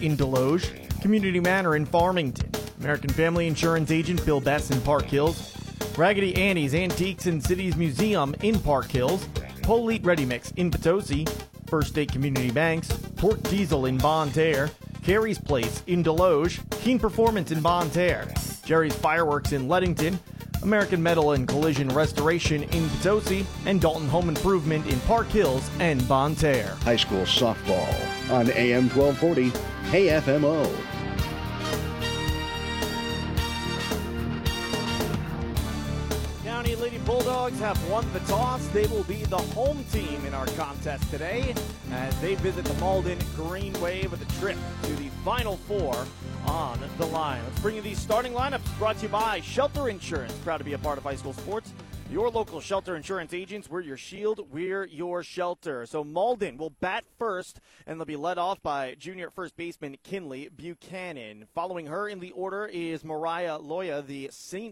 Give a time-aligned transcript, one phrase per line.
[0.00, 2.50] in Desloge, Community Manor in Farmington,
[2.80, 5.56] American Family Insurance agent Bill Bess in Park Hills,
[5.96, 9.26] Raggedy Annie's Antiques and Cities Museum in Park Hills,
[9.62, 11.26] Polite Ready Mix in Potosi,
[11.66, 14.70] First State Community Banks, Port Diesel in Terre,
[15.02, 18.32] Carrie's Place in Desloge, Keen Performance in Terre,
[18.64, 20.18] Jerry's Fireworks in Leadington,
[20.62, 26.06] American Metal and Collision Restoration in Potosi, and Dalton Home Improvement in Park Hills and
[26.36, 26.74] Terre.
[26.82, 27.88] High school softball
[28.30, 29.52] on AM 1240
[29.90, 30.72] KFMO.
[36.44, 38.64] County Lady Bulldogs have won the toss.
[38.68, 41.56] They will be the home team in our contest today
[41.90, 46.06] as they visit the Malden Green Wave with a trip to the Final Four
[46.46, 47.42] on the line.
[47.42, 50.34] Let's bring you these starting lineups brought to you by Shelter Insurance.
[50.44, 51.72] Proud to be a part of high school sports.
[52.10, 55.86] Your local shelter insurance agents, we're your shield, we're your shelter.
[55.86, 60.48] So Malden will bat first, and they'll be led off by junior first baseman Kinley
[60.48, 61.46] Buchanan.
[61.54, 64.28] Following her in the order is Mariah Loya, the,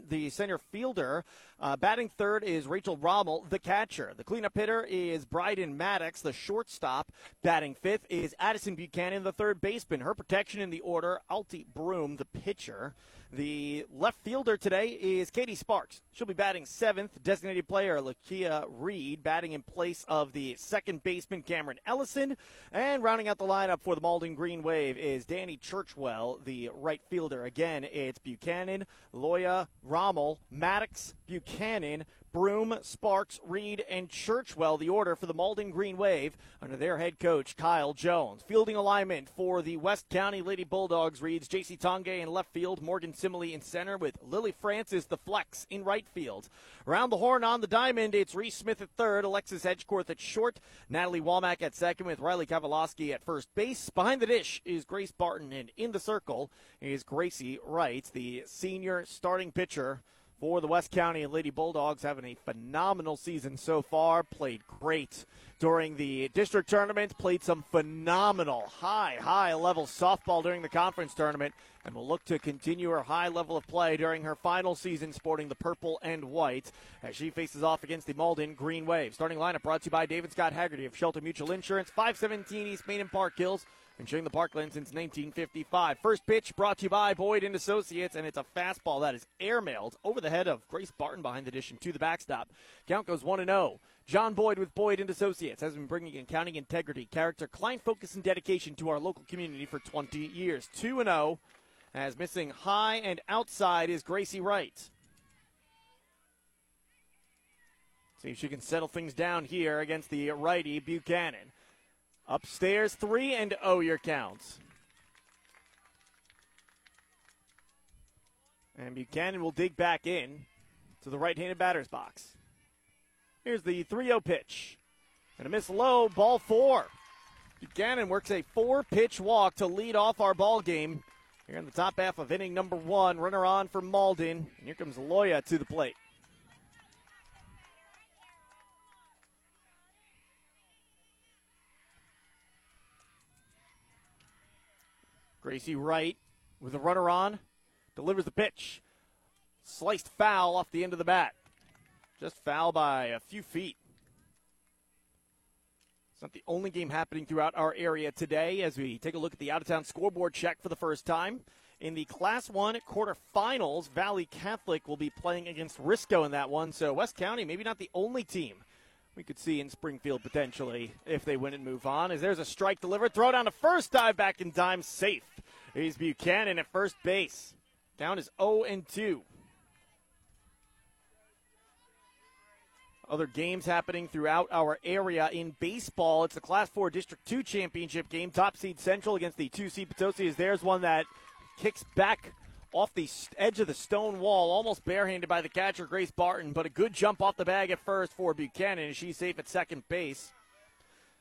[0.08, 1.24] the center fielder.
[1.60, 4.14] Uh, batting third is Rachel Rommel, the catcher.
[4.16, 7.12] The cleanup hitter is Bryden Maddox, the shortstop.
[7.44, 10.00] Batting fifth is Addison Buchanan, the third baseman.
[10.00, 12.94] Her protection in the order, Alti Broom, the pitcher.
[13.30, 16.00] The left fielder today is Katie Sparks.
[16.14, 17.22] She'll be batting seventh.
[17.22, 22.38] Designated player Lakia Reed batting in place of the second baseman Cameron Ellison.
[22.72, 27.02] And rounding out the lineup for the Malden Green Wave is Danny Churchwell, the right
[27.10, 27.44] fielder.
[27.44, 32.06] Again, it's Buchanan, Loya, Rommel, Maddox, Buchanan,
[32.38, 37.18] Broom, Sparks, Reed, and Churchwell, the order for the Malden Green Wave under their head
[37.18, 38.44] coach, Kyle Jones.
[38.46, 43.12] Fielding alignment for the West County Lady Bulldogs reads JC Tongay in left field, Morgan
[43.12, 46.48] Simile in center, with Lily Francis, the flex, in right field.
[46.86, 50.60] Around the horn on the diamond, it's Reese Smith at third, Alexis Edgecorth at short,
[50.88, 53.90] Natalie Walmack at second, with Riley Kavalowski at first base.
[53.90, 59.04] Behind the dish is Grace Barton, and in the circle is Gracie Wright, the senior
[59.06, 60.02] starting pitcher
[60.40, 64.22] for the West County Lady Bulldogs having a phenomenal season so far.
[64.22, 65.24] Played great
[65.58, 71.54] during the district tournament, played some phenomenal high, high level softball during the conference tournament,
[71.84, 75.48] and will look to continue her high level of play during her final season sporting
[75.48, 76.70] the purple and white
[77.02, 79.14] as she faces off against the Malden Green Wave.
[79.14, 82.86] Starting lineup brought to you by David Scott Haggerty of Shelter Mutual Insurance, 517 East
[82.86, 83.66] Main and Park Hills
[83.98, 85.98] insuring the Parkland since 1955.
[86.00, 89.26] First pitch brought to you by Boyd and Associates, and it's a fastball that is
[89.40, 92.48] airmailed over the head of Grace Barton behind the dish and to the backstop.
[92.86, 93.80] Count goes 1 0.
[94.06, 98.24] John Boyd with Boyd and Associates has been bringing accounting integrity, character, client focus, and
[98.24, 100.68] dedication to our local community for 20 years.
[100.76, 101.38] 2 0.
[101.94, 104.90] As missing high and outside is Gracie Wright.
[108.22, 111.52] See if she can settle things down here against the righty Buchanan.
[112.28, 114.58] Upstairs, 3 and 0 your counts.
[118.76, 120.44] And Buchanan will dig back in
[121.02, 122.36] to the right handed batter's box.
[123.44, 124.78] Here's the 3 0 pitch.
[125.38, 126.86] And a miss low, ball four.
[127.60, 131.02] Buchanan works a four pitch walk to lead off our ball game
[131.46, 133.18] here in the top half of inning number one.
[133.18, 134.46] Runner on for Malden.
[134.58, 135.96] And here comes Loya to the plate.
[145.48, 146.18] Gracie Wright
[146.60, 147.38] with a runner on,
[147.96, 148.82] delivers the pitch.
[149.64, 151.32] Sliced foul off the end of the bat.
[152.20, 153.78] Just foul by a few feet.
[156.12, 159.32] It's not the only game happening throughout our area today as we take a look
[159.32, 161.40] at the out of town scoreboard check for the first time.
[161.80, 166.72] In the Class 1 quarterfinals, Valley Catholic will be playing against Risco in that one.
[166.72, 168.56] So, West County, maybe not the only team
[169.18, 172.12] we could see in Springfield potentially if they win and move on.
[172.12, 175.24] As there's a strike delivered, throw down a first dive back in time, safe.
[175.74, 177.52] He's Buchanan at first base.
[177.98, 179.22] Down is 0 and 2.
[183.10, 186.22] Other games happening throughout our area in baseball.
[186.22, 188.30] It's the Class 4 District 2 championship game.
[188.30, 190.28] Top seed Central against the 2 seed Potosi.
[190.28, 191.06] Is there's one that
[191.58, 192.34] kicks back
[192.72, 196.66] off the edge of the stone wall, almost barehanded by the catcher, Grace Barton, but
[196.66, 199.88] a good jump off the bag at first for Buchanan, and she's safe at second
[199.88, 200.32] base.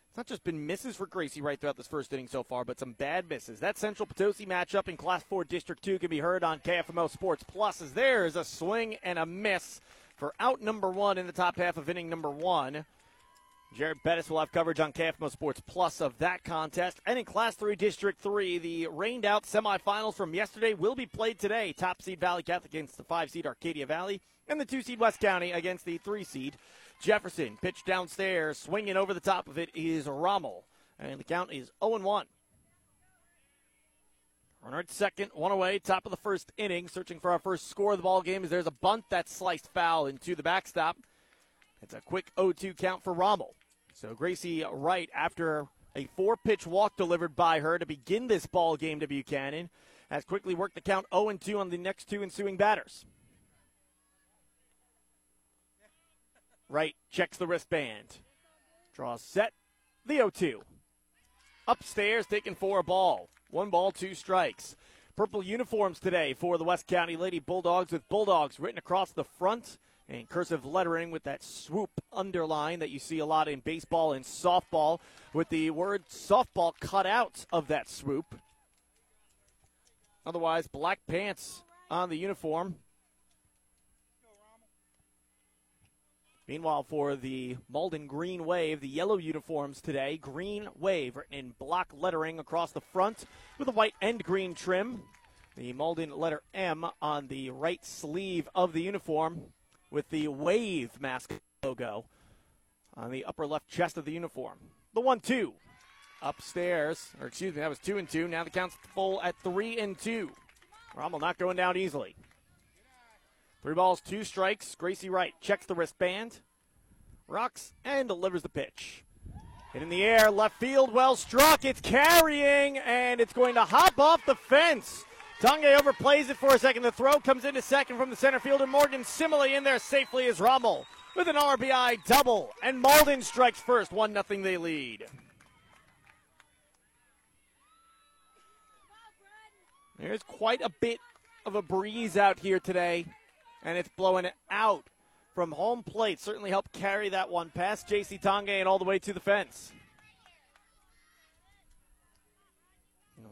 [0.09, 2.79] It's not just been misses for Gracie Wright throughout this first inning so far, but
[2.79, 3.59] some bad misses.
[3.59, 7.43] That Central Potosi matchup in Class 4 District 2 can be heard on KFMO Sports
[7.47, 9.79] Plus as there is a swing and a miss
[10.15, 12.85] for out number one in the top half of inning number one.
[13.75, 16.99] Jared Bettis will have coverage on KFMO Sports Plus of that contest.
[17.05, 21.37] And in Class 3 District 3, the rained out semifinals from yesterday will be played
[21.37, 21.73] today.
[21.73, 25.19] Top seed Valley Catholic against the 5 seed Arcadia Valley, and the 2 seed West
[25.19, 26.57] County against the 3 seed
[27.01, 27.57] Jefferson.
[27.61, 30.65] Pitch downstairs, swinging over the top of it is Rommel.
[30.97, 32.25] And the count is 0 1.
[34.63, 37.91] Runner at second, one away, top of the first inning, searching for our first score
[37.91, 38.43] of the ball game.
[38.43, 40.97] As there's a bunt that's sliced foul into the backstop.
[41.81, 43.55] It's a quick 0-2 count for Rommel.
[43.93, 45.65] So Gracie Wright, after
[45.95, 49.69] a four-pitch walk delivered by her to begin this ball game to Buchanan,
[50.11, 53.05] has quickly worked the count 0-2 on the next two ensuing batters.
[56.69, 58.19] Wright checks the wristband.
[58.93, 59.53] Draws set.
[60.05, 60.61] The 0 2.
[61.67, 63.29] Upstairs, taking for a ball.
[63.51, 64.75] One ball, two strikes.
[65.15, 69.77] Purple uniforms today for the West County Lady Bulldogs with Bulldogs written across the front
[70.09, 74.23] and cursive lettering with that swoop underline that you see a lot in baseball and
[74.23, 74.99] softball
[75.33, 78.35] with the word softball cut out of that swoop.
[80.25, 82.75] Otherwise, black pants on the uniform.
[86.47, 91.89] Meanwhile, for the Malden Green Wave, the yellow uniforms today, Green Wave written in block
[91.93, 93.25] lettering across the front
[93.57, 95.03] with a white and green trim.
[95.57, 99.41] The Malden letter M on the right sleeve of the uniform
[99.89, 102.05] with the Wave mask logo
[102.95, 104.57] on the upper left chest of the uniform.
[104.93, 105.53] The 1 2
[106.21, 108.27] upstairs, or excuse me, that was 2 and 2.
[108.27, 110.31] Now the count's full at 3 and 2.
[110.95, 112.15] Rommel not going down easily.
[113.61, 114.75] Three balls, two strikes.
[114.75, 116.39] Gracie Wright checks the wristband,
[117.27, 119.03] rocks, and delivers the pitch.
[119.73, 121.65] Hit in the air, left field, well struck.
[121.65, 125.03] It's carrying, and it's going to hop off the fence.
[125.39, 126.81] Tange overplays it for a second.
[126.81, 128.65] The throw comes into second from the center fielder.
[128.65, 130.85] Morgan Simile in there safely as Rommel
[131.15, 132.51] with an RBI double.
[132.63, 133.91] And Malden strikes first.
[133.91, 135.05] 1 0 they lead.
[139.99, 140.99] There's quite a bit
[141.45, 143.05] of a breeze out here today
[143.63, 144.85] and it's blowing it out
[145.35, 146.19] from home plate.
[146.19, 148.17] Certainly helped carry that one past J.C.
[148.17, 149.71] Tange and all the way to the fence.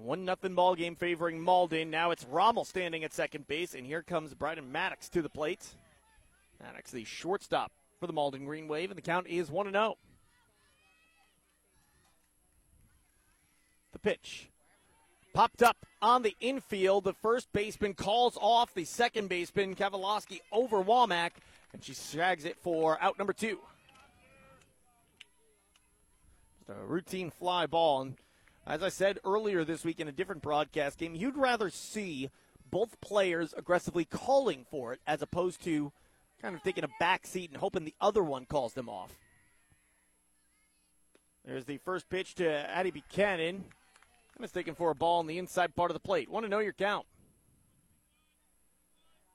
[0.06, 1.90] One nothing ball game favoring Malden.
[1.90, 5.66] Now it's Rommel standing at second base, and here comes Bryden Maddox to the plate.
[6.62, 9.96] Maddox, the shortstop for the Malden Green Wave, and the count is one and zero.
[9.96, 9.98] Oh.
[13.94, 14.50] The pitch
[15.34, 17.04] Popped up on the infield.
[17.04, 21.32] The first baseman calls off the second baseman, Kavalowski, over Womack,
[21.74, 23.60] and she shags it for out number two.
[26.60, 28.04] Just a routine fly ball.
[28.04, 28.16] And
[28.68, 32.30] as I said earlier this week in a different broadcast game, you'd rather see
[32.72, 35.92] both players aggressively calling for it as opposed to
[36.42, 39.12] kind of taking a back seat and hoping the other one calls them off.
[41.46, 43.66] There's the first pitch to Addie Buchanan.
[44.40, 46.30] Mistaken for a ball on the inside part of the plate.
[46.30, 47.06] Want to know your count.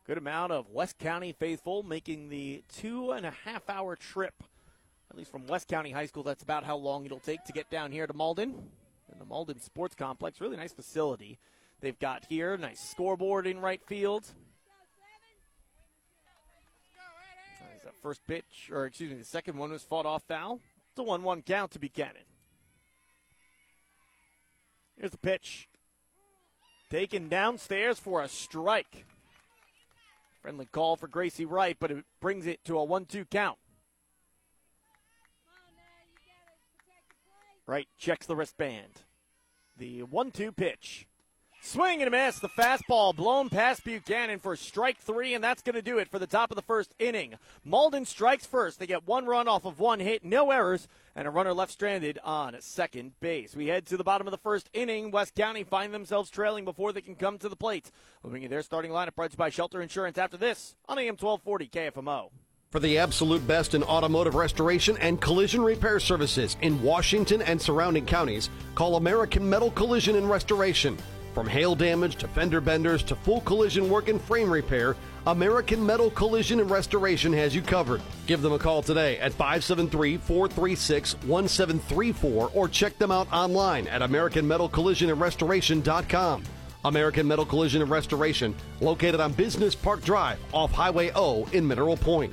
[0.06, 4.34] Good amount of West County faithful making the two and a half hour trip.
[5.10, 7.70] At least from West County High School, that's about how long it'll take to get
[7.70, 8.70] down here to Malden.
[9.20, 11.38] The Malden Sports Complex, really nice facility
[11.80, 12.56] they've got here.
[12.56, 14.24] Nice scoreboard in right field.
[17.84, 20.60] that first pitch, or excuse me, the second one was fought off foul.
[20.90, 22.22] It's a 1 1 count to Buchanan.
[24.96, 25.68] Here's the pitch.
[26.90, 29.04] Taken downstairs for a strike.
[30.40, 33.58] Friendly call for Gracie Wright, but it brings it to a 1 2 count.
[37.66, 39.02] Wright checks the wristband.
[39.76, 41.06] The 1 2 pitch.
[41.62, 42.38] Swing and a miss.
[42.38, 46.18] The fastball blown past Buchanan for strike three, and that's going to do it for
[46.18, 47.34] the top of the first inning.
[47.64, 48.78] Malden strikes first.
[48.78, 52.18] They get one run off of one hit, no errors, and a runner left stranded
[52.24, 53.54] on second base.
[53.54, 55.10] We head to the bottom of the first inning.
[55.10, 57.90] West County find themselves trailing before they can come to the plate.
[58.24, 62.30] Moving their starting lineup, brought by Shelter Insurance after this on AM 1240 KFMO.
[62.72, 68.06] For the absolute best in automotive restoration and collision repair services in Washington and surrounding
[68.06, 70.96] counties, call American Metal Collision and Restoration.
[71.34, 74.94] From hail damage to fender benders to full collision work and frame repair,
[75.26, 78.00] American Metal Collision and Restoration has you covered.
[78.28, 84.00] Give them a call today at 573 436 1734 or check them out online at
[84.00, 86.44] AmericanMetalCollisionAndRestoration.com.
[86.84, 91.96] American Metal Collision and Restoration, located on Business Park Drive off Highway O in Mineral
[91.96, 92.32] Point.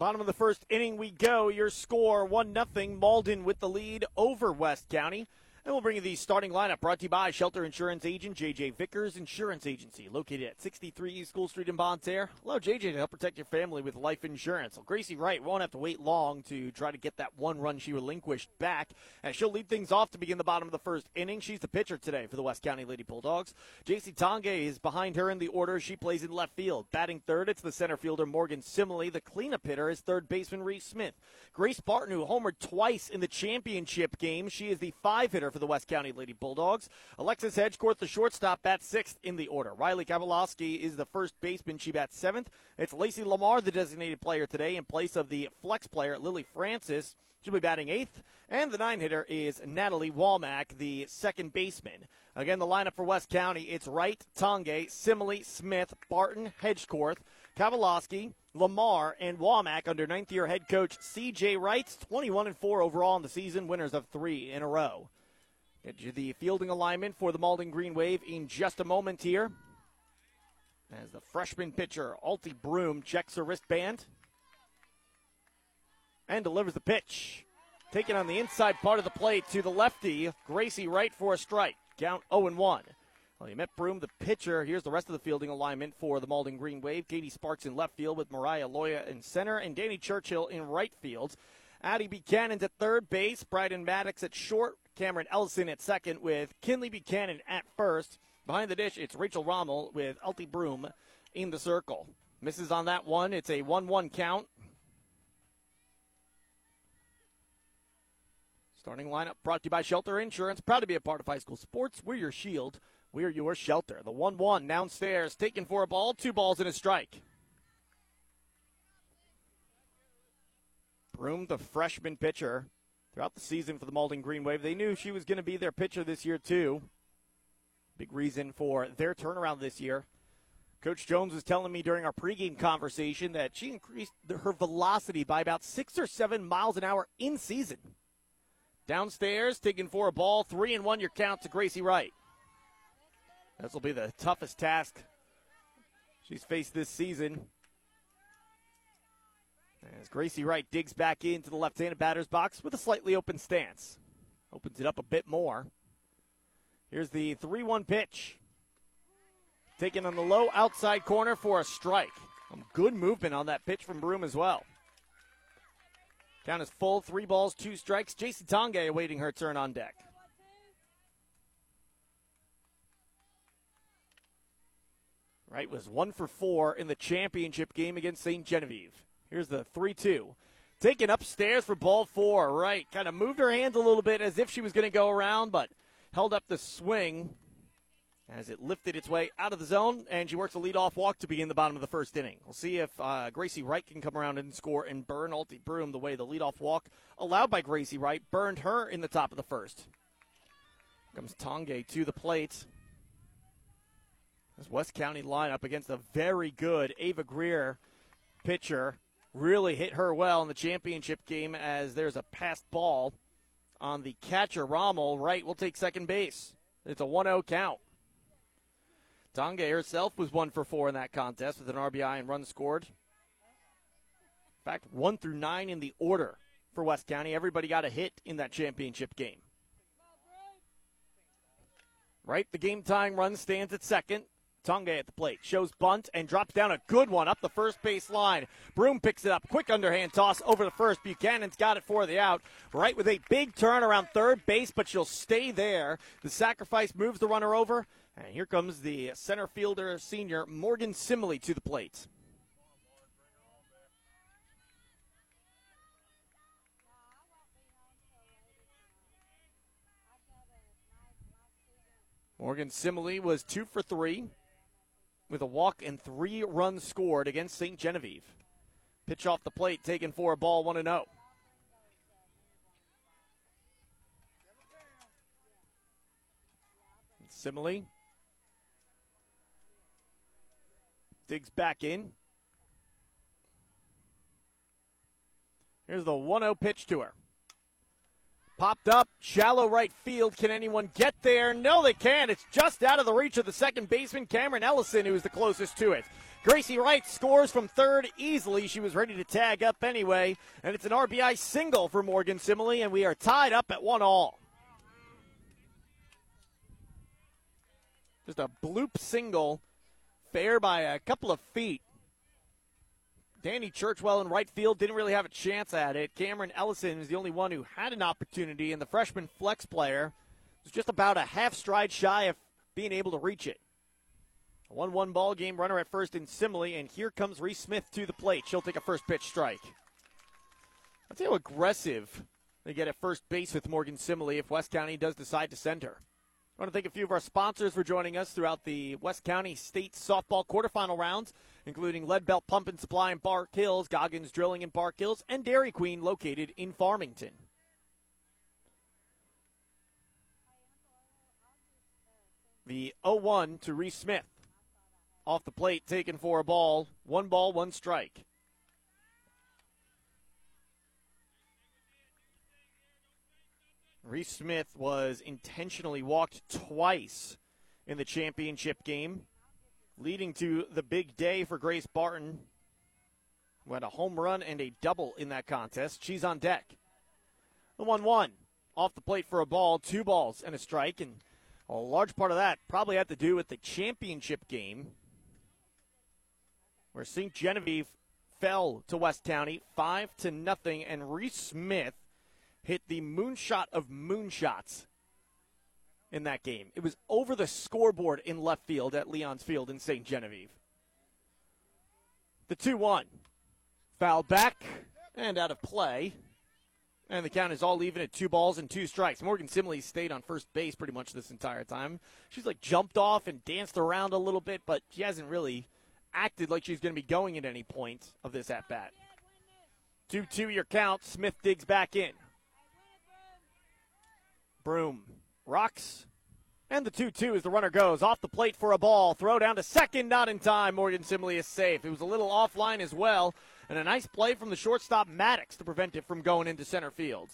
[0.00, 1.48] Bottom of the first inning we go.
[1.48, 2.96] Your score 1 0.
[2.96, 5.28] Malden with the lead over West County.
[5.62, 8.76] And we'll bring you the starting lineup brought to you by Shelter Insurance Agent JJ
[8.76, 12.30] Vickers Insurance Agency, located at 63 East School Street in Terre.
[12.46, 14.76] Allow JJ to help protect your family with life insurance.
[14.76, 17.78] Well, Gracie Wright won't have to wait long to try to get that one run
[17.78, 18.88] she relinquished back,
[19.22, 21.40] and she'll lead things off to begin the bottom of the first inning.
[21.40, 23.52] She's the pitcher today for the West County Lady Bulldogs.
[23.84, 25.78] JC Tange is behind her in the order.
[25.78, 26.86] She plays in left field.
[26.90, 29.10] Batting third, it's the center fielder Morgan Simile.
[29.10, 31.14] The cleanup hitter is third baseman Reese Smith.
[31.52, 35.58] Grace Barton, who homered twice in the championship game, she is the five hitter for
[35.60, 36.88] the West County Lady Bulldogs.
[37.18, 39.72] Alexis Hedgecourt, the shortstop, bats sixth in the order.
[39.74, 41.78] Riley Kavalowski is the first baseman.
[41.78, 42.50] She bats seventh.
[42.78, 47.14] It's Lacey Lamar, the designated player today, in place of the flex player, Lily Francis.
[47.42, 48.22] She'll be batting eighth.
[48.48, 52.06] And the nine hitter is Natalie Walmack, the second baseman.
[52.36, 57.16] Again, the lineup for West County it's Wright, Tange, Simile, Smith, Barton, Hedgecourt,
[57.56, 61.56] Kavalowski, Lamar, and Walmack under ninth year head coach C.J.
[61.56, 65.08] Wrights, 21 and 4 overall in the season, winners of three in a row.
[65.84, 69.50] Get the fielding alignment for the Malden Green Wave in just a moment here.
[70.92, 74.04] As the freshman pitcher, Alti Broom, checks her wristband
[76.28, 77.44] and delivers the pitch.
[77.92, 81.38] Taken on the inside part of the plate to the lefty, Gracie Wright for a
[81.38, 81.76] strike.
[81.96, 82.82] Count 0 1.
[83.38, 84.64] Well, you met Broom, the pitcher.
[84.64, 87.08] Here's the rest of the fielding alignment for the Malden Green Wave.
[87.08, 90.92] Katie Sparks in left field with Mariah Loya in center and Danny Churchwell in right
[91.00, 91.36] field.
[91.82, 93.42] Addie Buchanan's at third base.
[93.42, 94.74] Bryden Maddox at short.
[95.00, 98.18] Cameron Ellison at second with Kinley Buchanan at first.
[98.46, 100.88] Behind the dish, it's Rachel Rommel with Alti Broom
[101.32, 102.06] in the circle.
[102.42, 103.32] Misses on that one.
[103.32, 104.46] It's a 1 1 count.
[108.78, 110.60] Starting lineup brought to you by Shelter Insurance.
[110.60, 112.02] Proud to be a part of high school sports.
[112.04, 112.78] We're your shield.
[113.10, 114.02] We're your shelter.
[114.04, 117.22] The 1 1 downstairs, taken for a ball, two balls and a strike.
[121.16, 122.66] Broom, the freshman pitcher,
[123.20, 124.62] throughout the season for the Malden Green Wave.
[124.62, 126.80] They knew she was going to be their pitcher this year, too.
[127.98, 130.06] Big reason for their turnaround this year.
[130.80, 135.42] Coach Jones was telling me during our pregame conversation that she increased her velocity by
[135.42, 137.76] about six or seven miles an hour in season.
[138.86, 142.14] Downstairs, taking for a ball, three and one your count to Gracie Wright.
[143.60, 144.98] This will be the toughest task
[146.26, 147.42] she's faced this season.
[150.00, 153.38] As Gracie Wright digs back into the left handed batter's box with a slightly open
[153.38, 153.98] stance.
[154.52, 155.66] Opens it up a bit more.
[156.90, 158.38] Here's the 3 1 pitch.
[159.78, 162.08] Taken on the low outside corner for a strike.
[162.72, 164.64] Good movement on that pitch from Broom as well.
[166.44, 168.14] Count is full, three balls, two strikes.
[168.14, 169.94] Jason Tange awaiting her turn on deck.
[175.48, 178.44] Wright was one for four in the championship game against St.
[178.44, 178.92] Genevieve.
[179.30, 180.34] Here's the 3 2.
[180.80, 182.52] Taken upstairs for ball four.
[182.52, 182.86] Right.
[182.90, 185.08] Kind of moved her hands a little bit as if she was going to go
[185.08, 185.68] around, but
[186.12, 187.34] held up the swing
[188.32, 191.18] as it lifted its way out of the zone, and she works a leadoff walk
[191.18, 192.36] to begin the bottom of the first inning.
[192.44, 195.92] We'll see if uh, Gracie Wright can come around and score and burn Alti Broom
[195.92, 199.36] the way the leadoff walk allowed by Gracie Wright burned her in the top of
[199.36, 199.86] the first.
[201.14, 202.66] Comes Tange to the plate.
[204.56, 207.78] This West County lineup against a very good Ava Greer
[208.44, 208.96] pitcher
[209.32, 213.14] really hit her well in the championship game as there's a passed ball
[213.80, 215.18] on the catcher Rommel.
[215.18, 216.54] Wright will take second base.
[216.84, 217.78] It's a 1 0 count.
[219.34, 222.84] Tange herself was one for four in that contest with an RBI and run scored.
[222.84, 222.90] In
[224.64, 226.36] fact, one through nine in the order
[226.74, 227.34] for West County.
[227.34, 229.38] Everybody got a hit in that championship game.
[232.24, 234.24] Right, the game tying run stands at second.
[234.62, 237.80] Tange at the plate shows bunt and drops down a good one up the first
[237.82, 238.46] base line.
[238.74, 239.48] Broom picks it up.
[239.48, 241.02] Quick underhand toss over the first.
[241.02, 242.42] Buchanan's got it for the out.
[242.72, 245.98] Right with a big turn around third base, but she'll stay there.
[246.22, 247.86] The sacrifice moves the runner over.
[248.16, 252.06] And here comes the center fielder senior Morgan Simile to the plate.
[262.38, 264.24] Morgan Simile was two for three
[265.30, 267.78] with a walk and three runs scored against St.
[267.78, 268.34] Genevieve.
[269.06, 271.06] Pitch off the plate, taken for a ball, 1 0.
[277.28, 277.84] Simile
[281.26, 282.10] digs back in.
[285.86, 287.14] Here's the 1 0 pitch to her.
[288.60, 290.36] Popped up, shallow right field.
[290.36, 291.54] Can anyone get there?
[291.54, 292.30] No, they can't.
[292.30, 295.30] It's just out of the reach of the second baseman, Cameron Ellison, who is the
[295.30, 296.04] closest to it.
[296.44, 298.66] Gracie Wright scores from third easily.
[298.66, 300.36] She was ready to tag up anyway.
[300.62, 304.02] And it's an RBI single for Morgan Simile, and we are tied up at one
[304.02, 304.38] all.
[308.26, 309.62] Just a bloop single,
[310.34, 311.80] fair by a couple of feet.
[313.42, 316.14] Danny Churchwell in right field didn't really have a chance at it.
[316.14, 320.12] Cameron Ellison is the only one who had an opportunity, and the freshman flex player
[320.62, 322.36] was just about a half stride shy of
[322.74, 323.58] being able to reach it.
[324.70, 327.84] A 1 1 ball game, runner at first in Simile, and here comes Reese Smith
[327.92, 328.44] to the plate.
[328.46, 329.60] She'll take a first pitch strike.
[331.08, 332.22] Let's see how aggressive
[332.64, 335.82] they get at first base with Morgan Simile if West County does decide to send
[335.82, 335.96] her.
[336.58, 339.24] I want to thank a few of our sponsors for joining us throughout the West
[339.24, 341.32] County State softball quarterfinal rounds,
[341.66, 345.44] including Lead Belt Pump and Supply in Park Hills, Goggins Drilling in Park Hills, and
[345.44, 347.32] Dairy Queen located in Farmington.
[352.66, 354.26] The 0 1 to Reese Smith.
[355.26, 356.88] Off the plate, taken for a ball.
[357.04, 358.24] One ball, one strike.
[364.02, 367.36] Reese Smith was intentionally walked twice
[367.86, 369.22] in the championship game,
[370.00, 372.40] leading to the big day for Grace Barton.
[373.70, 376.02] Had a home run and a double in that contest.
[376.02, 376.74] She's on deck.
[377.76, 378.32] The 1 1
[378.76, 381.00] off the plate for a ball, two balls and a strike.
[381.00, 381.16] And
[381.68, 384.88] a large part of that probably had to do with the championship game
[386.92, 387.32] where St.
[387.32, 387.86] Genevieve
[388.40, 391.94] fell to West County 5 to nothing and Reese Smith
[392.64, 394.86] hit the moonshot of moonshots
[396.12, 396.68] in that game.
[396.74, 400.04] It was over the scoreboard in left field at Leon's Field in St.
[400.04, 400.50] Genevieve.
[402.48, 403.04] The 2 1.
[403.98, 404.64] Foul back
[405.14, 406.14] and out of play.
[407.08, 409.20] And the count is all even at two balls and two strikes.
[409.20, 411.98] Morgan Simile stayed on first base pretty much this entire time.
[412.28, 415.66] She's like jumped off and danced around a little bit, but she hasn't really
[416.14, 418.92] acted like she's going to be going at any point of this at bat.
[420.08, 421.04] 2 2 your count.
[421.04, 422.12] Smith digs back in.
[424.62, 425.02] Broom
[425.50, 426.06] rocks.
[426.70, 429.14] And the 2 2 as the runner goes off the plate for a ball.
[429.14, 430.76] Throw down to second, not in time.
[430.76, 431.84] Morgan Simile is safe.
[431.84, 433.34] It was a little offline as well.
[433.68, 436.92] And a nice play from the shortstop Maddox to prevent it from going into center
[436.92, 437.30] field.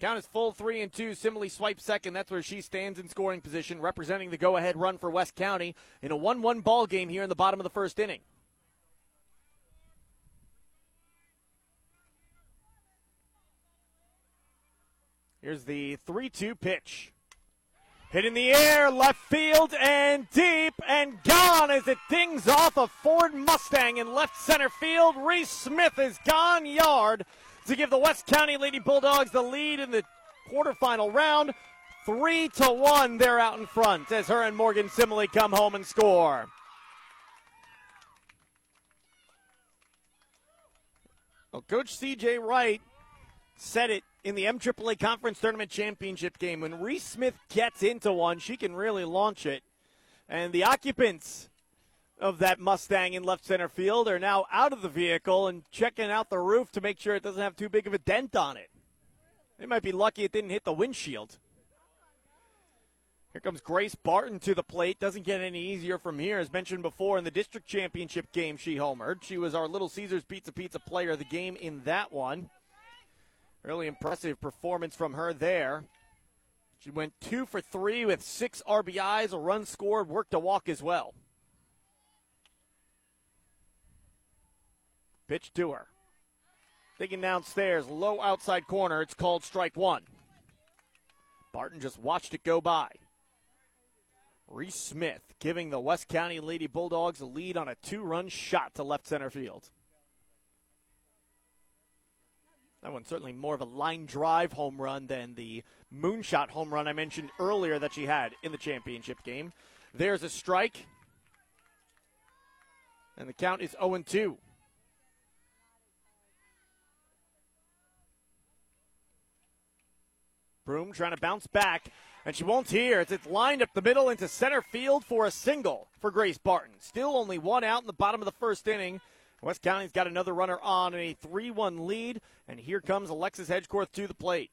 [0.00, 1.14] Count is full three and two.
[1.14, 2.14] Simile swipes second.
[2.14, 5.76] That's where she stands in scoring position, representing the go ahead run for West County
[6.02, 8.20] in a 1 1 ball game here in the bottom of the first inning.
[15.40, 17.12] Here's the 3 2 pitch.
[18.14, 22.86] Hit in the air, left field, and deep, and gone as it dings off a
[22.86, 25.16] Ford Mustang in left center field.
[25.16, 27.26] Reese Smith is gone yard
[27.66, 30.04] to give the West County Lady Bulldogs the lead in the
[30.48, 31.54] quarterfinal round.
[32.06, 35.84] Three to one, they're out in front as her and Morgan Simile come home and
[35.84, 36.46] score.
[41.50, 42.80] Well, Coach CJ Wright
[43.56, 46.60] said it in the MAAA Conference Tournament Championship game.
[46.62, 49.62] When Reese Smith gets into one, she can really launch it.
[50.28, 51.50] And the occupants
[52.18, 56.10] of that Mustang in left center field are now out of the vehicle and checking
[56.10, 58.56] out the roof to make sure it doesn't have too big of a dent on
[58.56, 58.70] it.
[59.58, 61.38] They might be lucky it didn't hit the windshield.
[63.32, 65.00] Here comes Grace Barton to the plate.
[65.00, 66.38] Doesn't get any easier from here.
[66.38, 69.22] As mentioned before in the district championship game, she homered.
[69.22, 72.48] She was our Little Caesars Pizza Pizza player of the game in that one.
[73.64, 75.84] Really impressive performance from her there.
[76.80, 80.82] She went two for three with six RBIs, a run scored, worked a walk as
[80.82, 81.14] well.
[85.26, 85.86] Pitch to her.
[86.98, 89.00] Digging downstairs, low outside corner.
[89.00, 90.02] It's called strike one.
[91.54, 92.88] Barton just watched it go by.
[94.46, 98.74] Reese Smith giving the West County Lady Bulldogs a lead on a two run shot
[98.74, 99.70] to left center field.
[102.84, 106.86] That one's certainly more of a line drive home run than the moonshot home run
[106.86, 109.54] I mentioned earlier that she had in the championship game.
[109.94, 110.86] There's a strike.
[113.16, 114.36] And the count is 0 2.
[120.66, 121.90] Broom trying to bounce back,
[122.26, 125.30] and she won't hear as it's lined up the middle into center field for a
[125.30, 126.74] single for Grace Barton.
[126.80, 129.00] Still only one out in the bottom of the first inning.
[129.44, 133.92] West County's got another runner on a 3 1 lead, and here comes Alexis Hedgecorth
[133.92, 134.50] to the plate.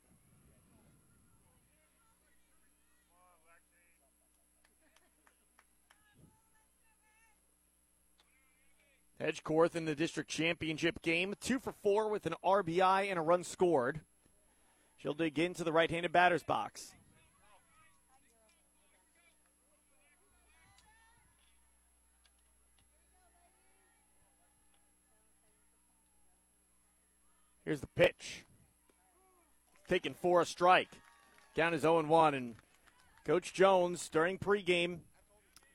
[9.22, 13.46] Hedgecorth in the district championship game, two for four with an RBI and a run
[13.46, 14.02] scored.
[14.98, 16.92] She'll dig into the right handed batter's box.
[27.63, 28.45] Here's the pitch.
[29.88, 30.89] Taken for a strike.
[31.56, 32.34] Count is 0 1.
[32.34, 32.56] And
[33.26, 35.00] Coach Jones, during pregame,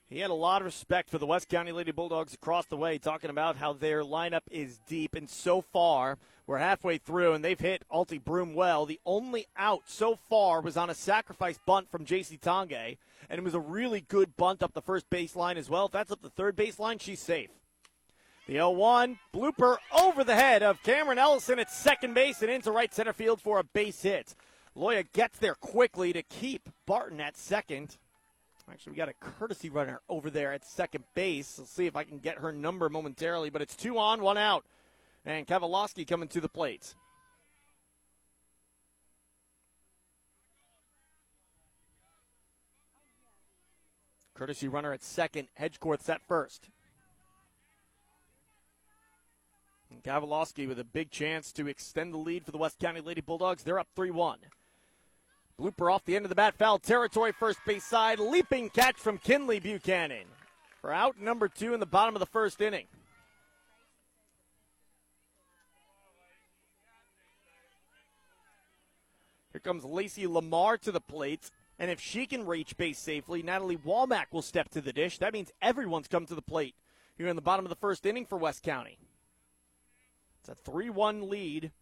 [0.09, 2.97] He had a lot of respect for the West County Lady Bulldogs across the way,
[2.97, 5.17] talking about how their lineup is deep.
[5.17, 8.87] And so far, we're halfway through, and they've hit Alti Broom well.
[8.87, 12.37] The only out so far was on a sacrifice bunt from J.C.
[12.37, 15.87] Tange, and it was a really good bunt up the first baseline as well.
[15.87, 17.51] If that's up the third baseline, she's safe.
[18.47, 22.71] The 0 1 blooper over the head of Cameron Ellison at second base and into
[22.71, 24.37] right center field for a base hit.
[24.77, 27.97] Loya gets there quickly to keep Barton at second.
[28.71, 31.59] Actually, we got a courtesy runner over there at second base.
[31.59, 34.65] Let's see if I can get her number momentarily, but it's two on, one out.
[35.25, 36.95] And Kavalowski coming to the plate.
[44.35, 46.69] Courtesy runner at second, Hedgecorth's at first.
[49.97, 53.23] And Kavalowski with a big chance to extend the lead for the West County Lady
[53.23, 53.63] Bulldogs.
[53.63, 54.39] They're up 3 1.
[55.59, 59.17] Blooper off the end of the bat, foul territory, first base side, leaping catch from
[59.17, 60.27] Kinley Buchanan
[60.83, 62.87] for out number two in the bottom of the first inning.
[69.53, 71.51] Here comes Lacey Lamar to the plate.
[71.79, 75.19] And if she can reach base safely, Natalie Walmack will step to the dish.
[75.19, 76.75] That means everyone's come to the plate
[77.17, 78.99] here in the bottom of the first inning for West County.
[80.49, 81.73] It's a 3 1 lead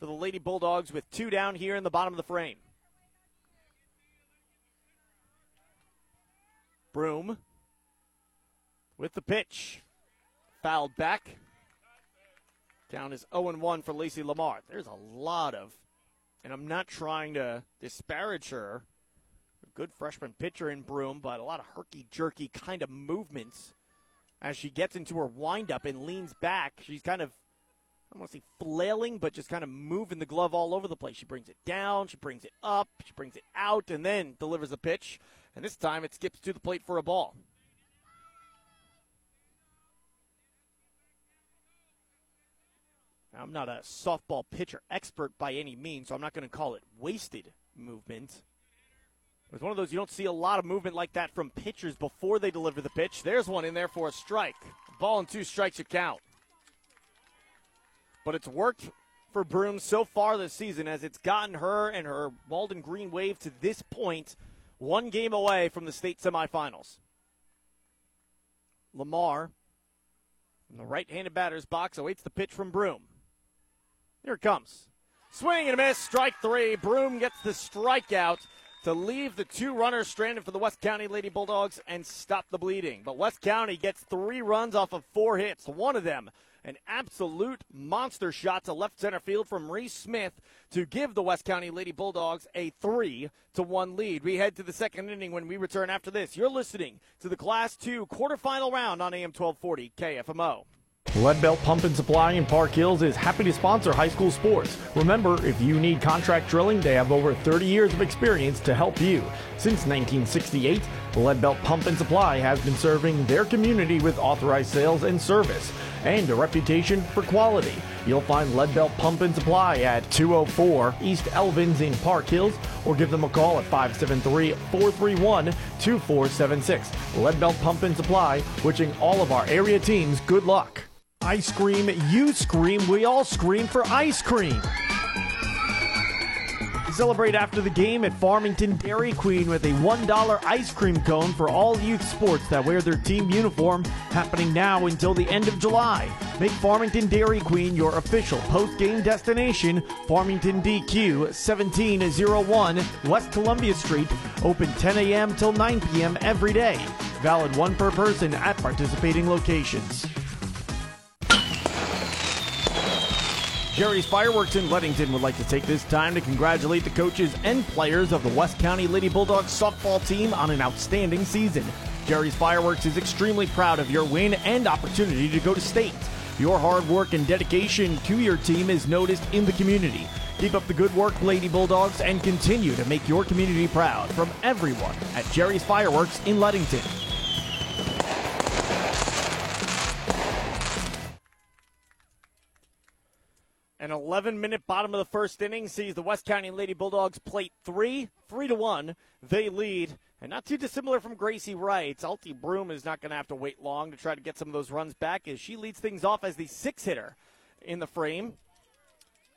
[0.00, 2.56] for the Lady Bulldogs with two down here in the bottom of the frame.
[6.94, 7.36] Broom
[8.96, 9.82] with the pitch.
[10.62, 11.36] Fouled back.
[12.90, 14.60] Down is 0 1 for Lacey Lamar.
[14.66, 15.74] There's a lot of,
[16.42, 18.84] and I'm not trying to disparage her.
[19.74, 23.74] Good freshman pitcher in Broom, but a lot of herky jerky kind of movements
[24.40, 26.80] as she gets into her windup and leans back.
[26.82, 27.32] She's kind of,
[28.10, 30.88] I don't want to say flailing, but just kind of moving the glove all over
[30.88, 31.16] the place.
[31.16, 34.72] She brings it down, she brings it up, she brings it out, and then delivers
[34.72, 35.18] a pitch.
[35.54, 37.34] And this time it skips to the plate for a ball.
[43.38, 46.74] I'm not a softball pitcher expert by any means, so I'm not going to call
[46.74, 48.42] it wasted movement.
[49.52, 51.96] It's one of those you don't see a lot of movement like that from pitchers
[51.96, 53.22] before they deliver the pitch.
[53.22, 54.56] There's one in there for a strike.
[54.98, 56.20] Ball and two strikes you count.
[58.26, 58.90] But it's worked
[59.32, 63.38] for Broom so far this season as it's gotten her and her Malden Green Wave
[63.38, 64.34] to this point
[64.78, 66.98] one game away from the state semifinals.
[68.92, 69.52] Lamar
[70.68, 73.02] in the right handed batter's box awaits the pitch from Broom.
[74.24, 74.88] Here it comes.
[75.30, 76.74] Swing and a miss, strike three.
[76.74, 78.40] Broom gets the strikeout
[78.82, 82.58] to leave the two runners stranded for the West County Lady Bulldogs and stop the
[82.58, 83.02] bleeding.
[83.04, 85.68] But West County gets three runs off of four hits.
[85.68, 86.28] One of them
[86.66, 90.40] an absolute monster shot to left center field from Reese Smith
[90.72, 94.24] to give the West County Lady Bulldogs a 3 to 1 lead.
[94.24, 96.36] We head to the second inning when we return after this.
[96.36, 100.64] You're listening to the Class 2 quarterfinal round on AM 1240 KFMO.
[101.14, 104.76] Lead Belt Pump and Supply in Park Hills is happy to sponsor high school sports.
[104.94, 109.00] Remember, if you need contract drilling, they have over 30 years of experience to help
[109.00, 109.20] you.
[109.56, 110.82] Since 1968,
[111.16, 115.72] Lead Belt Pump and Supply has been serving their community with authorized sales and service
[116.04, 117.72] and a reputation for quality.
[118.06, 122.94] You'll find Lead Belt Pump and Supply at 204 East Elvins in Park Hills or
[122.94, 125.46] give them a call at 573 431
[125.80, 127.16] 2476.
[127.16, 130.82] Lead Belt Pump and Supply, wishing all of our area teams good luck.
[131.26, 134.62] Ice cream, you scream, we all scream for ice cream.
[136.92, 141.50] Celebrate after the game at Farmington Dairy Queen with a $1 ice cream cone for
[141.50, 146.08] all youth sports that wear their team uniform, happening now until the end of July.
[146.38, 149.82] Make Farmington Dairy Queen your official post game destination.
[150.06, 154.08] Farmington DQ 1701 West Columbia Street,
[154.44, 155.34] open 10 a.m.
[155.34, 156.16] till 9 p.m.
[156.20, 156.76] every day.
[157.20, 160.06] Valid one per person at participating locations.
[163.76, 167.62] Jerry's Fireworks in Leadington would like to take this time to congratulate the coaches and
[167.66, 171.62] players of the West County Lady Bulldogs softball team on an outstanding season.
[172.06, 175.92] Jerry's Fireworks is extremely proud of your win and opportunity to go to state.
[176.38, 180.08] Your hard work and dedication to your team is noticed in the community.
[180.38, 184.30] Keep up the good work, Lady Bulldogs, and continue to make your community proud from
[184.42, 187.05] everyone at Jerry's Fireworks in Leadington.
[193.78, 197.52] An 11 minute bottom of the first inning sees the West County Lady Bulldogs plate
[197.62, 198.96] three, three to one.
[199.22, 202.02] They lead, and not too dissimilar from Gracie Wright.
[202.02, 204.48] Alti Broom is not going to have to wait long to try to get some
[204.48, 207.16] of those runs back as she leads things off as the six hitter
[207.60, 208.32] in the frame.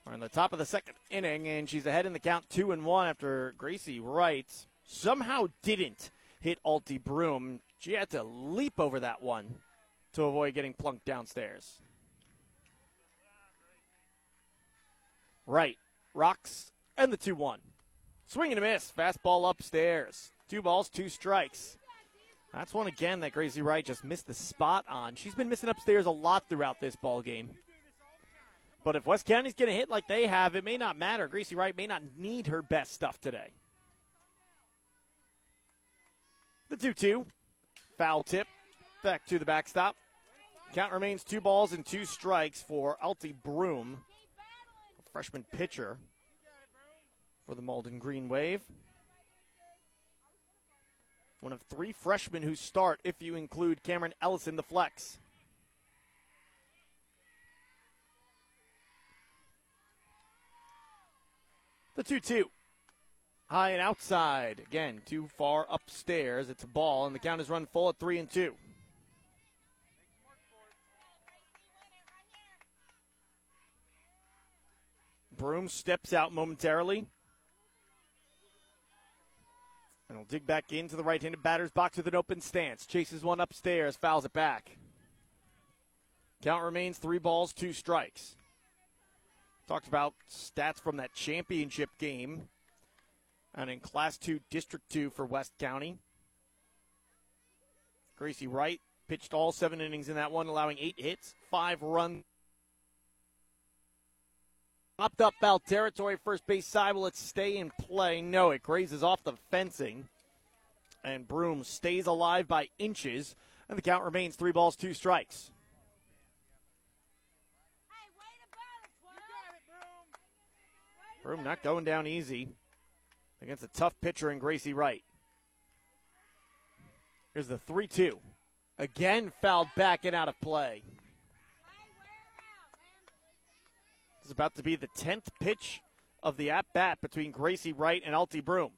[0.05, 2.71] We're in the top of the second inning, and she's ahead in the count two
[2.71, 4.47] and one after Gracie Wright
[4.85, 7.59] somehow didn't hit Alti Broom.
[7.77, 9.55] She had to leap over that one
[10.13, 11.81] to avoid getting plunked downstairs.
[15.49, 15.79] Right.
[16.13, 17.59] Rocks and the 2 1.
[18.27, 18.93] Swing and a miss.
[18.95, 20.31] Fastball upstairs.
[20.47, 21.75] Two balls, two strikes.
[22.53, 25.15] That's one again that Gracie Wright just missed the spot on.
[25.15, 27.49] She's been missing upstairs a lot throughout this ball game.
[28.83, 31.27] But if West County's going to hit like they have, it may not matter.
[31.27, 33.49] Gracie Wright may not need her best stuff today.
[36.69, 37.25] The 2 2.
[37.97, 38.45] Foul tip.
[39.03, 39.95] Back to the backstop.
[40.75, 43.97] Count remains two balls and two strikes for Alti Broom,
[45.11, 45.97] freshman pitcher
[47.45, 48.61] for the Malden Green Wave.
[51.39, 55.19] One of three freshmen who start if you include Cameron Ellison, the flex.
[61.95, 62.49] The 2 2.
[63.47, 64.61] High and outside.
[64.65, 66.49] Again, too far upstairs.
[66.49, 68.53] It's a ball, and the count is run full at 3 and 2.
[75.39, 77.07] Broom steps out momentarily.
[80.09, 82.85] And will dig back into the right handed batter's box with an open stance.
[82.85, 84.77] Chases one upstairs, fouls it back.
[86.43, 88.35] Count remains three balls, two strikes.
[89.67, 92.49] Talked about stats from that championship game.
[93.55, 95.97] And in Class 2, District 2 for West County.
[98.17, 102.23] Gracie Wright pitched all seven innings in that one, allowing eight hits, five runs.
[104.99, 106.93] Popped up foul territory, first base side.
[106.93, 108.21] Will it stay in play?
[108.21, 110.09] No, it grazes off the fencing.
[111.05, 113.33] And Broom stays alive by inches.
[113.69, 115.51] And the count remains three balls, two strikes.
[121.23, 122.49] Broom not going down easy
[123.41, 125.03] against a tough pitcher in Gracie Wright.
[127.33, 128.19] Here's the 3 2.
[128.77, 130.83] Again, fouled back and out of play.
[134.29, 135.81] Is about to be the 10th pitch
[136.21, 138.69] of the at bat between Gracie Wright and Alti Broom.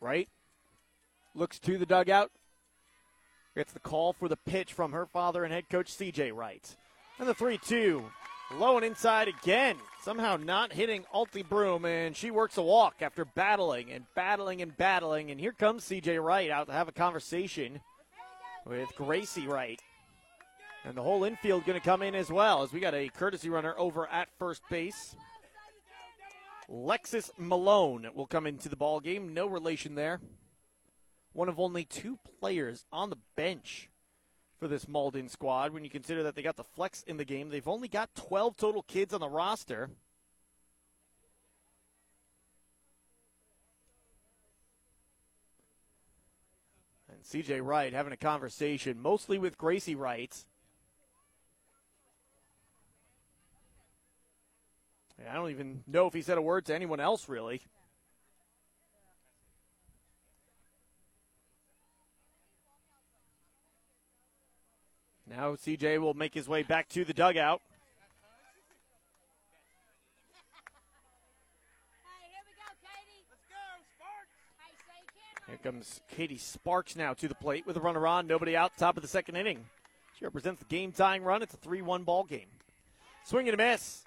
[0.00, 0.26] Wright
[1.34, 2.30] looks to the dugout.
[3.54, 6.76] Gets the call for the pitch from her father and head coach CJ Wright.
[7.18, 8.06] And the 3 2.
[8.54, 9.76] Low and inside again.
[10.02, 14.74] Somehow not hitting Alti Broom, and she works a walk after battling and battling and
[14.74, 15.30] battling.
[15.30, 17.80] And here comes CJ Wright out to have a conversation
[18.66, 19.80] with Gracie Wright.
[20.84, 23.48] And the whole infield going to come in as well as we got a courtesy
[23.48, 25.16] runner over at first base.
[26.70, 29.32] Lexus Malone will come into the ball game.
[29.32, 30.20] No relation there.
[31.32, 33.90] One of only two players on the bench
[34.58, 35.72] for this Malden squad.
[35.72, 38.56] When you consider that they got the flex in the game, they've only got 12
[38.56, 39.90] total kids on the roster.
[47.26, 50.34] CJ Wright having a conversation, mostly with Gracie Wright.
[55.28, 57.62] I don't even know if he said a word to anyone else, really.
[65.28, 67.60] Now CJ will make his way back to the dugout.
[75.46, 78.96] Here comes Katie Sparks now to the plate with a runner on, nobody out, top
[78.96, 79.64] of the second inning.
[80.18, 81.42] She represents the game tying run.
[81.42, 82.48] It's a 3 1 ball game.
[83.24, 84.04] Swing and a miss.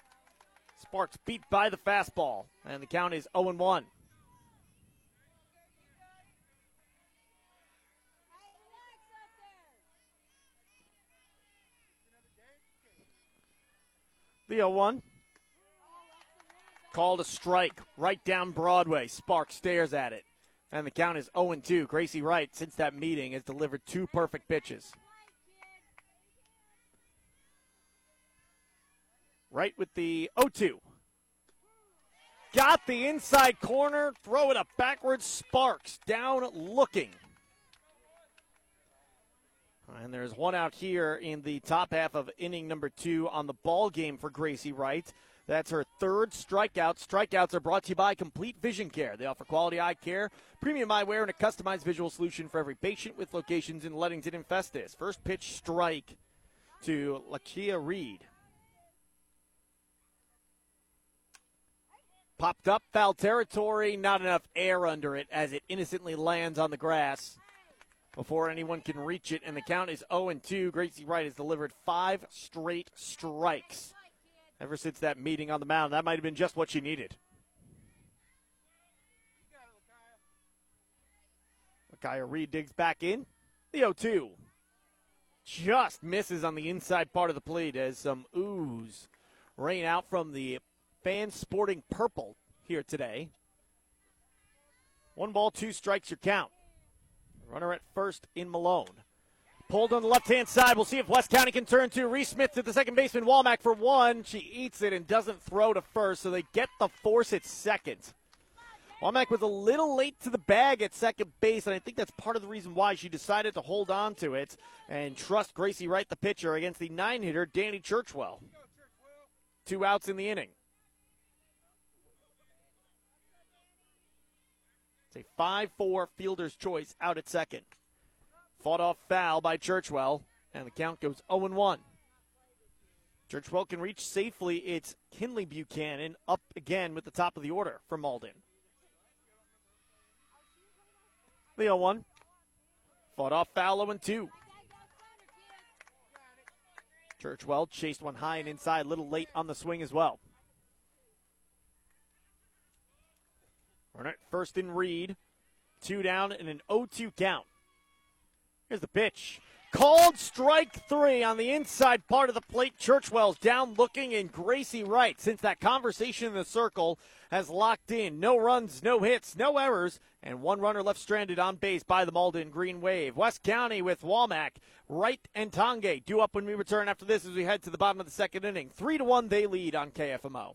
[0.82, 3.84] Sparks beat by the fastball, and the count is 0 1.
[14.48, 15.02] The 0 1.
[16.92, 19.06] Called a strike right down Broadway.
[19.06, 20.24] Sparks stares at it.
[20.72, 21.86] And the count is 0 2.
[21.86, 24.92] Gracie Wright, since that meeting, has delivered two perfect pitches.
[29.50, 30.80] Right with the 0 2.
[32.52, 34.12] Got the inside corner.
[34.24, 35.24] Throw it up backwards.
[35.24, 37.10] Sparks down looking.
[40.02, 43.54] And there's one out here in the top half of inning number two on the
[43.54, 45.12] ball game for Gracie Wright.
[45.50, 47.04] That's her third strikeout.
[47.04, 49.16] Strikeouts are brought to you by Complete Vision Care.
[49.16, 53.18] They offer quality eye care, premium eyewear, and a customized visual solution for every patient
[53.18, 54.94] with locations in Leadington and Festus.
[54.96, 56.16] First pitch strike
[56.84, 58.20] to Lakia Reed.
[62.38, 66.76] Popped up, foul territory, not enough air under it as it innocently lands on the
[66.76, 67.38] grass
[68.14, 70.70] before anyone can reach it, and the count is 0 2.
[70.70, 73.94] Gracie Wright has delivered five straight strikes
[74.60, 77.16] Ever since that meeting on the mound, that might have been just what she needed.
[82.00, 83.26] Kaya Reed digs back in.
[83.72, 84.30] The 0 2
[85.44, 89.08] just misses on the inside part of the plate as some ooze
[89.56, 90.58] rain out from the
[91.02, 93.28] fans sporting purple here today.
[95.14, 96.50] One ball, two strikes, your count.
[97.50, 99.02] Runner at first in Malone.
[99.70, 100.74] Pulled on the left hand side.
[100.74, 103.24] We'll see if West County can turn to Reese Smith to the second baseman.
[103.24, 104.24] Walmack for one.
[104.24, 107.98] She eats it and doesn't throw to first, so they get the force at second.
[109.00, 112.10] Womack was a little late to the bag at second base, and I think that's
[112.18, 114.56] part of the reason why she decided to hold on to it
[114.88, 118.40] and trust Gracie Wright, the pitcher, against the nine hitter, Danny Churchwell.
[119.66, 120.48] Two outs in the inning.
[125.14, 127.62] It's a 5 4 fielder's choice out at second.
[128.62, 131.78] Fought off foul by Churchwell, and the count goes 0 1.
[133.30, 134.56] Churchwell can reach safely.
[134.58, 138.30] It's Kinley Buchanan up again with the top of the order for Malden.
[141.56, 142.04] The 0 1.
[143.16, 144.28] Fought off foul 0 2.
[147.22, 150.18] Churchwell chased one high and inside, a little late on the swing as well.
[154.30, 155.16] First in Reed.
[155.82, 157.46] Two down and an 0 2 count.
[158.70, 159.40] Here's the pitch.
[159.72, 162.78] Called strike three on the inside part of the plate.
[162.78, 166.96] Churchwell's down looking, and Gracie Wright, since that conversation in the circle,
[167.32, 168.20] has locked in.
[168.20, 172.12] No runs, no hits, no errors, and one runner left stranded on base by the
[172.12, 173.16] Malden Green Wave.
[173.16, 177.32] West County with Walmack, Wright, and Tange due up when we return after this as
[177.32, 178.70] we head to the bottom of the second inning.
[178.72, 180.54] Three to one, they lead on KFMO.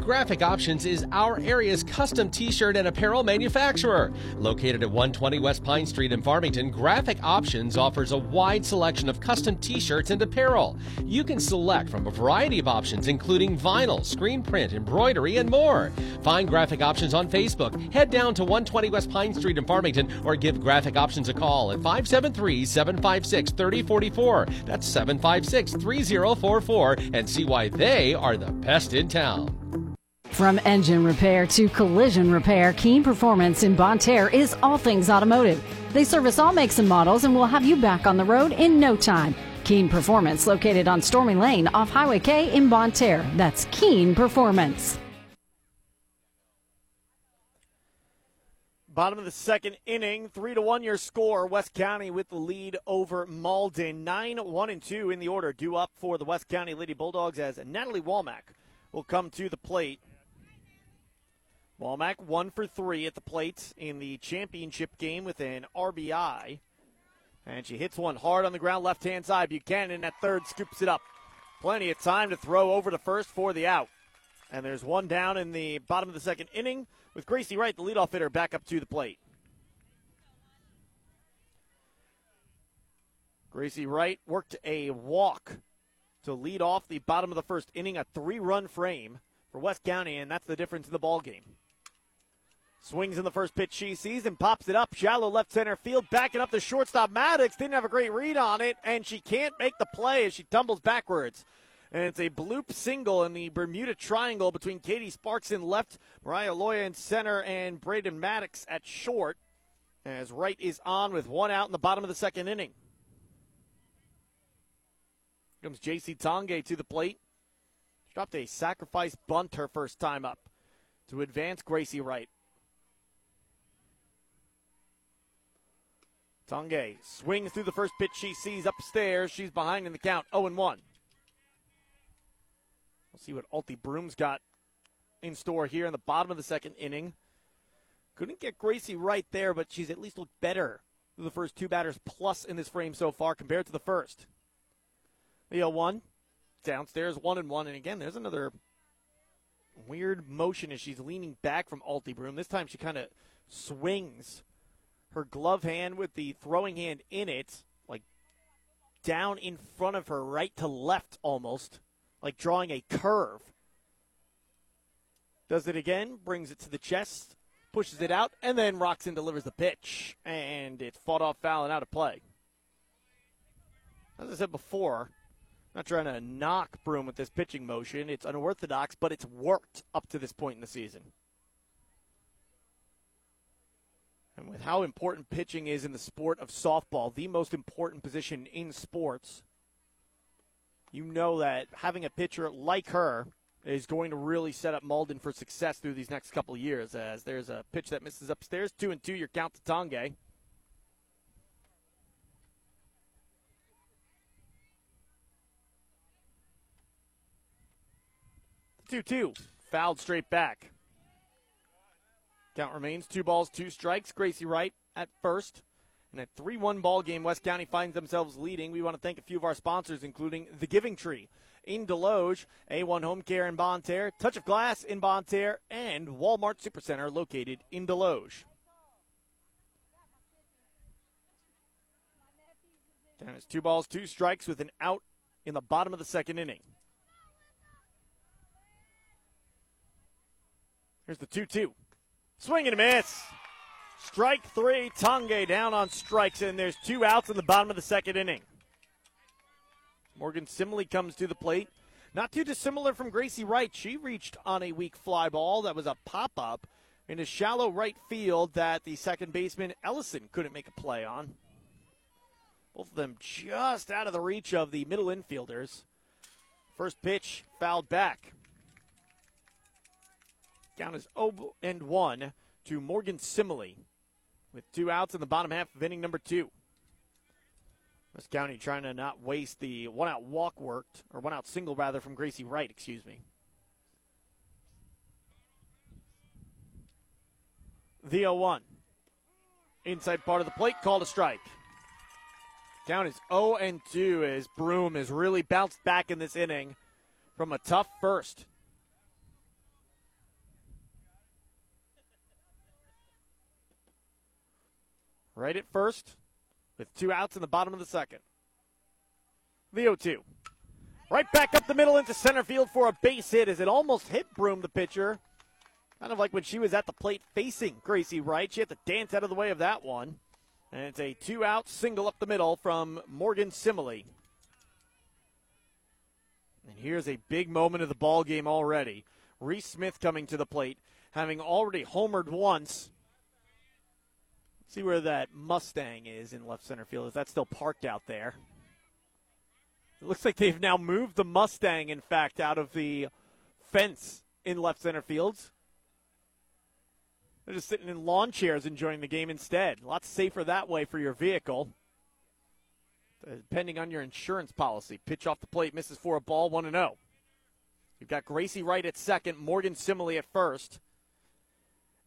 [0.00, 4.12] Graphic Options is our area's custom t shirt and apparel manufacturer.
[4.36, 9.20] Located at 120 West Pine Street in Farmington, Graphic Options offers a wide selection of
[9.20, 10.76] custom t shirts and apparel.
[11.04, 15.92] You can select from a variety of options, including vinyl, screen print, embroidery, and more.
[16.22, 17.92] Find Graphic Options on Facebook.
[17.92, 21.72] Head down to 120 West Pine Street in Farmington or give Graphic Options a call
[21.72, 24.46] at 573 756 3044.
[24.64, 29.67] That's 756 3044 and see why they are the best in town.
[30.30, 35.62] From engine repair to collision repair, Keen Performance in Bonne Terre is all things automotive.
[35.92, 38.78] They service all makes and models and will have you back on the road in
[38.78, 39.34] no time.
[39.64, 43.28] Keen Performance, located on Stormy Lane off Highway K in Bonne Terre.
[43.36, 44.98] That's Keen Performance.
[48.88, 51.46] Bottom of the second inning, three to one your score.
[51.46, 54.02] West County with the lead over Malden.
[54.04, 55.52] Nine, one, and two in the order.
[55.52, 58.54] Due up for the West County Lady Bulldogs as Natalie Walmack
[58.90, 60.00] will come to the plate.
[61.80, 66.58] Walmack one for three at the plate in the championship game with an RBI.
[67.46, 69.48] And she hits one hard on the ground, left hand side.
[69.48, 71.00] Buchanan at third scoops it up.
[71.60, 73.88] Plenty of time to throw over to first for the out.
[74.50, 77.82] And there's one down in the bottom of the second inning with Gracie Wright, the
[77.82, 79.18] leadoff hitter, back up to the plate.
[83.50, 85.58] Gracie Wright worked a walk
[86.24, 89.84] to lead off the bottom of the first inning, a three run frame for West
[89.84, 91.42] County, and that's the difference in the ball game.
[92.88, 94.94] Swings in the first pitch she sees and pops it up.
[94.94, 96.06] Shallow left center field.
[96.10, 97.10] Backing up the shortstop.
[97.10, 100.32] Maddox didn't have a great read on it, and she can't make the play as
[100.32, 101.44] she tumbles backwards.
[101.92, 106.54] And it's a bloop single in the Bermuda Triangle between Katie Sparks in left, Mariah
[106.54, 109.36] Loya in center, and Braden Maddox at short.
[110.06, 112.70] As Wright is on with one out in the bottom of the second inning.
[115.62, 116.14] Comes J.C.
[116.14, 117.18] Tange to the plate.
[118.14, 120.38] Dropped a sacrifice bunt her first time up
[121.08, 122.30] to advance Gracie Wright.
[126.48, 129.30] Tange swings through the first pitch she sees upstairs.
[129.30, 130.78] She's behind in the count, 0 1.
[133.12, 134.40] We'll see what Alti Broom's got
[135.22, 137.12] in store here in the bottom of the second inning.
[138.14, 140.80] Couldn't get Gracie right there, but she's at least looked better
[141.14, 144.26] through the first two batters plus in this frame so far compared to the first.
[145.50, 146.02] The 0 1.
[146.64, 147.66] Downstairs, 1 and 1.
[147.66, 148.52] And again, there's another
[149.86, 152.36] weird motion as she's leaning back from Alti Broom.
[152.36, 153.06] This time she kind of
[153.48, 154.42] swings
[155.12, 158.02] her glove hand with the throwing hand in it, like
[159.02, 161.80] down in front of her, right to left almost.
[162.22, 163.40] like drawing a curve.
[165.48, 167.36] Does it again, brings it to the chest,
[167.72, 170.16] pushes it out, and then Roczen delivers the pitch.
[170.24, 172.20] And it's fought off foul and out of play.
[174.18, 175.10] As I said before,
[175.74, 178.10] I'm not trying to knock Broom with this pitching motion.
[178.10, 181.12] It's unorthodox, but it's worked up to this point in the season.
[184.38, 188.46] And with how important pitching is in the sport of softball, the most important position
[188.46, 189.42] in sports,
[190.92, 193.26] you know that having a pitcher like her
[193.64, 196.94] is going to really set up Malden for success through these next couple years.
[196.94, 200.14] As there's a pitch that misses upstairs, two and two, your count to Tange.
[208.88, 209.34] 2 2.
[209.70, 210.70] Fouled straight back.
[212.58, 214.10] Count remains two balls, two strikes.
[214.10, 215.62] Gracie Wright at first.
[216.12, 218.72] In a 3 1 ball game, West County finds themselves leading.
[218.72, 221.28] We want to thank a few of our sponsors, including The Giving Tree
[221.62, 227.14] in Desloge, A1 Home Care in Terre, Touch of Glass in Terre, and Walmart Supercenter
[227.14, 228.42] located in Desloge.
[233.24, 235.04] Down is two balls, two strikes with an out
[235.46, 236.62] in the bottom of the second inning.
[241.06, 241.72] Here's the 2 2.
[242.38, 243.20] Swing and a miss.
[244.00, 244.90] Strike three.
[244.96, 248.42] Tange down on strikes, and there's two outs in the bottom of the second inning.
[250.16, 251.68] Morgan Simley comes to the plate.
[252.14, 253.70] Not too dissimilar from Gracie Wright.
[253.74, 256.66] She reached on a weak fly ball that was a pop up
[257.08, 261.34] in a shallow right field that the second baseman Ellison couldn't make a play on.
[262.74, 265.82] Both of them just out of the reach of the middle infielders.
[266.76, 268.32] First pitch fouled back.
[270.78, 272.32] Count is 0 and 1
[272.66, 273.74] to Morgan Simile
[274.54, 276.50] with two outs in the bottom half of inning number two.
[278.14, 281.74] West County trying to not waste the one out walk worked, or one out single
[281.74, 283.22] rather, from Gracie Wright, excuse me.
[288.04, 288.62] The 0 1.
[289.84, 291.40] Inside part of the plate, called a strike.
[292.86, 296.76] Count is 0 and 2 as Broom has really bounced back in this inning
[297.36, 298.46] from a tough first.
[305.38, 306.16] Right at first
[306.76, 308.18] with two outs in the bottom of the second.
[309.72, 310.22] The 0 2.
[311.10, 314.08] Right back up the middle into center field for a base hit as it almost
[314.08, 315.18] hit Broom, the pitcher.
[316.00, 318.52] Kind of like when she was at the plate facing Gracie Wright.
[318.52, 320.16] She had to dance out of the way of that one.
[320.70, 324.04] And it's a two out single up the middle from Morgan Simile.
[326.68, 329.04] And here's a big moment of the ball game already.
[329.40, 330.78] Reese Smith coming to the plate,
[331.12, 332.90] having already homered once
[334.68, 337.08] See where that Mustang is in left center field.
[337.08, 338.34] Is that still parked out there?
[340.00, 343.08] It looks like they've now moved the Mustang, in fact, out of the
[343.72, 345.36] fence in left center field.
[347.44, 349.82] They're just sitting in lawn chairs enjoying the game instead.
[349.82, 351.70] Lots safer that way for your vehicle.
[353.26, 355.00] Uh, depending on your insurance policy.
[355.04, 356.96] Pitch off the plate, misses for a ball, 1 0.
[357.98, 360.78] You've got Gracie Wright at second, Morgan Simile at first.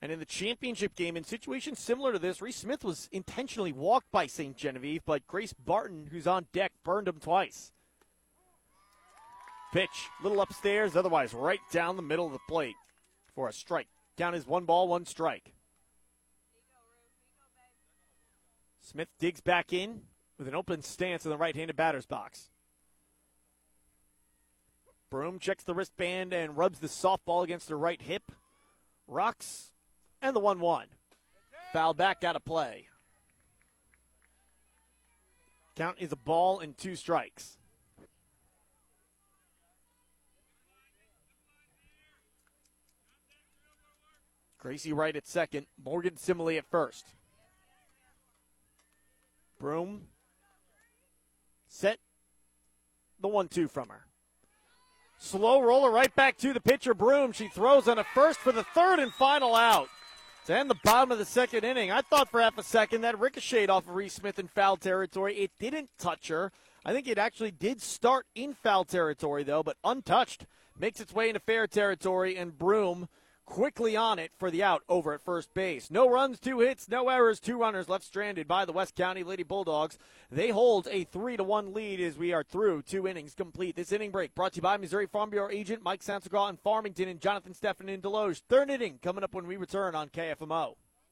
[0.02, 4.12] And in the championship game, in situations similar to this, Reese Smith was intentionally walked
[4.12, 4.58] by St.
[4.58, 7.72] Genevieve, but Grace Barton, who's on deck, burned him twice.
[9.72, 12.76] Pitch, little upstairs, otherwise right down the middle of the plate
[13.36, 13.88] for a strike.
[14.18, 15.54] Down is one ball, one strike.
[18.82, 20.02] Smith digs back in
[20.38, 22.50] with an open stance in the right handed batter's box.
[25.12, 28.32] Broom checks the wristband and rubs the softball against the right hip.
[29.08, 29.72] Rocks
[30.22, 30.88] and the 1 1.
[31.74, 32.88] Foul back out of play.
[35.76, 37.58] Count is a ball and two strikes.
[44.60, 47.06] Gracie Wright at second, Morgan Simile at first.
[49.60, 50.04] Broom
[51.68, 51.98] set
[53.20, 54.06] the 1 2 from her.
[55.18, 57.32] Slow roller right back to the pitcher, Broom.
[57.32, 59.88] She throws on a first for the third and final out.
[60.46, 63.20] To end the bottom of the second inning, I thought for half a second that
[63.20, 65.36] ricocheted off of Reese Smith in foul territory.
[65.36, 66.52] It didn't touch her.
[66.84, 70.48] I think it actually did start in foul territory, though, but untouched.
[70.80, 73.08] Makes its way into fair territory, and Broom
[73.46, 75.92] quickly on it for the out over at first base.
[75.92, 79.44] No runs, two hits, no errors, two runners left stranded by the West County Lady
[79.44, 79.98] Bulldogs.
[80.32, 83.76] They hold a 3 to 1 lead as we are through two innings complete.
[83.76, 87.10] This inning break brought to you by Missouri Farm Bureau agent Mike Sansegraw in Farmington
[87.10, 88.42] and Jonathan Steffen in Desloge.
[88.48, 90.76] Third inning coming up when we return on KFMO.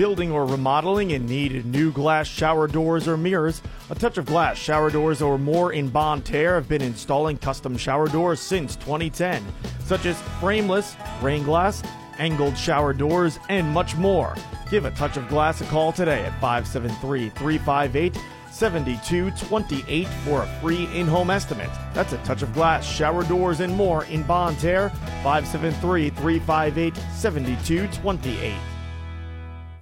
[0.00, 3.60] Building or remodeling and need new glass shower doors or mirrors?
[3.90, 7.76] A Touch of Glass shower doors or more in Bonne Terre have been installing custom
[7.76, 9.44] shower doors since 2010,
[9.84, 11.82] such as frameless, rain glass,
[12.18, 14.34] angled shower doors, and much more.
[14.70, 18.16] Give a Touch of Glass a call today at 573 358
[18.50, 21.68] 7228 for a free in home estimate.
[21.92, 24.88] That's a touch of glass, shower doors, and more in Bonne Terre,
[25.22, 28.79] 573 358 7228.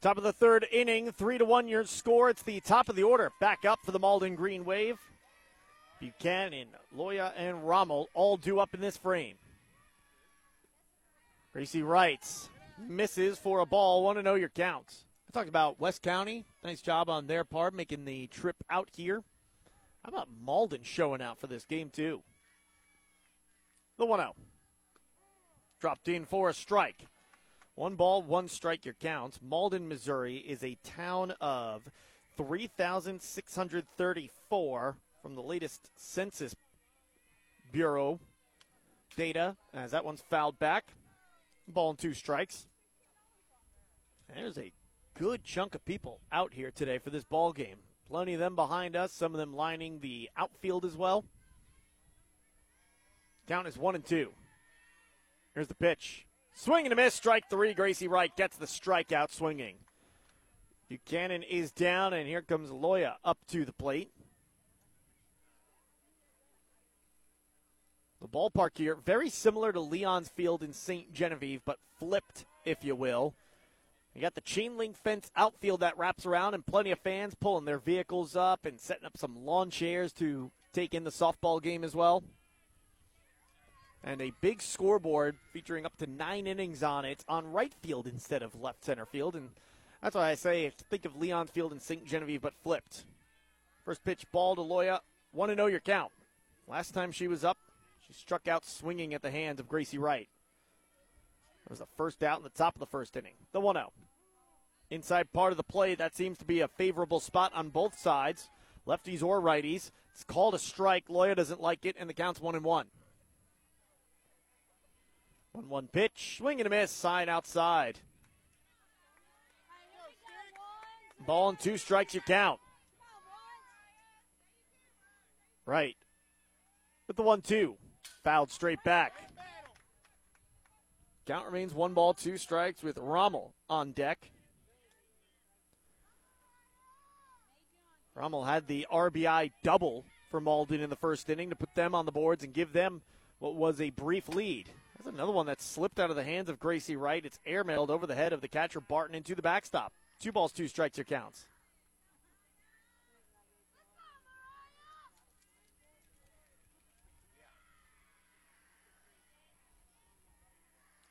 [0.00, 2.30] Top of the third inning, three to one your score.
[2.30, 3.30] It's the top of the order.
[3.38, 4.98] Back up for the Malden Green Wave.
[6.00, 9.36] Buchanan, Loya, and Rommel all due up in this frame.
[11.52, 12.48] Gracie Wrights
[12.88, 14.02] misses for a ball.
[14.02, 15.04] Want to know your counts.
[15.28, 16.46] I talked about West County.
[16.64, 19.22] Nice job on their part making the trip out here.
[20.02, 22.22] How about Malden showing out for this game, too?
[23.98, 24.34] The 1 0.
[25.78, 27.04] Dropped in for a strike.
[27.80, 29.38] One ball, one strike, your counts.
[29.40, 31.88] Malden, Missouri is a town of
[32.36, 36.54] 3,634 from the latest Census
[37.72, 38.20] Bureau
[39.16, 40.92] data, as that one's fouled back.
[41.66, 42.66] Ball and two strikes.
[44.28, 44.72] There's a
[45.18, 47.78] good chunk of people out here today for this ball game.
[48.10, 51.24] Plenty of them behind us, some of them lining the outfield as well.
[53.48, 54.32] Count is one and two.
[55.54, 56.26] Here's the pitch.
[56.54, 57.74] Swing and a miss, strike three.
[57.74, 59.76] Gracie Wright gets the strikeout swinging.
[60.88, 64.10] Buchanan is down, and here comes Loya up to the plate.
[68.20, 71.12] The ballpark here, very similar to Leon's Field in St.
[71.12, 73.34] Genevieve, but flipped, if you will.
[74.14, 77.64] You got the chain link fence outfield that wraps around, and plenty of fans pulling
[77.64, 81.84] their vehicles up and setting up some lawn chairs to take in the softball game
[81.84, 82.22] as well
[84.02, 88.42] and a big scoreboard featuring up to nine innings on it on right field instead
[88.42, 89.36] of left center field.
[89.36, 89.50] And
[90.02, 92.04] that's why I say think of Leon Field and St.
[92.04, 93.04] Genevieve, but flipped.
[93.84, 95.00] First pitch ball to Loya.
[95.32, 96.12] Want to know your count.
[96.66, 97.58] Last time she was up,
[98.06, 100.28] she struck out swinging at the hands of Gracie Wright.
[101.64, 103.34] It was the first out in the top of the first inning.
[103.52, 103.92] The 1 0.
[104.90, 108.50] Inside part of the play, that seems to be a favorable spot on both sides,
[108.86, 109.92] lefties or righties.
[110.12, 111.08] It's called a strike.
[111.08, 112.86] Loya doesn't like it, and the count's 1 and 1.
[115.52, 116.36] 1 1 pitch.
[116.38, 116.90] Swing and a miss.
[116.90, 117.98] Sign outside.
[121.26, 122.60] Ball and two strikes you count.
[125.66, 125.96] Right.
[127.06, 127.76] With the 1 2.
[128.24, 129.30] Fouled straight back.
[131.26, 134.32] Count remains one ball, two strikes with Rommel on deck.
[138.16, 142.04] Rommel had the RBI double for Malden in the first inning to put them on
[142.04, 143.02] the boards and give them
[143.38, 144.70] what was a brief lead.
[145.02, 147.24] That's another one that slipped out of the hands of Gracie Wright.
[147.24, 149.94] It's airmailed over the head of the catcher Barton into the backstop.
[150.20, 151.46] Two balls, two strikes, your counts.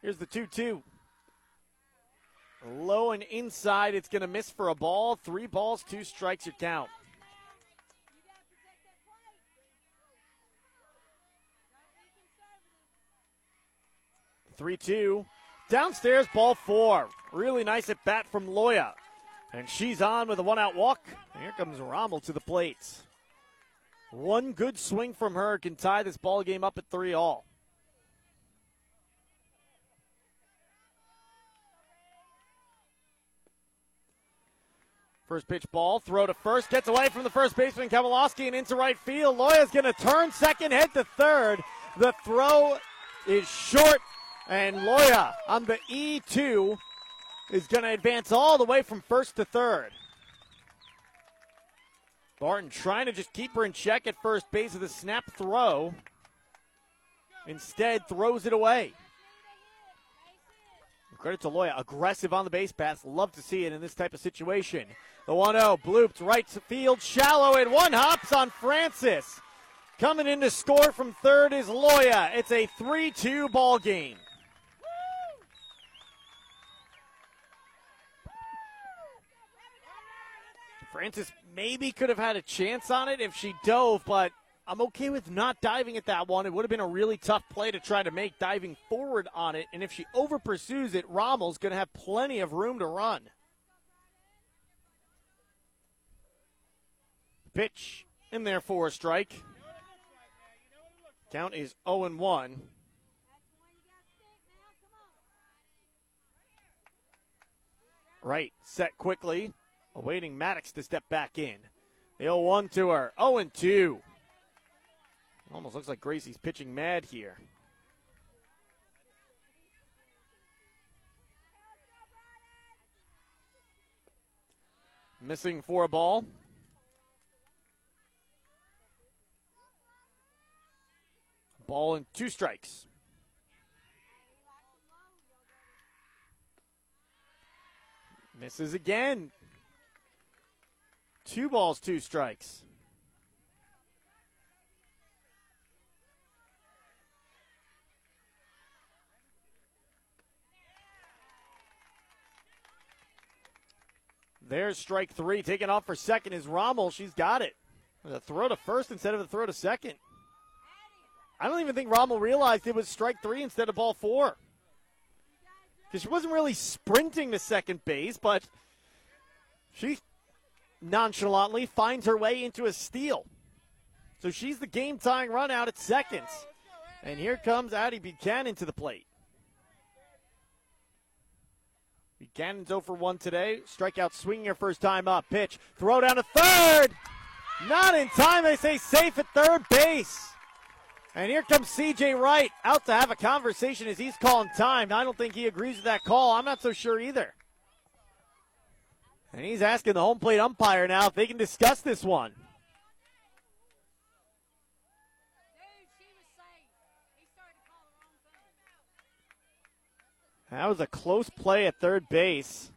[0.03, 0.83] Here's the 2 2.
[2.77, 5.15] Low and inside, it's going to miss for a ball.
[5.15, 6.91] Three balls, two strikes, your count.
[14.59, 15.25] 3 2.
[15.69, 17.07] Downstairs, ball four.
[17.31, 18.91] Really nice at bat from Loya.
[19.53, 20.99] And she's on with a one out walk.
[21.39, 22.97] Here comes Rommel to the plate.
[24.11, 27.45] One good swing from her can tie this ball game up at three all.
[35.25, 38.75] First pitch ball, throw to first, gets away from the first baseman Kavalowski and into
[38.75, 39.37] right field.
[39.37, 41.61] Loya's going to turn second, head to third.
[41.97, 42.77] The throw
[43.27, 44.01] is short
[44.49, 46.77] and Loya on the E2
[47.51, 49.91] is going to advance all the way from first to third.
[52.39, 55.93] Barton trying to just keep her in check at first base of the snap throw.
[57.47, 58.93] Instead, throws it away.
[61.17, 61.77] Credit to Loya.
[61.77, 63.03] Aggressive on the base paths.
[63.03, 64.87] Love to see it in this type of situation.
[65.27, 67.01] The 1 0 blooped right to field.
[67.01, 69.41] Shallow and one hops on Francis.
[69.99, 72.31] Coming in to score from third is Loya.
[72.33, 74.15] It's a 3 2 ball game.
[80.99, 84.33] Francis maybe could have had a chance on it if she dove, but
[84.67, 86.45] I'm okay with not diving at that one.
[86.45, 89.55] It would have been a really tough play to try to make diving forward on
[89.55, 89.67] it.
[89.71, 93.21] And if she over pursues it, Rommel's going to have plenty of room to run.
[97.53, 99.41] Pitch in there for a strike.
[101.31, 102.61] Count is 0 and 1.
[108.21, 109.53] Wright, set quickly,
[109.99, 111.57] awaiting Maddox to step back in.
[112.17, 113.99] The 0 1 to her, 0 2.
[115.53, 117.37] Almost looks like Gracie's pitching mad here.
[125.21, 126.23] Missing for a ball.
[131.67, 132.87] Ball and two strikes.
[138.39, 139.31] Misses again.
[141.29, 142.63] Two balls, two strikes.
[154.47, 155.43] There's strike three.
[155.43, 156.89] Taking off for second is Rommel.
[156.89, 157.55] She's got it.
[158.03, 159.93] A throw to first instead of a throw to second.
[161.39, 164.35] I don't even think Rommel realized it was strike three instead of ball four.
[165.85, 168.43] Because she wasn't really sprinting to second base, but
[169.71, 169.99] she
[170.81, 173.25] nonchalantly finds her way into a steal.
[174.21, 176.29] So she's the game tying run out at seconds.
[177.03, 179.05] And here comes Addie Buchanan to the plate.
[182.19, 183.61] Buchanan's 0 for 1 today.
[183.65, 185.25] Strikeout swinging her first time up.
[185.29, 185.57] Pitch.
[185.77, 186.91] Throw down to third.
[187.69, 188.43] Not in time.
[188.43, 190.27] They say safe at third base.
[191.15, 194.91] And here comes CJ Wright out to have a conversation as he's calling time.
[194.91, 196.33] I don't think he agrees with that call.
[196.33, 197.33] I'm not so sure either.
[199.33, 202.31] And he's asking the home plate umpire now if they can discuss this one.
[210.51, 212.71] That was a close play at third base.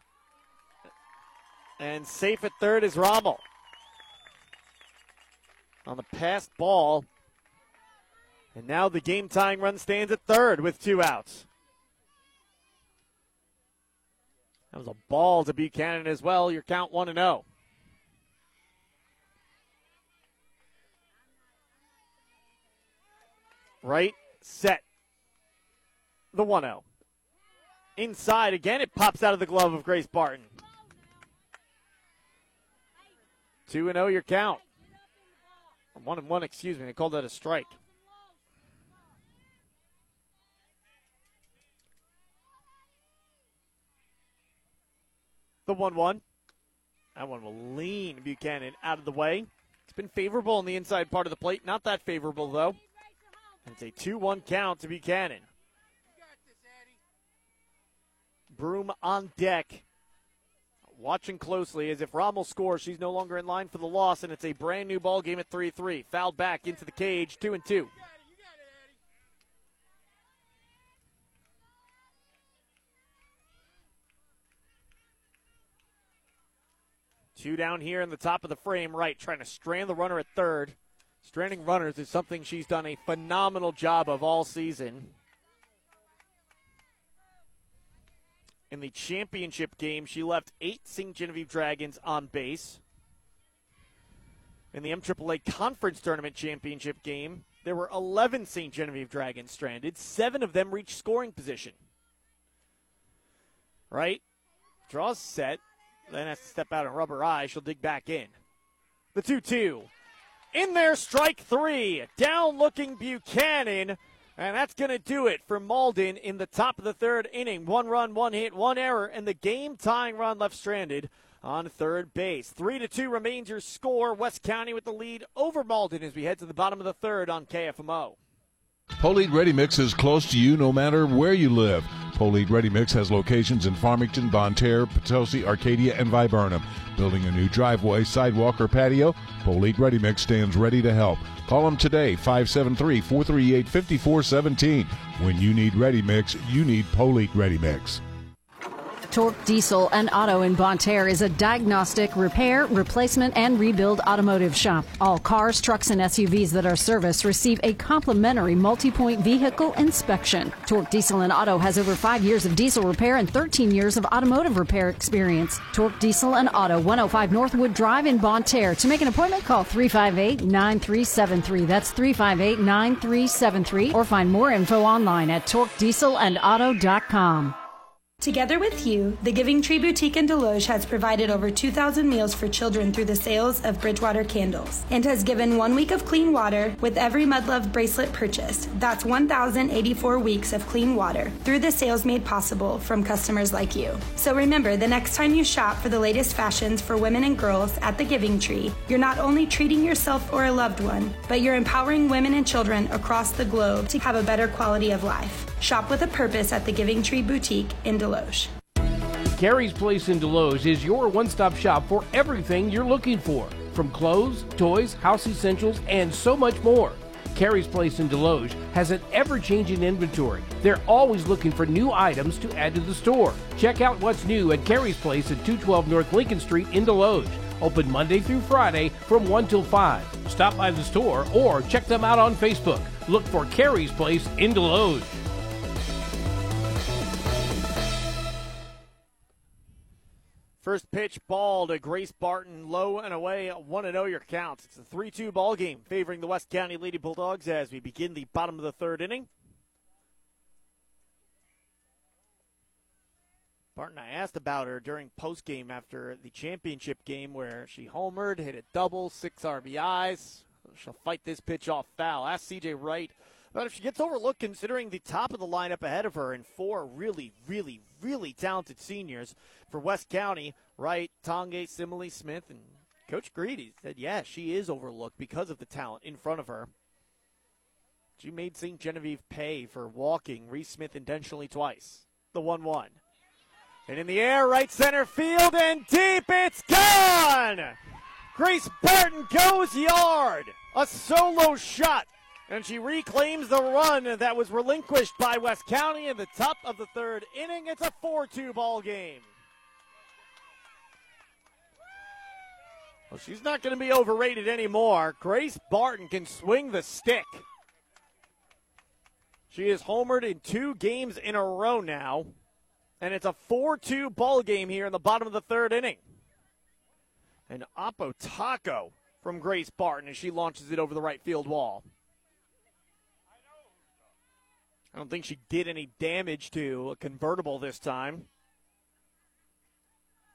[1.79, 3.39] And safe at third is Rommel.
[5.87, 7.03] On the passed ball.
[8.55, 11.47] And now the game tying run stands at third with two outs.
[14.73, 16.51] That was a ball to Buchanan as well.
[16.51, 17.45] Your count 1 and 0.
[23.83, 24.81] Wright, set.
[26.33, 26.83] The 1 0.
[27.97, 30.45] Inside again, it pops out of the glove of Grace Barton.
[33.69, 34.59] 2 0 your count.
[36.03, 36.85] 1 and 1, excuse me.
[36.87, 37.67] They called that a strike.
[45.65, 46.21] The 1 1.
[47.15, 49.45] That one will lean Buchanan out of the way.
[49.85, 51.65] It's been favorable on the inside part of the plate.
[51.65, 52.75] Not that favorable, though.
[53.67, 55.41] It's a 2 1 count to Buchanan.
[58.57, 59.83] Broom on deck.
[60.99, 64.31] Watching closely as if Rommel scores, she's no longer in line for the loss, and
[64.31, 66.05] it's a brand new ball game at 3 3.
[66.11, 67.89] Fouled back into the cage, 2 and 2.
[77.43, 80.17] Two down here in the top of the frame, Wright, trying to strand the runner
[80.17, 80.75] at third.
[81.19, 85.09] Stranding runners is something she's done a phenomenal job of all season.
[88.71, 91.13] In the championship game, she left eight St.
[91.13, 92.79] Genevieve Dragons on base.
[94.73, 98.71] In the MAAA Conference Tournament Championship game, there were 11 St.
[98.71, 99.97] Genevieve Dragons stranded.
[99.97, 101.73] Seven of them reached scoring position.
[103.89, 104.21] Right?
[104.89, 105.59] Draws set.
[106.11, 107.47] Then has to step out and rubber eye.
[107.47, 108.27] She'll dig back in.
[109.13, 109.81] The 2 2.
[110.53, 112.03] In there, strike three.
[112.17, 113.97] Down looking Buchanan
[114.37, 117.65] and that's going to do it for Malden in the top of the third inning.
[117.65, 121.09] One run, one hit, one error, and the game tying run left stranded
[121.43, 122.49] on third base.
[122.49, 124.13] Three to two remains your score.
[124.13, 126.93] West County with the lead over Malden as we head to the bottom of the
[126.93, 128.15] third on KFMO.
[128.99, 131.85] Polite Ready Mix is close to you no matter where you live.
[132.13, 136.61] Polite Ready Mix has locations in Farmington, Bonne Terre, Potosi, Arcadia, and Viburnum.
[136.95, 139.15] Building a new driveway, sidewalk, or patio?
[139.43, 141.17] Polite Ready Mix stands ready to help.
[141.47, 144.85] Call them today, 573 438 5417.
[145.25, 148.01] When you need Ready Mix, you need Polite Ready Mix.
[149.13, 154.55] Torque Diesel and Auto in Bonne Terre is a diagnostic, repair, replacement, and rebuild automotive
[154.55, 154.85] shop.
[154.99, 160.51] All cars, trucks, and SUVs that are serviced receive a complimentary multi point vehicle inspection.
[160.65, 164.05] Torque Diesel and Auto has over five years of diesel repair and 13 years of
[164.05, 165.59] automotive repair experience.
[165.73, 168.73] Torque Diesel and Auto, 105 Northwood Drive in Bonne Terre.
[168.73, 171.65] To make an appointment, call 358 9373.
[171.65, 173.93] That's 358 9373.
[173.93, 177.53] Or find more info online at torquedieselandauto.com.
[178.23, 182.47] Together with you, the Giving Tree Boutique in Desloge has provided over 2,000 meals for
[182.47, 186.73] children through the sales of Bridgewater candles and has given one week of clean water
[186.79, 188.69] with every Mud Love bracelet purchased.
[188.79, 193.93] That's 1,084 weeks of clean water through the sales made possible from customers like you.
[194.15, 197.77] So remember, the next time you shop for the latest fashions for women and girls
[197.81, 201.57] at the Giving Tree, you're not only treating yourself or a loved one, but you're
[201.57, 205.52] empowering women and children across the globe to have a better quality of life.
[205.63, 208.49] Shop with a purpose at the Giving Tree Boutique in Desloge.
[209.37, 213.89] Carrie's Place in Desloge is your one stop shop for everything you're looking for, from
[213.91, 216.91] clothes, toys, house essentials, and so much more.
[217.35, 220.43] Carrie's Place in Desloge has an ever changing inventory.
[220.61, 223.33] They're always looking for new items to add to the store.
[223.55, 227.31] Check out what's new at Carrie's Place at 212 North Lincoln Street in Desloge.
[227.61, 230.03] Open Monday through Friday from 1 till 5.
[230.27, 232.81] Stop by the store or check them out on Facebook.
[233.07, 235.03] Look for Carrie's Place in Desloge.
[240.63, 244.63] First pitch ball to Grace Barton, low and away, 1 0 your counts.
[244.63, 248.13] It's a 3 2 ball game favoring the West County Lady Bulldogs as we begin
[248.13, 249.27] the bottom of the third inning.
[253.75, 258.39] Barton, I asked about her during post game after the championship game where she homered,
[258.39, 260.43] hit a double, six RBIs.
[260.75, 262.25] She'll fight this pitch off foul.
[262.25, 263.11] Ask CJ Wright
[263.53, 266.43] but if she gets overlooked, considering the top of the lineup ahead of her and
[266.43, 269.33] four really, really, really talented seniors
[269.71, 272.59] for West County, Wright, Tonge, Simile, Smith, and
[273.09, 276.67] Coach Greedy said, yeah, she is overlooked because of the talent in front of her.
[278.17, 278.79] She made St.
[278.79, 282.05] Genevieve pay for walking Reese Smith intentionally twice.
[282.33, 282.89] The 1 1.
[283.87, 287.59] And in the air, right center field, and deep, it's gone!
[288.35, 290.45] Grace Barton goes yard.
[290.75, 292.07] A solo shot
[292.53, 296.77] and she reclaims the run that was relinquished by West County in the top of
[296.77, 297.63] the third inning.
[297.65, 299.21] It's a 4 2 ball game.
[303.09, 305.15] Well, she's not going to be overrated anymore.
[305.19, 307.25] Grace Barton can swing the stick.
[309.49, 312.27] She is homered in two games in a row now.
[313.01, 315.97] And it's a 4 2 ball game here in the bottom of the third inning.
[317.49, 318.91] And Oppo Taco
[319.23, 321.83] from Grace Barton as she launches it over the right field wall.
[324.93, 328.25] I don't think she did any damage to a convertible this time,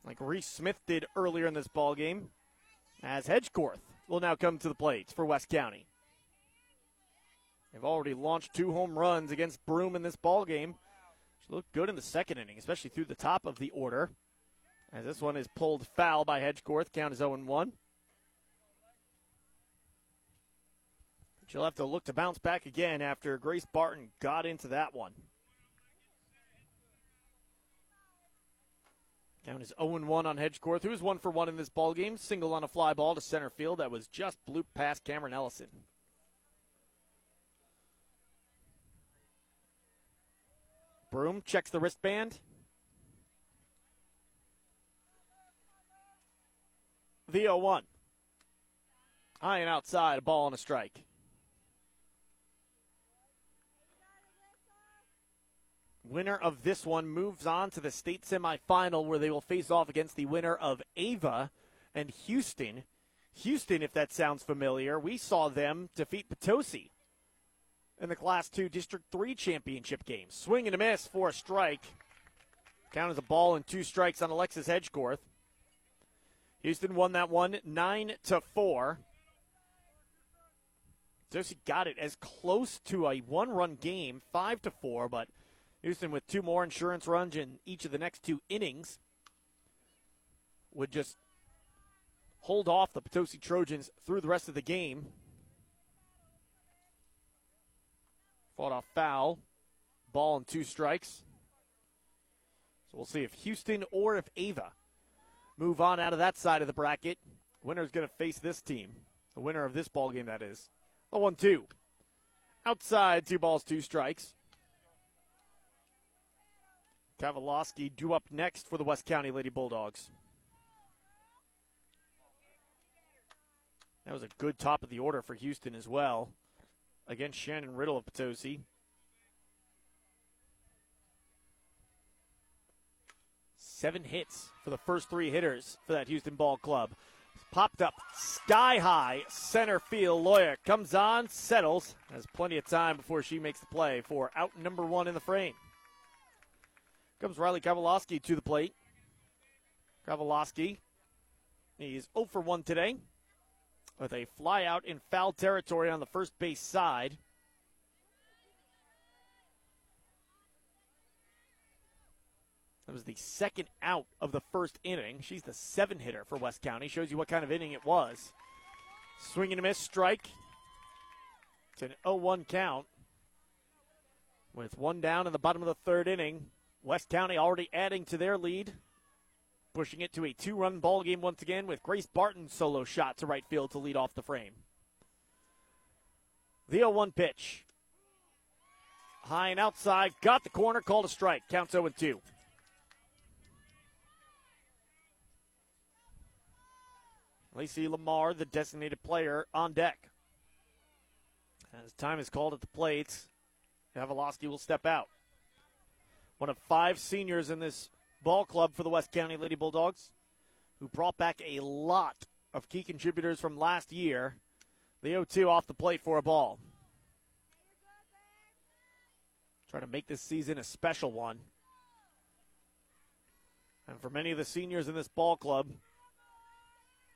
[0.05, 2.31] like Reese Smith did earlier in this ball game.
[3.03, 3.79] As Hedgecorth
[4.09, 5.87] will now come to the plate for West County.
[7.73, 10.75] They've already launched two home runs against Broom in this ball game.
[11.47, 14.11] She looked good in the second inning, especially through the top of the order.
[14.93, 17.73] As this one is pulled foul by Hedgecorth, count is 0 1.
[21.49, 25.13] She'll have to look to bounce back again after Grace Barton got into that one.
[29.47, 32.19] Down is 0 1 on Hedgecorth, who is 1 for 1 in this ball game.
[32.19, 35.69] Single on a fly ball to center field that was just blooped past Cameron Ellison.
[41.11, 42.41] Broom checks the wristband.
[47.27, 47.85] The 0 1.
[49.41, 51.05] High and outside, a ball and a strike.
[56.09, 59.89] Winner of this one moves on to the state semifinal where they will face off
[59.89, 61.51] against the winner of Ava
[61.95, 62.85] and Houston.
[63.43, 66.91] Houston, if that sounds familiar, we saw them defeat Potosi
[68.01, 70.27] in the Class 2 District 3 championship game.
[70.31, 71.85] Swing and a miss for a strike.
[72.93, 75.19] Count as a ball and two strikes on Alexis Hedgecorth.
[76.63, 78.99] Houston won that one 9 to 4.
[81.31, 85.29] Potosi got it as close to a one run game, 5 to 4, but
[85.83, 88.99] Houston with two more insurance runs in each of the next two innings
[90.75, 91.17] would just
[92.41, 95.07] hold off the Potosi Trojans through the rest of the game.
[98.57, 99.39] Fought off foul,
[100.13, 101.23] ball and two strikes.
[102.91, 104.73] So we'll see if Houston or if Ava
[105.57, 107.19] move on out of that side of the bracket.
[107.63, 108.91] Winner is going to face this team.
[109.35, 110.71] The winner of this ball game, that is.
[111.13, 111.65] The 1 2.
[112.65, 114.35] Outside, two balls, two strikes.
[117.21, 120.11] Kavalowski due up next for the West County Lady Bulldogs.
[124.07, 126.31] That was a good top of the order for Houston as well.
[127.07, 128.61] Against Shannon Riddle of Potosi.
[133.57, 136.93] Seven hits for the first three hitters for that Houston Ball Club.
[137.53, 140.25] Popped up sky high center field.
[140.25, 144.51] Loya comes on, settles, has plenty of time before she makes the play for out
[144.61, 145.55] number one in the frame.
[147.21, 148.75] Comes Riley Kavalowski to the plate.
[150.07, 150.79] Kavalowski,
[151.77, 152.97] he's 0 for 1 today
[153.99, 157.19] with a fly out in foul territory on the first base side.
[162.87, 165.19] That was the second out of the first inning.
[165.21, 166.89] She's the seven hitter for West County.
[166.89, 168.33] Shows you what kind of inning it was.
[169.21, 170.31] Swing and a miss, strike.
[171.75, 172.87] It's an 0 1 count.
[174.55, 176.47] With one down in the bottom of the third inning,
[176.83, 178.73] West County already adding to their lead,
[179.75, 183.19] pushing it to a two run ball game once again with Grace Barton's solo shot
[183.19, 184.53] to right field to lead off the frame.
[186.69, 187.65] The 0 1 pitch.
[189.25, 191.43] High and outside, got the corner, called a strike.
[191.49, 192.21] Counts 0 2.
[197.55, 200.11] Lacey Lamar, the designated player, on deck.
[201.85, 203.27] As time is called at the plate,
[203.97, 205.09] Kavalowski will step out.
[206.39, 207.91] One of five seniors in this
[208.23, 210.11] ball club for the West County Lady Bulldogs,
[210.79, 214.37] who brought back a lot of key contributors from last year.
[215.03, 216.59] The 0 2 off the plate for a ball.
[219.71, 221.41] Trying to make this season a special one.
[223.87, 225.69] And for many of the seniors in this ball club,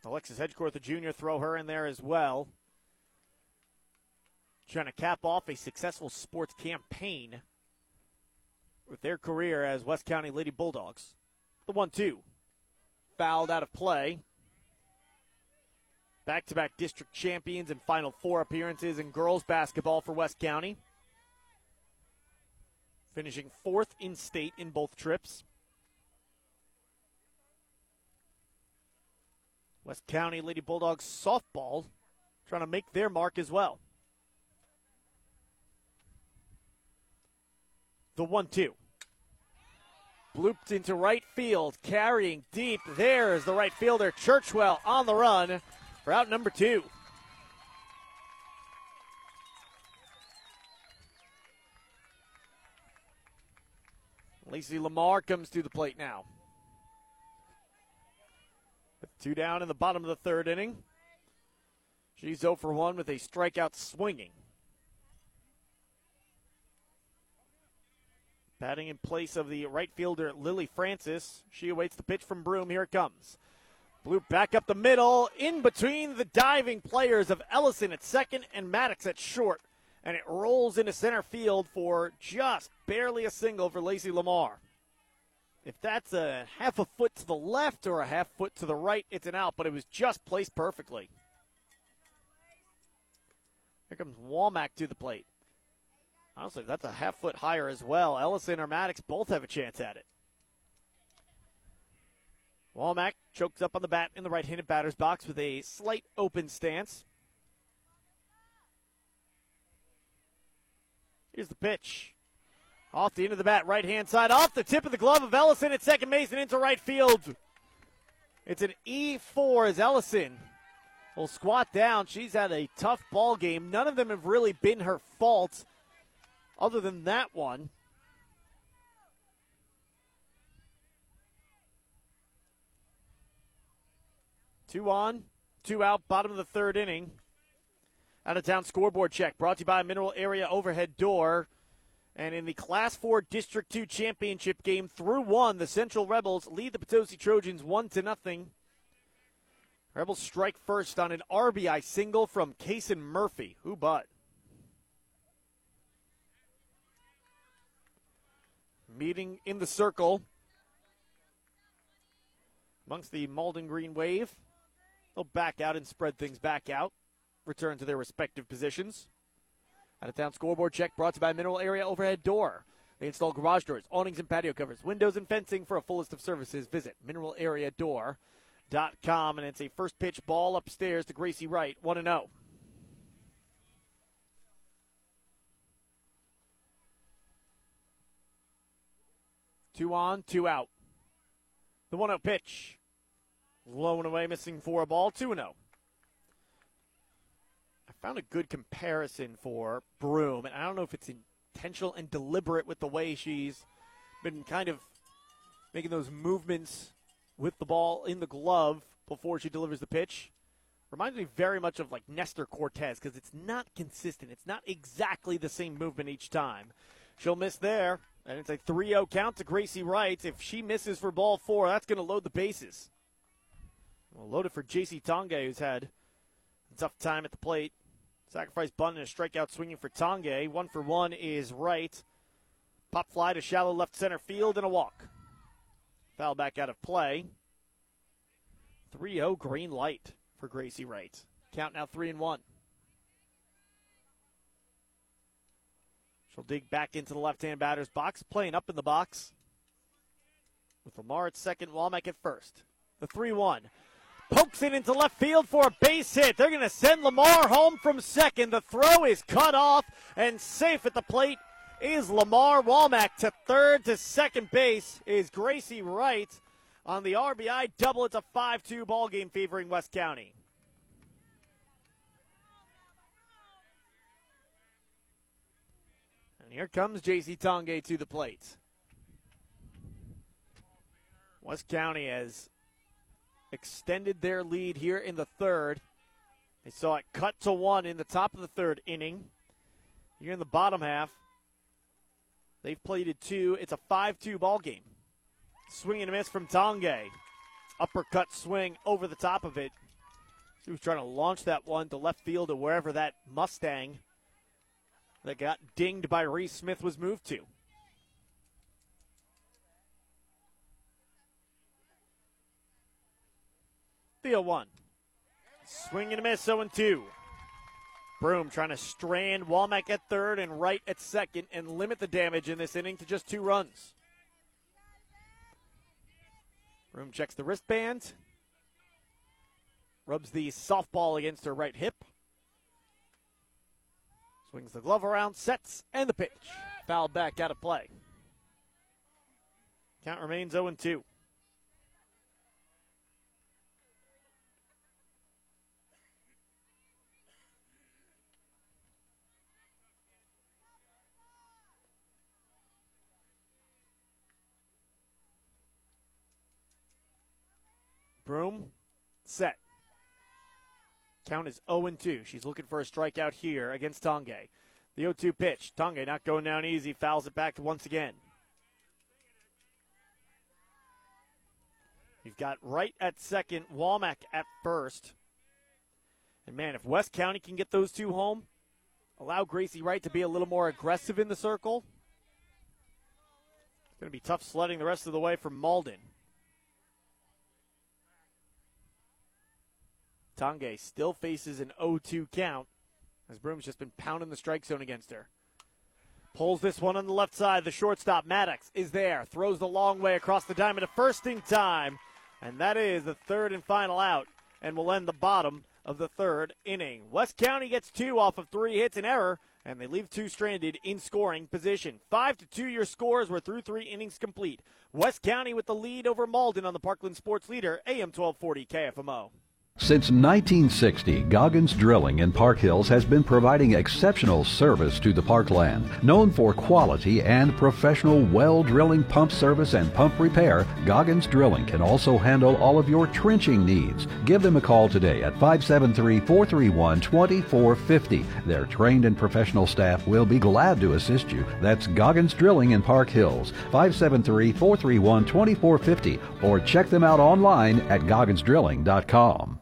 [0.05, 2.49] Alexis Hedgecorth, the junior, throw her in there as well.
[4.68, 7.43] Trying to cap off a successful sports campaign
[8.93, 11.14] with their career as West County Lady Bulldogs.
[11.66, 12.18] The 1 2.
[13.16, 14.20] Fouled out of play.
[16.26, 20.76] Back to back district champions and Final Four appearances in girls basketball for West County.
[23.14, 25.43] Finishing fourth in state in both trips.
[29.84, 31.86] West County Lady Bulldogs softball
[32.47, 33.78] trying to make their mark as well.
[38.16, 38.74] The 1 2.
[40.37, 42.80] Blooped into right field, carrying deep.
[42.97, 45.61] There is the right fielder, Churchwell, on the run
[46.05, 46.83] for out number two.
[54.51, 56.24] Lacey Lamar comes to the plate now.
[59.20, 60.78] Two down in the bottom of the third inning.
[62.16, 64.30] She's 0 for 1 with a strikeout swinging.
[68.63, 71.43] Batting in place of the right fielder Lily Francis.
[71.51, 72.71] She awaits the pitch from Broom.
[72.71, 73.37] Here it comes.
[74.05, 78.71] Blue back up the middle, in between the diving players of Ellison at second and
[78.71, 79.63] Maddox at short.
[80.05, 84.61] And it rolls into center field for just barely a single for Lacey Lamar.
[85.65, 88.77] If that's a half a foot to the left or a half foot to the
[88.77, 91.11] right, it's an out, but it was just placed perfectly.
[93.89, 95.27] Here comes Walmack to the plate.
[96.37, 98.18] Honestly, that's a half foot higher as well.
[98.18, 100.07] Ellison or Maddox both have a chance at it.
[102.76, 106.05] Walmack chokes up on the bat in the right handed batter's box with a slight
[106.16, 107.05] open stance.
[111.35, 112.14] Here's the pitch.
[112.95, 115.22] Off the end of the bat, right hand side, off the tip of the glove
[115.22, 117.35] of Ellison at second base and into right field.
[118.45, 120.37] It's an E4 as Ellison
[121.16, 122.07] will squat down.
[122.07, 123.70] She's had a tough ball game.
[123.70, 125.64] None of them have really been her fault,
[126.59, 127.71] other than that one.
[134.69, 135.25] Two on,
[135.63, 137.11] two out, bottom of the third inning.
[138.25, 141.49] Out of town scoreboard check brought to you by Mineral Area Overhead Door.
[142.15, 146.73] And in the Class 4 District 2 championship game through one, the Central Rebels lead
[146.73, 148.51] the Potosi Trojans 1 to nothing.
[149.95, 153.57] Rebels strike first on an RBI single from Kason Murphy.
[153.63, 154.07] Who but?
[158.99, 160.20] Meeting in the circle
[162.86, 164.34] amongst the Malden Green Wave.
[165.14, 166.93] They'll back out and spread things back out,
[167.47, 169.07] return to their respective positions.
[170.03, 172.64] Out of town scoreboard check brought to you by Mineral Area Overhead Door.
[172.99, 175.64] They install garage doors, awnings, and patio covers, windows, and fencing.
[175.64, 179.38] For a full list of services, visit mineralareadoor.com.
[179.38, 182.30] And it's a first pitch ball upstairs to Gracie Wright, 1 0.
[189.77, 190.68] Two on, two out.
[191.91, 192.79] The 1 0 pitch.
[193.66, 195.55] Low and away, missing for a ball, 2 0.
[197.89, 201.11] I found a good comparison for Broom, and I don't know if it's
[201.55, 203.64] intentional and deliberate with the way she's
[204.25, 204.81] been kind of
[205.73, 206.93] making those movements
[207.39, 210.31] with the ball in the glove before she delivers the pitch.
[210.91, 214.31] Reminds me very much of like Nestor Cortes because it's not consistent.
[214.31, 216.73] It's not exactly the same movement each time.
[217.16, 218.01] She'll miss there.
[218.25, 220.25] And it's a 3 0 count to Gracie Wright.
[220.25, 222.91] If she misses for ball four, that's going to load the bases.
[224.14, 225.89] Well, loaded for JC Tonge, who's had
[226.75, 227.73] a tough time at the plate.
[228.29, 230.49] Sacrifice bunt and a strikeout swinging for Tonge.
[230.49, 232.03] One for one is right.
[232.91, 235.09] Pop fly to shallow left center field and a walk.
[236.16, 237.25] Foul back out of play.
[238.97, 241.25] 3 0 green light for Gracie Wright.
[241.55, 242.41] Count now 3 and 1.
[246.35, 249.33] She'll dig back into the left hand batter's box, playing up in the box.
[250.85, 252.62] With Lamar at second, Womack at first.
[253.01, 253.62] The 3 1.
[254.30, 256.37] Pokes it into left field for a base hit.
[256.37, 258.51] They're going to send Lamar home from second.
[258.51, 259.85] The throw is cut off,
[260.16, 261.39] and safe at the plate
[261.83, 266.30] is Lamar Womack To third to second base is Gracie Wright
[266.87, 268.07] on the RBI double.
[268.07, 270.33] It's a 5 2 ball game favoring West County.
[276.53, 278.57] Here comes JC Tonge to the plate.
[281.41, 282.51] West County has
[283.53, 285.81] extended their lead here in the third.
[286.65, 289.25] They saw it cut to one in the top of the third inning.
[290.21, 291.11] Here in the bottom half,
[292.63, 293.57] they've played two.
[293.59, 294.85] It's a 5 2 ball game.
[295.71, 297.09] Swing and a miss from Tonge.
[297.81, 299.73] Uppercut swing over the top of it.
[300.67, 303.99] He was trying to launch that one to left field or wherever that Mustang
[305.25, 307.41] that got dinged by Reese Smith was moved to.
[314.23, 314.66] The 1.
[315.64, 317.03] Swing and a miss, 0 2.
[318.20, 322.49] Broom trying to strand Womack at third and Wright at second and limit the damage
[322.49, 323.95] in this inning to just two runs.
[326.95, 328.12] Broom checks the wristband,
[330.07, 332.05] rubs the softball against her right hip,
[334.53, 336.31] swings the glove around, sets, and the pitch.
[336.87, 337.89] Foul back out of play.
[340.05, 341.03] Count remains 0 2.
[358.27, 358.67] Broom,
[359.25, 359.62] set.
[361.25, 362.23] Count is 0 2.
[362.25, 364.49] She's looking for a strikeout here against Tonge.
[364.97, 365.73] The 0 2 pitch.
[365.77, 368.14] Tonge not going down easy, fouls it back once again.
[372.25, 375.12] You've got Wright at second, Womack at first.
[376.47, 378.45] And man, if West County can get those two home,
[379.18, 381.85] allow Gracie Wright to be a little more aggressive in the circle,
[383.91, 385.99] it's going to be tough sledding the rest of the way from Malden.
[390.43, 392.66] Tonge still faces an 0-2 count
[393.30, 395.28] as Broom's just been pounding the strike zone against her.
[396.34, 397.62] Pulls this one on the left side.
[397.64, 399.24] The shortstop, Maddox, is there.
[399.30, 401.97] Throws the long way across the diamond to first in time.
[402.43, 404.26] And that is the third and final out
[404.61, 407.03] and will end the bottom of the third inning.
[407.12, 410.76] West County gets two off of three hits and error, and they leave two stranded
[410.82, 412.01] in scoring position.
[412.11, 414.61] Five to two your scores were through three innings complete.
[414.93, 419.30] West County with the lead over Malden on the Parkland Sports Leader, AM 1240 KFMO.
[419.83, 425.91] Since 1960, Goggins Drilling in Park Hills has been providing exceptional service to the parkland.
[426.05, 431.83] Known for quality and professional well drilling pump service and pump repair, Goggins Drilling can
[431.83, 434.07] also handle all of your trenching needs.
[434.25, 438.25] Give them a call today at 573 431 2450.
[438.47, 441.45] Their trained and professional staff will be glad to assist you.
[441.61, 448.03] That's Goggins Drilling in Park Hills, 573 431 2450, or check them out online at
[448.03, 449.62] gogginsdrilling.com.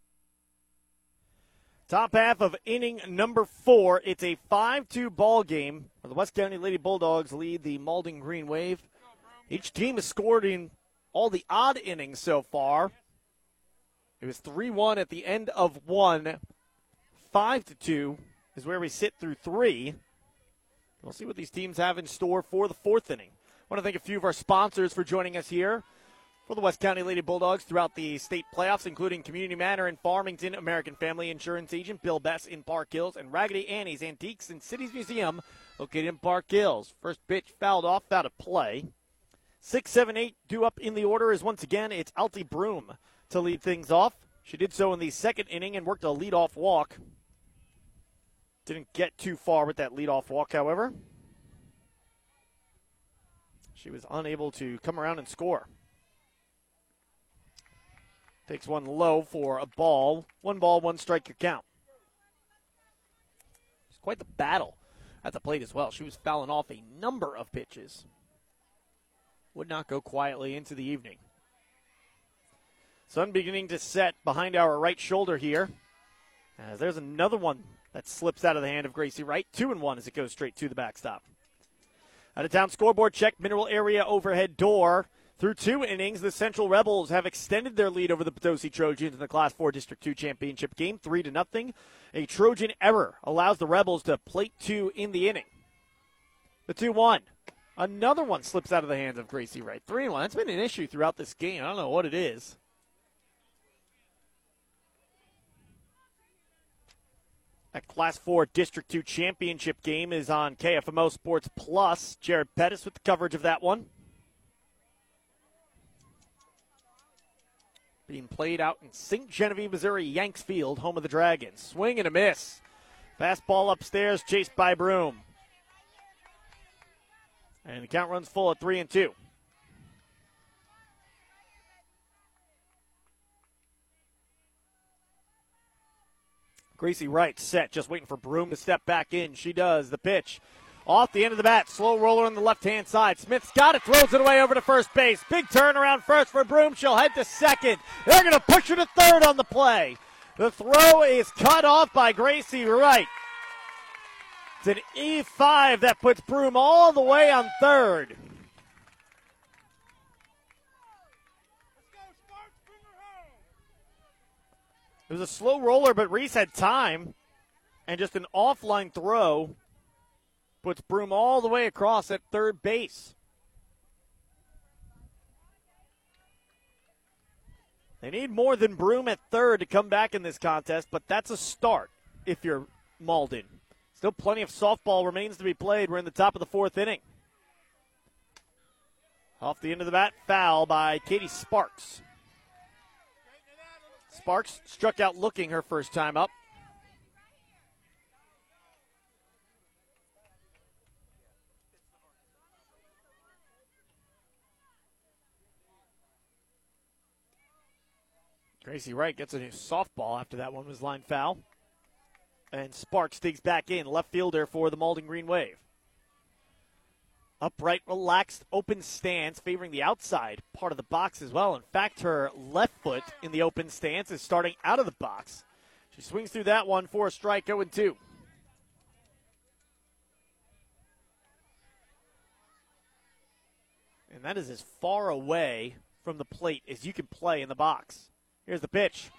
[1.91, 4.01] Top half of inning number four.
[4.05, 8.21] It's a 5 2 ball game where the West County Lady Bulldogs lead the Malden
[8.21, 8.79] Green Wave.
[9.49, 10.71] Each team has scored in
[11.11, 12.91] all the odd innings so far.
[14.21, 16.37] It was 3 1 at the end of one.
[17.33, 18.17] 5 to 2
[18.55, 19.95] is where we sit through three.
[21.03, 23.31] We'll see what these teams have in store for the fourth inning.
[23.49, 25.83] I want to thank a few of our sponsors for joining us here
[26.51, 30.53] for the West County Lady Bulldogs throughout the state playoffs, including Community Manor in Farmington,
[30.53, 34.93] American Family Insurance Agent Bill Bess in Park Hills, and Raggedy Annie's Antiques and Cities
[34.93, 35.39] Museum
[35.79, 36.93] located in Park Hills.
[37.01, 38.83] First pitch fouled off out of play.
[39.61, 42.97] Six, seven, eight due up in the order is once again it's Alti Broom
[43.29, 44.19] to lead things off.
[44.43, 46.97] She did so in the second inning and worked a leadoff walk.
[48.65, 50.91] Didn't get too far with that leadoff walk, however.
[53.73, 55.69] She was unable to come around and score.
[58.51, 60.25] Takes one low for a ball.
[60.41, 61.63] One ball, one strike, your count.
[63.87, 64.75] It's quite the battle
[65.23, 65.89] at the plate as well.
[65.89, 68.03] She was fouling off a number of pitches.
[69.53, 71.15] Would not go quietly into the evening.
[73.07, 75.69] Sun beginning to set behind our right shoulder here.
[76.59, 79.47] As there's another one that slips out of the hand of Gracie Wright.
[79.53, 81.23] Two and one as it goes straight to the backstop.
[82.35, 85.07] Out of town scoreboard check, mineral area overhead door.
[85.41, 89.19] Through two innings, the Central Rebels have extended their lead over the Potosi Trojans in
[89.19, 91.73] the Class 4 District 2 championship game, 3 to nothing.
[92.13, 95.45] A Trojan error allows the Rebels to plate two in the inning.
[96.67, 97.21] The 2 1.
[97.75, 99.81] Another one slips out of the hands of Gracie Wright.
[99.87, 100.21] 3 1.
[100.21, 101.63] That's been an issue throughout this game.
[101.63, 102.57] I don't know what it is.
[107.73, 112.15] That Class 4 District 2 championship game is on KFMO Sports Plus.
[112.21, 113.87] Jared Pettis with the coverage of that one.
[118.11, 119.29] Being played out in St.
[119.29, 121.61] Genevieve, Missouri, Yanks Field, home of the Dragons.
[121.61, 122.59] Swing and a miss.
[123.17, 125.21] Fastball upstairs, chased by Broom.
[127.65, 129.13] And the count runs full at three and two.
[136.75, 139.35] Gracie Wright set, just waiting for Broom to step back in.
[139.35, 139.89] She does.
[139.89, 140.41] The pitch
[140.91, 141.69] off the end of the bat.
[141.69, 143.17] Slow roller on the left hand side.
[143.17, 145.23] Smith's got it, throws it away over to first base.
[145.29, 146.73] Big turnaround first for Broom.
[146.73, 147.77] She'll head to second.
[148.05, 149.97] They're going to push her to third on the play.
[150.37, 153.07] The throw is cut off by Gracie Wright.
[154.59, 158.15] It's an E5 that puts Broom all the way on third.
[165.09, 167.15] It was a slow roller, but Reese had time
[167.87, 169.55] and just an offline throw
[170.61, 173.15] puts Broom all the way across at third base.
[178.01, 181.29] They need more than Broom at third to come back in this contest, but that's
[181.29, 181.91] a start
[182.25, 182.65] if you're
[182.99, 183.43] Malden.
[183.93, 185.89] Still plenty of softball remains to be played.
[185.89, 186.99] We're in the top of the fourth inning.
[189.39, 192.01] Off the end of the bat, foul by Katie Sparks.
[194.09, 196.29] Sparks struck out looking her first time up.
[208.63, 211.39] Gracie Wright gets a new softball after that one was line foul.
[212.53, 215.57] And Sparks digs back in, left fielder for the Malden Green Wave.
[217.41, 221.55] Upright, relaxed, open stance, favoring the outside part of the box as well.
[221.55, 225.43] In fact, her left foot in the open stance is starting out of the box.
[225.95, 227.97] She swings through that one for a strike, 0 2.
[234.13, 237.55] And that is as far away from the plate as you can play in the
[237.55, 238.10] box.
[238.51, 239.11] Here's the pitch.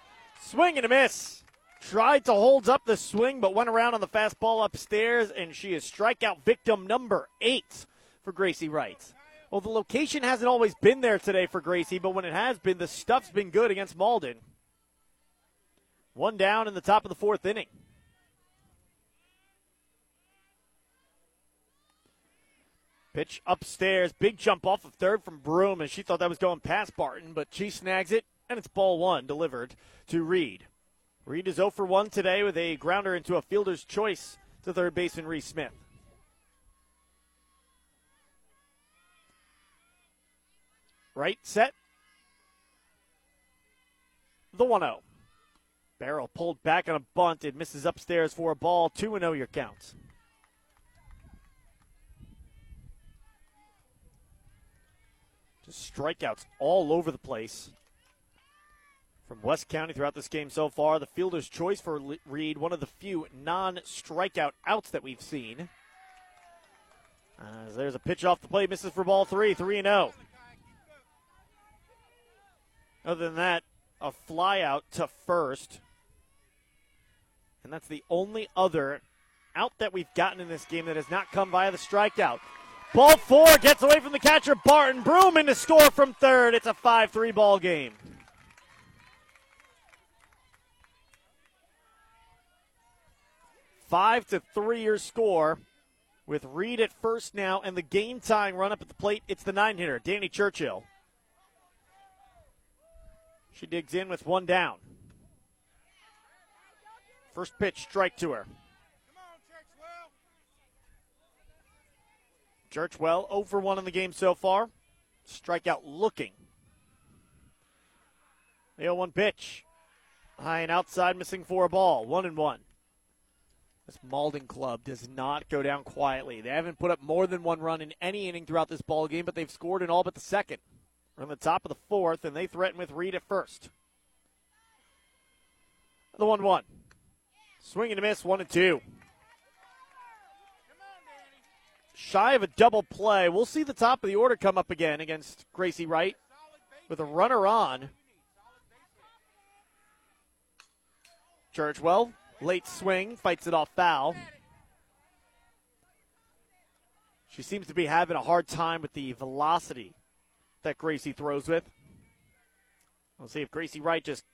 [0.43, 1.43] Swing and a miss.
[1.81, 5.73] tried to hold up the swing, but went around on the fastball upstairs, and she
[5.73, 7.87] is strikeout victim number eight
[8.23, 9.03] for Gracie Wright.
[9.51, 12.77] Well, the location hasn't always been there today for Gracie, but when it has been,
[12.77, 14.37] the stuff's been good against Malden.
[16.13, 17.69] One down in the top of the fourth inning.
[23.15, 26.61] Pitch upstairs, big jump off of third from Broom, and she thought that was going
[26.61, 29.75] past Barton, but she snags it, and it's ball one delivered
[30.09, 30.67] to Reed.
[31.25, 34.95] Reed is 0 for 1 today with a grounder into a fielder's choice to third
[34.95, 35.73] baseman Reese Smith.
[41.15, 41.73] Right, set.
[44.53, 45.01] The 1 0.
[45.99, 47.45] Barrel pulled back on a bunt.
[47.45, 48.91] It misses upstairs for a ball.
[48.91, 49.95] 2 0 your counts.
[55.65, 57.71] Just strikeouts all over the place
[59.33, 60.99] from West County throughout this game so far.
[60.99, 65.71] The fielder's choice for Reed, one of the few non strikeout outs that we've seen.
[67.67, 70.13] As there's a pitch off the plate, misses for ball three, 3 and 0.
[73.05, 73.63] Other than that,
[74.03, 75.81] a fly out to first.
[77.65, 79.01] And that's the only other
[79.57, 82.41] out that we've gotten in this game that has not come via the strikeout.
[82.93, 85.03] Ball four gets away from the catcher Barton.
[85.03, 86.55] Broom in to score from third.
[86.55, 87.95] It's a 5 3 ball game.
[93.93, 95.59] Five to three your score
[96.27, 99.23] with Reed at first now and the game tying run up at the plate.
[99.29, 100.85] It's the nine hitter, Danny Churchwell.
[103.53, 104.77] She digs in with one down.
[107.35, 108.47] First pitch, strike to her.
[112.71, 114.71] Churchwell over 1 in the game so far.
[115.29, 116.33] Strikeout looking.
[118.79, 119.67] The 0 1 pitch.
[120.39, 122.07] High and outside, missing for a ball.
[122.07, 122.61] 1 and 1.
[123.87, 126.41] This Malden club does not go down quietly.
[126.41, 129.25] They haven't put up more than one run in any inning throughout this ball game,
[129.25, 130.59] but they've scored in all but the second.
[131.17, 133.71] We're on the top of the fourth, and they threaten with Reed at first.
[136.19, 136.63] The 1 1.
[137.61, 138.81] Swing and a miss, 1 and 2.
[141.95, 143.29] Shy of a double play.
[143.29, 146.17] We'll see the top of the order come up again against Gracie Wright
[146.89, 147.91] with a runner on.
[151.55, 154.15] Churchwell, late swing, fights it off foul.
[157.29, 159.95] She seems to be having a hard time with the velocity
[160.63, 161.65] that Gracie throws with.
[163.19, 164.25] We'll see if Gracie Wright just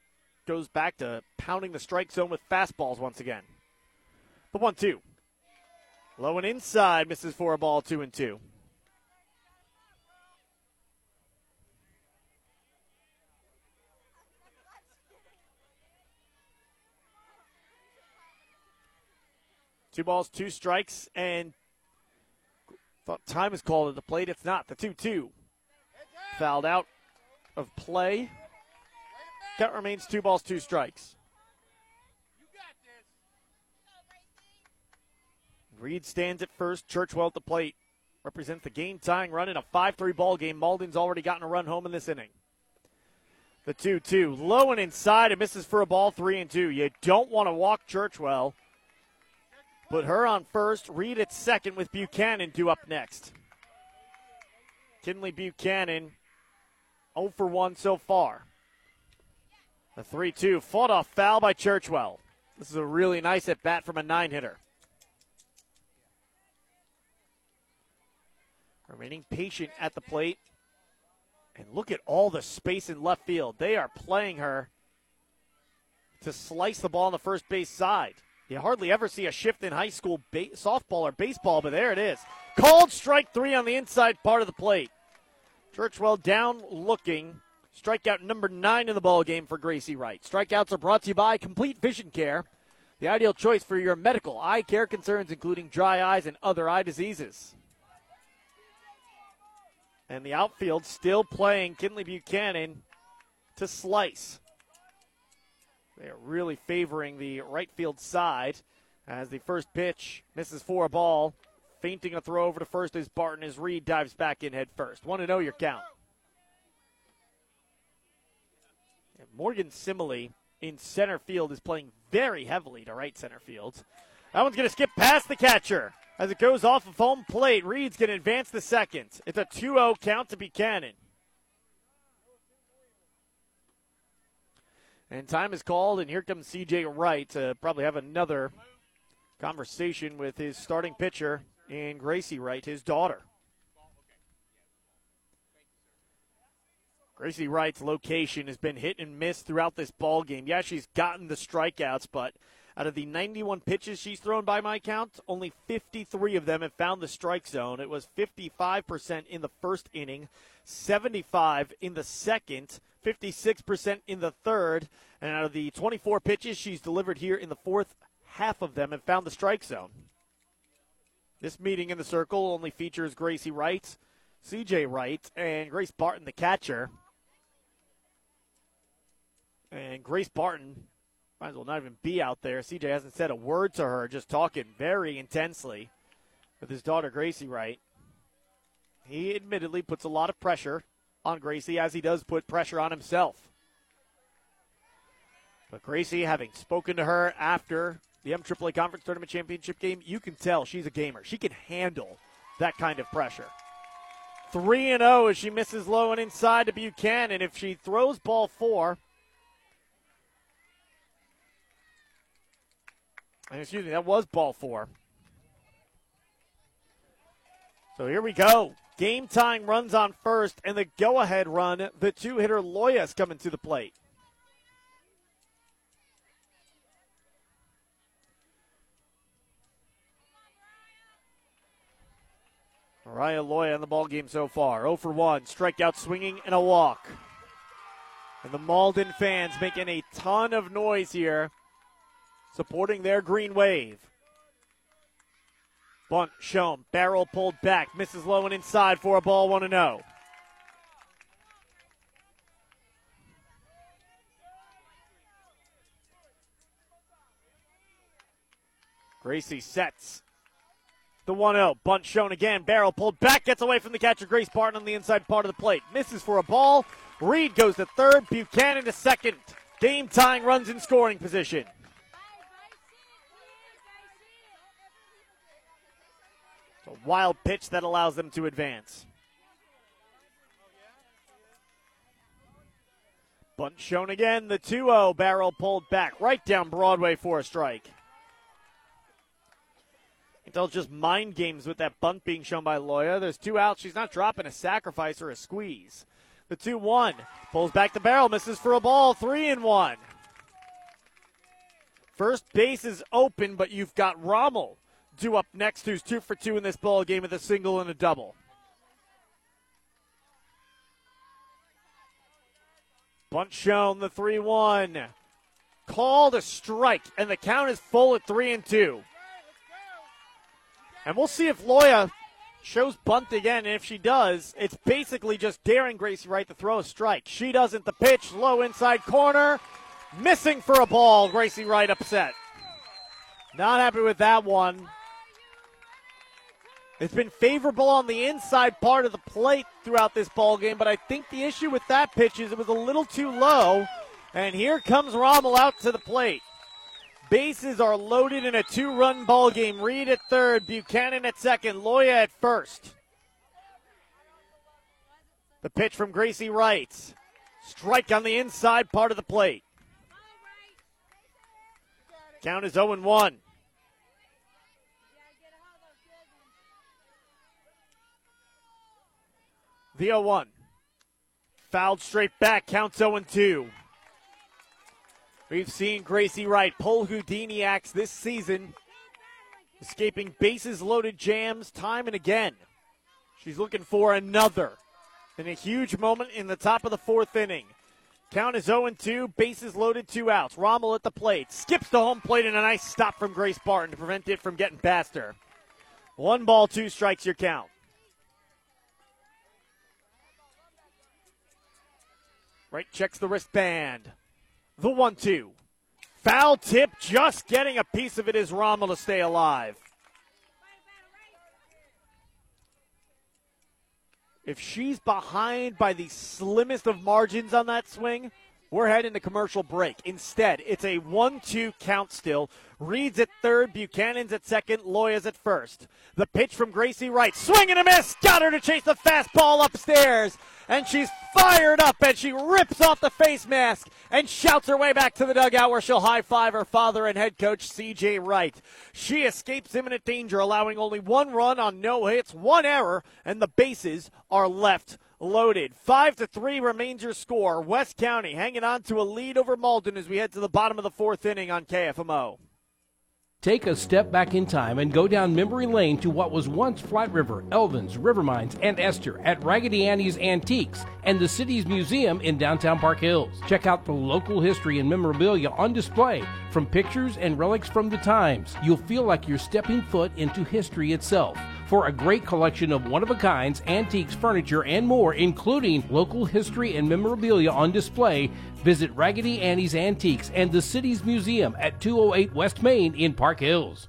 [0.47, 3.43] goes back to pounding the strike zone with fastballs once again.
[4.52, 5.01] The one two.
[6.18, 8.40] Low and inside, misses for a ball, two and two.
[19.99, 21.55] Two balls, two strikes, and
[23.27, 24.29] time is called at the plate.
[24.29, 24.69] It's not.
[24.69, 25.29] The 2 2.
[26.39, 26.87] Fouled out
[27.57, 28.31] of play.
[29.59, 31.16] Count remains two balls, two strikes.
[35.81, 36.87] Reed stands at first.
[36.87, 37.75] Churchwell at the plate.
[38.23, 40.59] Represents the game tying run in a 5 3 ball game.
[40.59, 42.31] Malden's already gotten a run home in this inning.
[43.65, 44.37] The 2 2.
[44.37, 45.33] Low and inside.
[45.33, 46.70] It misses for a ball 3 and 2.
[46.70, 48.53] You don't want to walk Churchwell.
[49.90, 50.89] Put her on first.
[50.89, 53.32] Reed at second with Buchanan due up next.
[55.02, 56.12] Kinley Buchanan
[57.19, 58.44] 0 for 1 so far.
[59.97, 62.19] The 3 2 fought off foul by Churchwell.
[62.59, 64.59] This is a really nice at bat from a nine hitter.
[68.89, 70.39] Remaining patient at the plate.
[71.56, 73.56] And look at all the space in left field.
[73.59, 74.69] They are playing her
[76.23, 78.15] to slice the ball on the first base side.
[78.49, 81.93] You hardly ever see a shift in high school ba- softball or baseball, but there
[81.93, 82.19] it is.
[82.57, 84.91] Called strike three on the inside part of the plate.
[85.77, 87.41] Churchwell down looking.
[87.77, 90.20] Strikeout number nine in the ball game for Gracie Wright.
[90.23, 92.45] Strikeouts are brought to you by Complete Vision Care,
[92.99, 96.83] the ideal choice for your medical eye care concerns, including dry eyes and other eye
[96.83, 97.55] diseases.
[100.09, 102.83] And the outfield still playing Kinley Buchanan
[103.57, 104.41] to slice.
[105.99, 108.57] They are really favoring the right field side
[109.07, 111.35] as the first pitch misses for a ball.
[111.83, 115.05] Feinting a throw over to first as Barton as Reed dives back in head first.
[115.05, 115.83] To know oh your count.
[119.19, 120.31] And Morgan Simile
[120.61, 123.85] in center field is playing very heavily to right center field.
[124.33, 127.65] That one's going to skip past the catcher as it goes off of home plate.
[127.65, 129.20] Reed's going to advance the second.
[129.25, 130.95] It's a 2 0 count to Buchanan.
[135.10, 138.52] And time is called, and here comes CJ Wright to probably have another
[139.40, 143.22] conversation with his starting pitcher and Gracie Wright, his daughter.
[147.16, 150.47] Gracie Wright's location has been hit and miss throughout this ball game.
[150.47, 152.35] Yeah, she's gotten the strikeouts, but
[152.76, 156.74] out of the 91 pitches she's thrown by my count, only 53 of them have
[156.74, 157.80] found the strike zone.
[157.80, 160.28] It was 55% in the first inning,
[160.62, 162.78] 75 in the second,
[163.09, 164.89] 56% in the third,
[165.22, 167.94] and out of the 24 pitches she's delivered here in the fourth,
[168.32, 169.90] half of them have found the strike zone.
[171.40, 173.97] This meeting in the circle only features Gracie Wright,
[174.47, 176.90] CJ Wright, and Grace Barton, the catcher.
[179.72, 180.85] And Grace Barton
[181.40, 182.60] might as well not even be out there.
[182.60, 185.89] CJ hasn't said a word to her, just talking very intensely
[186.60, 187.78] with his daughter, Gracie Wright.
[189.06, 190.82] He admittedly puts a lot of pressure
[191.24, 193.49] on Gracie, as he does put pressure on himself.
[195.70, 200.35] But Gracie, having spoken to her after the MAAA Conference Tournament Championship game, you can
[200.35, 201.23] tell she's a gamer.
[201.24, 202.19] She can handle
[202.59, 203.47] that kind of pressure.
[204.51, 207.43] 3 and 0 as she misses low and inside to Buchanan.
[207.43, 208.97] If she throws ball four,
[213.51, 214.89] excuse me, that was ball four.
[217.99, 218.74] So here we go.
[218.99, 223.39] Game time runs on first, and the go ahead run, the two hitter Loya's coming
[223.39, 223.95] to the plate.
[233.07, 234.83] Mariah Loya in the ball game so far.
[234.83, 237.09] 0 for 1, strikeout swinging and a walk.
[238.43, 241.51] And the Malden fans making a ton of noise here
[242.55, 243.99] supporting their green wave.
[246.10, 250.01] Bunt shown, barrel pulled back, misses low and inside for a ball 1 0.
[259.22, 260.22] Gracie sets
[261.26, 261.74] the 1 0.
[261.85, 262.62] Bunt shown again.
[262.62, 263.44] Barrel pulled back.
[263.44, 265.82] Gets away from the catcher, Grace Barton, on the inside part of the plate.
[265.93, 266.86] Misses for a ball.
[267.20, 268.26] Reed goes to third.
[268.30, 269.36] Buchanan to second.
[269.80, 271.66] Game tying runs in scoring position.
[276.89, 279.05] A wild pitch that allows them to advance.
[283.56, 284.48] Bunt shown again.
[284.48, 287.90] The 2 0 barrel pulled back right down Broadway for a strike.
[290.47, 293.20] It's all just mind games with that bunt being shown by Loya.
[293.20, 293.82] There's two outs.
[293.82, 296.06] She's not dropping a sacrifice or a squeeze.
[296.48, 297.15] The 2 1
[297.52, 299.12] pulls back the barrel, misses for a ball.
[299.12, 299.97] 3 and 1.
[302.16, 304.78] First base is open, but you've got Rommel
[305.19, 307.90] due up next, who's two for two in this ball game with a single and
[307.90, 308.35] a double.
[313.31, 314.99] Bunt shown the 3 1.
[315.86, 319.03] Called a strike, and the count is full at 3 and 2.
[321.05, 322.11] And we'll see if Loya
[322.62, 323.65] shows bunt again.
[323.65, 327.23] And if she does, it's basically just daring Gracie Wright to throw a strike.
[327.27, 327.85] She doesn't.
[327.85, 329.59] The pitch, low inside corner,
[330.20, 331.28] missing for a ball.
[331.28, 332.32] Gracie Wright upset.
[333.57, 334.89] Not happy with that one.
[337.01, 340.89] It's been favorable on the inside part of the plate throughout this ball game, but
[340.89, 343.87] I think the issue with that pitch is it was a little too low.
[344.35, 346.43] And here comes Rommel out to the plate.
[347.31, 349.81] Bases are loaded in a two run ball game.
[349.81, 352.95] Reed at third, Buchanan at second, Loya at first.
[355.62, 357.15] The pitch from Gracie Wright.
[357.65, 359.62] Strike on the inside part of the plate.
[362.43, 363.37] Count is 0 1.
[369.99, 370.47] The 0 1.
[371.73, 373.69] Fouled straight back, counts 0 2.
[375.51, 378.75] We've seen Gracie Wright pull Houdini acts this season,
[379.81, 382.55] escaping bases loaded jams time and again.
[383.43, 384.75] She's looking for another
[385.37, 387.66] in a huge moment in the top of the fourth inning.
[388.31, 390.57] Count is 0 2, bases loaded, two outs.
[390.57, 393.91] Rommel at the plate, skips the home plate, and a nice stop from Grace Barton
[393.91, 395.35] to prevent it from getting past her.
[396.15, 397.69] One ball, two strikes, your count.
[402.70, 404.12] Right checks the wristband.
[404.78, 405.53] The one two.
[406.23, 409.77] Foul tip, just getting a piece of it is Rommel to stay alive.
[414.45, 418.32] If she's behind by the slimmest of margins on that swing,
[418.70, 419.97] we're heading to commercial break.
[420.05, 422.51] Instead, it's a 1 2 count still.
[422.78, 425.89] Reed's at third, Buchanan's at second, Loya's at first.
[426.15, 427.35] The pitch from Gracie Wright.
[427.35, 428.15] Swing and a miss.
[428.23, 430.39] Got her to chase the fastball upstairs.
[430.69, 434.93] and she's fired up and she rips off the face mask and shouts her way
[434.93, 438.61] back to the dugout where she'll high five her father and head coach CJ Wright.
[438.93, 443.49] She escapes imminent danger, allowing only one run on no hits, one error, and the
[443.49, 445.74] bases are left loaded.
[445.74, 447.61] Five to three remains your score.
[447.61, 450.78] West County hanging on to a lead over Malden as we head to the bottom
[450.78, 452.39] of the fourth inning on KFMO.
[453.40, 456.81] Take a step back in time and go down memory lane to what was once
[456.81, 462.20] Flat River, Elvins, River Mines, and Esther at Raggedy Annie's Antiques and the city's museum
[462.20, 463.40] in downtown Park Hills.
[463.47, 467.99] Check out the local history and memorabilia on display from pictures and relics from the
[467.99, 468.57] times.
[468.65, 471.39] You'll feel like you're stepping foot into history itself
[471.69, 476.24] for a great collection of one of a kinds, antiques, furniture, and more, including local
[476.24, 478.31] history and memorabilia on display.
[478.65, 483.89] Visit Raggedy Annie's Antiques and the city's museum at 208 West Main in Park Hills.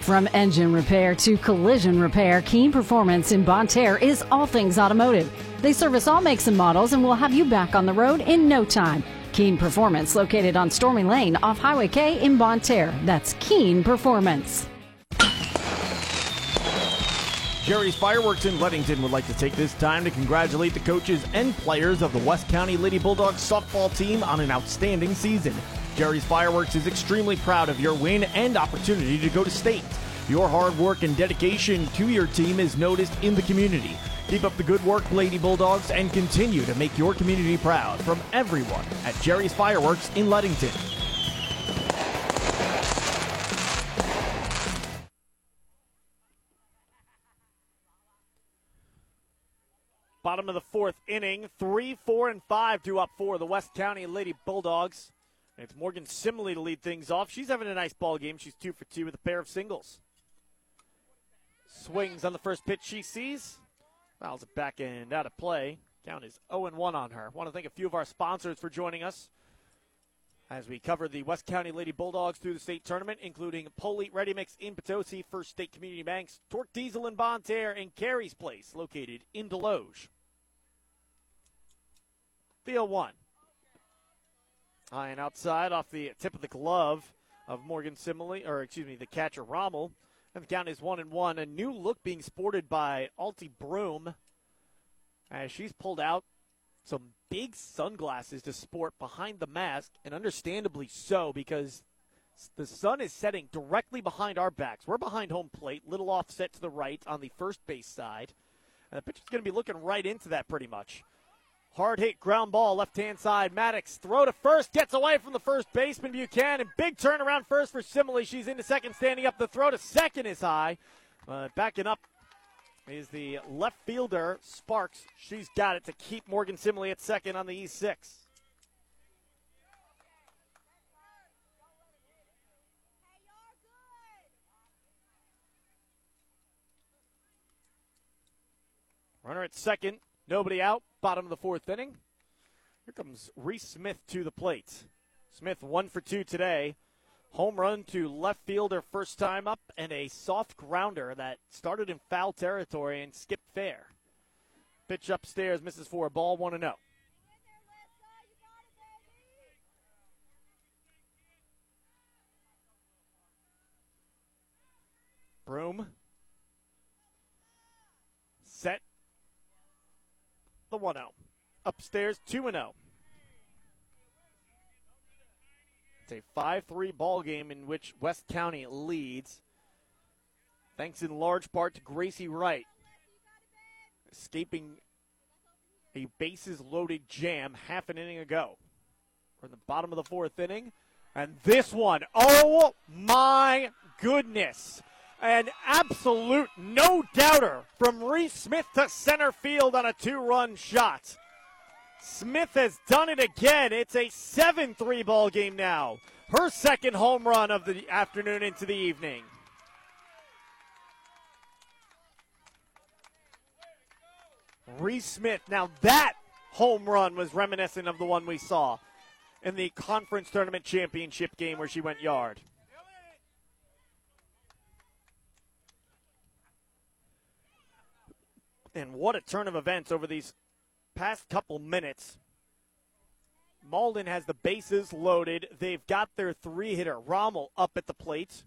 [0.00, 5.30] From engine repair to collision repair, Keen Performance in Bonne Terre is all things automotive.
[5.62, 8.48] They service all makes and models and will have you back on the road in
[8.48, 9.02] no time.
[9.32, 12.94] Keen Performance, located on Stormy Lane off Highway K in Bonne Terre.
[13.04, 14.68] That's Keen Performance.
[17.64, 21.52] Jerry's Fireworks in Leadington would like to take this time to congratulate the coaches and
[21.56, 25.54] players of the West County Lady Bulldogs softball team on an outstanding season.
[25.96, 29.82] Jerry's Fireworks is extremely proud of your win and opportunity to go to state.
[30.28, 33.96] Your hard work and dedication to your team is noticed in the community.
[34.28, 38.20] Keep up the good work, Lady Bulldogs, and continue to make your community proud from
[38.34, 40.70] everyone at Jerry's Fireworks in Leadington.
[50.22, 54.04] Bottom of the fourth inning, three, four, and five to up for the West County
[54.04, 55.12] Lady Bulldogs.
[55.56, 57.30] And it's Morgan Simley to lead things off.
[57.30, 58.36] She's having a nice ball game.
[58.38, 60.00] She's two for two with a pair of singles.
[61.68, 63.58] Swings on the first pitch she sees.
[64.20, 65.78] Fouls it back and out of play.
[66.04, 67.30] Count is 0 1 on her.
[67.32, 69.28] Want to thank a few of our sponsors for joining us
[70.48, 74.32] as we cover the West County Lady Bulldogs through the state tournament, including Polite Ready
[74.32, 78.72] Mix in Potosi, First State Community Banks, Torque Diesel in Bonne Terre, and Carey's Place,
[78.74, 80.08] located in Desloge.
[82.64, 83.12] The 0 1.
[84.92, 87.12] High and outside off the tip of the glove
[87.48, 89.90] of Morgan Simile, or excuse me, the catcher Rommel.
[90.34, 91.38] And the count is one and one.
[91.38, 94.14] A new look being sported by Alti Broom
[95.30, 96.24] as she's pulled out
[96.84, 101.82] some big sunglasses to sport behind the mask, and understandably so because
[102.56, 104.86] the sun is setting directly behind our backs.
[104.86, 108.34] We're behind home plate, little offset to the right on the first base side.
[108.92, 111.02] And the pitcher's going to be looking right into that pretty much.
[111.76, 113.52] Hard hit ground ball, left hand side.
[113.52, 116.70] Maddox throw to first, gets away from the first baseman Buchanan.
[116.78, 118.24] Big turn around first for Simile.
[118.24, 119.36] She's into second, standing up.
[119.36, 120.78] The throw to second is high.
[121.28, 121.98] Uh, backing up
[122.88, 125.04] is the left fielder Sparks.
[125.18, 127.94] She's got it to keep Morgan Simile at second on the E6.
[139.22, 140.82] Runner at second, nobody out.
[141.06, 141.94] Bottom of the fourth inning.
[142.84, 144.86] Here comes Reese Smith to the plate.
[145.30, 146.74] Smith one for two today.
[147.34, 152.00] Home run to left fielder first time up, and a soft grounder that started in
[152.10, 153.86] foul territory and skipped fair.
[154.88, 156.74] Pitch upstairs, misses for a ball, 1 0.
[165.44, 165.86] Broom.
[168.44, 168.80] Set.
[170.76, 171.12] The 1 0.
[171.64, 172.74] Upstairs, 2 0.
[176.02, 179.40] It's a 5 3 ball game in which West County leads,
[180.76, 182.66] thanks in large part to Gracie Wright
[184.12, 184.76] escaping
[185.94, 188.58] a bases loaded jam half an inning ago.
[189.40, 190.72] We're in the bottom of the fourth inning.
[191.14, 193.70] And this one, oh my
[194.02, 194.82] goodness.
[195.22, 201.16] An absolute no doubter from Reese Smith to center field on a two run shot.
[202.00, 203.72] Smith has done it again.
[203.72, 205.98] It's a 7 3 ball game now.
[206.28, 209.22] Her second home run of the afternoon into the evening.
[214.78, 215.40] Reese Smith.
[215.48, 216.14] Now that
[216.52, 218.78] home run was reminiscent of the one we saw
[219.42, 222.40] in the conference tournament championship game where she went yard.
[228.76, 230.34] And what a turn of events over these
[230.94, 232.18] past couple minutes.
[233.66, 235.48] Malden has the bases loaded.
[235.58, 238.44] They've got their three hitter, Rommel, up at the plate.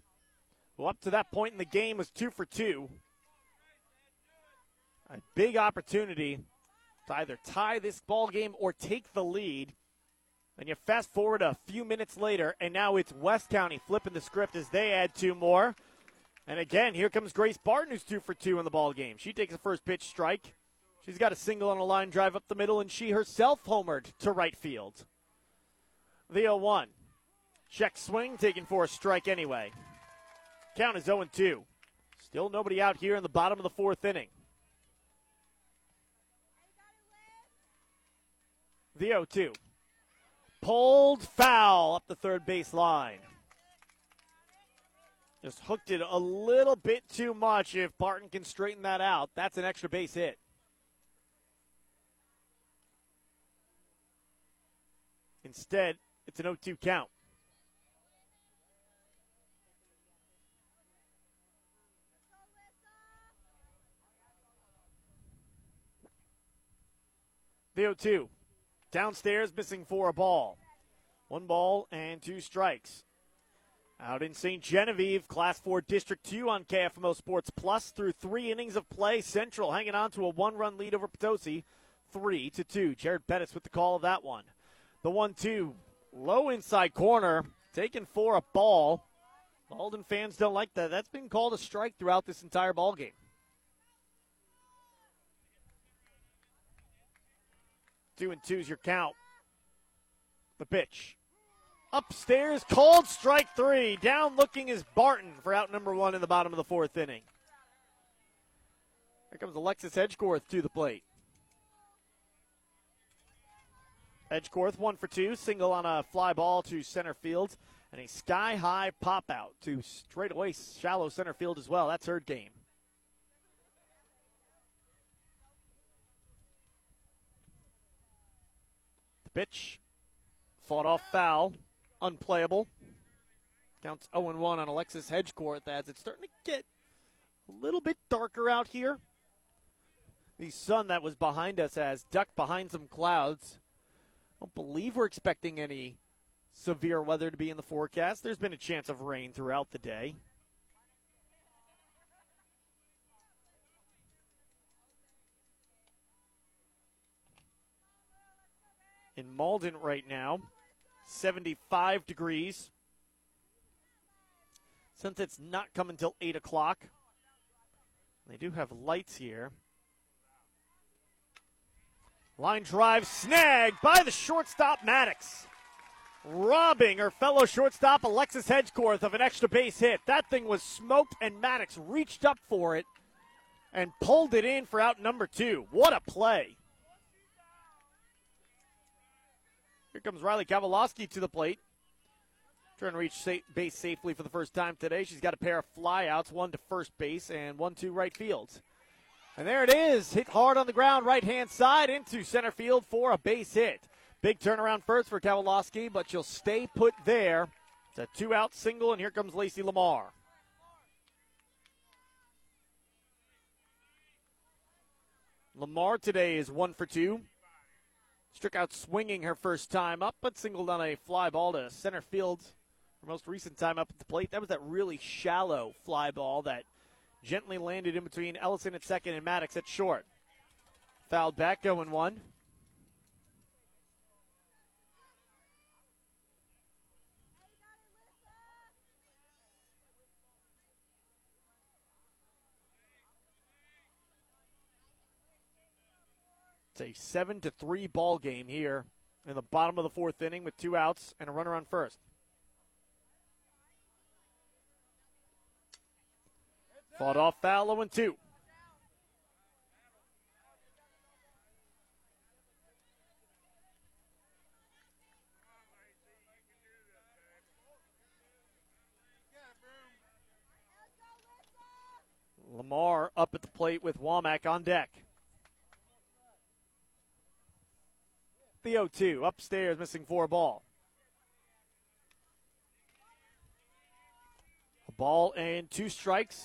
[0.76, 2.88] Well, up to that point in the game was two for two.
[5.12, 6.38] A big opportunity
[7.08, 9.72] to either tie this ball game or take the lead.
[10.56, 14.20] And you fast forward a few minutes later, and now it's West County flipping the
[14.20, 15.74] script as they add two more.
[16.46, 19.16] And again, here comes Grace Barton, who's two for two in the ball game.
[19.18, 20.54] She takes the first pitch strike.
[21.06, 24.12] She's got a single on a line drive up the middle, and she herself homered
[24.20, 25.04] to right field.
[26.28, 26.88] The 0 1.
[27.70, 29.70] Check swing, taken for a strike anyway.
[30.76, 31.62] Count is 0 2.
[32.24, 34.28] Still nobody out here in the bottom of the fourth inning.
[38.96, 39.52] The 0 2.
[40.60, 43.18] Pulled foul up the third base line.
[45.42, 47.74] Just hooked it a little bit too much.
[47.74, 50.38] If Barton can straighten that out, that's an extra base hit.
[55.42, 55.96] Instead,
[56.26, 57.08] it's an 0 2 count.
[67.74, 68.28] The 0 2.
[68.92, 70.58] Downstairs, missing for a ball.
[71.28, 73.04] One ball and two strikes.
[74.02, 74.62] Out in St.
[74.62, 79.20] Genevieve, Class 4 District 2 on KFMO Sports Plus through three innings of play.
[79.20, 81.64] Central hanging on to a one run lead over Potosi,
[82.10, 82.94] 3 to 2.
[82.94, 84.44] Jared Bettis with the call of that one.
[85.02, 85.74] The 1 2,
[86.14, 87.44] low inside corner,
[87.74, 89.04] taken for a ball.
[89.70, 90.90] Malden fans don't like that.
[90.90, 93.12] That's been called a strike throughout this entire ball game.
[98.16, 99.14] Two and two's your count.
[100.58, 101.16] The pitch.
[101.92, 103.96] Upstairs, cold strike three.
[103.96, 107.22] Down looking is Barton for out number one in the bottom of the fourth inning.
[109.30, 111.02] Here comes Alexis Edgeworth to the plate.
[114.30, 117.56] Edgeworth one for two, single on a fly ball to center field,
[117.92, 121.88] and a sky high pop out to straightaway shallow center field as well.
[121.88, 122.50] That's her game.
[129.24, 129.80] The pitch
[130.62, 131.52] fought off foul
[132.02, 132.68] unplayable.
[133.82, 136.64] Counts 0 1 on Alexis Hedgecourt as it's starting to get
[137.48, 138.98] a little bit darker out here.
[140.38, 143.58] The sun that was behind us has ducked behind some clouds.
[144.40, 145.98] I don't believe we're expecting any
[146.52, 148.22] severe weather to be in the forecast.
[148.22, 150.14] There's been a chance of rain throughout the day.
[159.16, 160.38] In Malden right now,
[161.10, 162.70] 75 degrees.
[164.94, 166.88] Since it's not coming until 8 o'clock,
[168.28, 169.50] they do have lights here.
[172.38, 175.46] Line drive snagged by the shortstop Maddox.
[176.24, 180.00] Robbing her fellow shortstop Alexis Edgeworth of an extra base hit.
[180.06, 182.86] That thing was smoked, and Maddox reached up for it
[183.72, 185.66] and pulled it in for out number two.
[185.70, 186.56] What a play!
[190.02, 191.58] Here comes Riley Kavalowski to the plate.
[192.78, 193.12] Trying to reach
[193.54, 195.04] base safely for the first time today.
[195.04, 198.62] She's got a pair of flyouts, one to first base and one to right field.
[199.36, 202.86] And there it is, hit hard on the ground, right hand side into center field
[202.88, 203.82] for a base hit.
[204.22, 207.48] Big turnaround first for Kavalowski, but she'll stay put there.
[207.90, 210.14] It's a two out single, and here comes Lacey Lamar.
[215.54, 217.20] Lamar today is one for two.
[218.32, 222.00] Struck out swinging her first time up, but singled on a fly ball to center
[222.00, 222.40] field.
[223.02, 226.42] Her most recent time up at the plate, that was that really shallow fly ball
[226.42, 226.64] that
[227.22, 230.04] gently landed in between Ellison at second and Maddox at short.
[231.10, 232.20] Fouled back, oh going one.
[246.80, 248.86] It's a seven to three ball game here
[249.26, 251.98] in the bottom of the fourth inning with two outs and a runner on first.
[256.98, 258.16] Fought off foul 0 and 2.
[272.50, 275.04] Lamar up at the plate with Womack on deck.
[278.62, 279.24] The 0 2.
[279.24, 280.62] Upstairs, missing for a ball.
[284.88, 286.42] A ball and two strikes.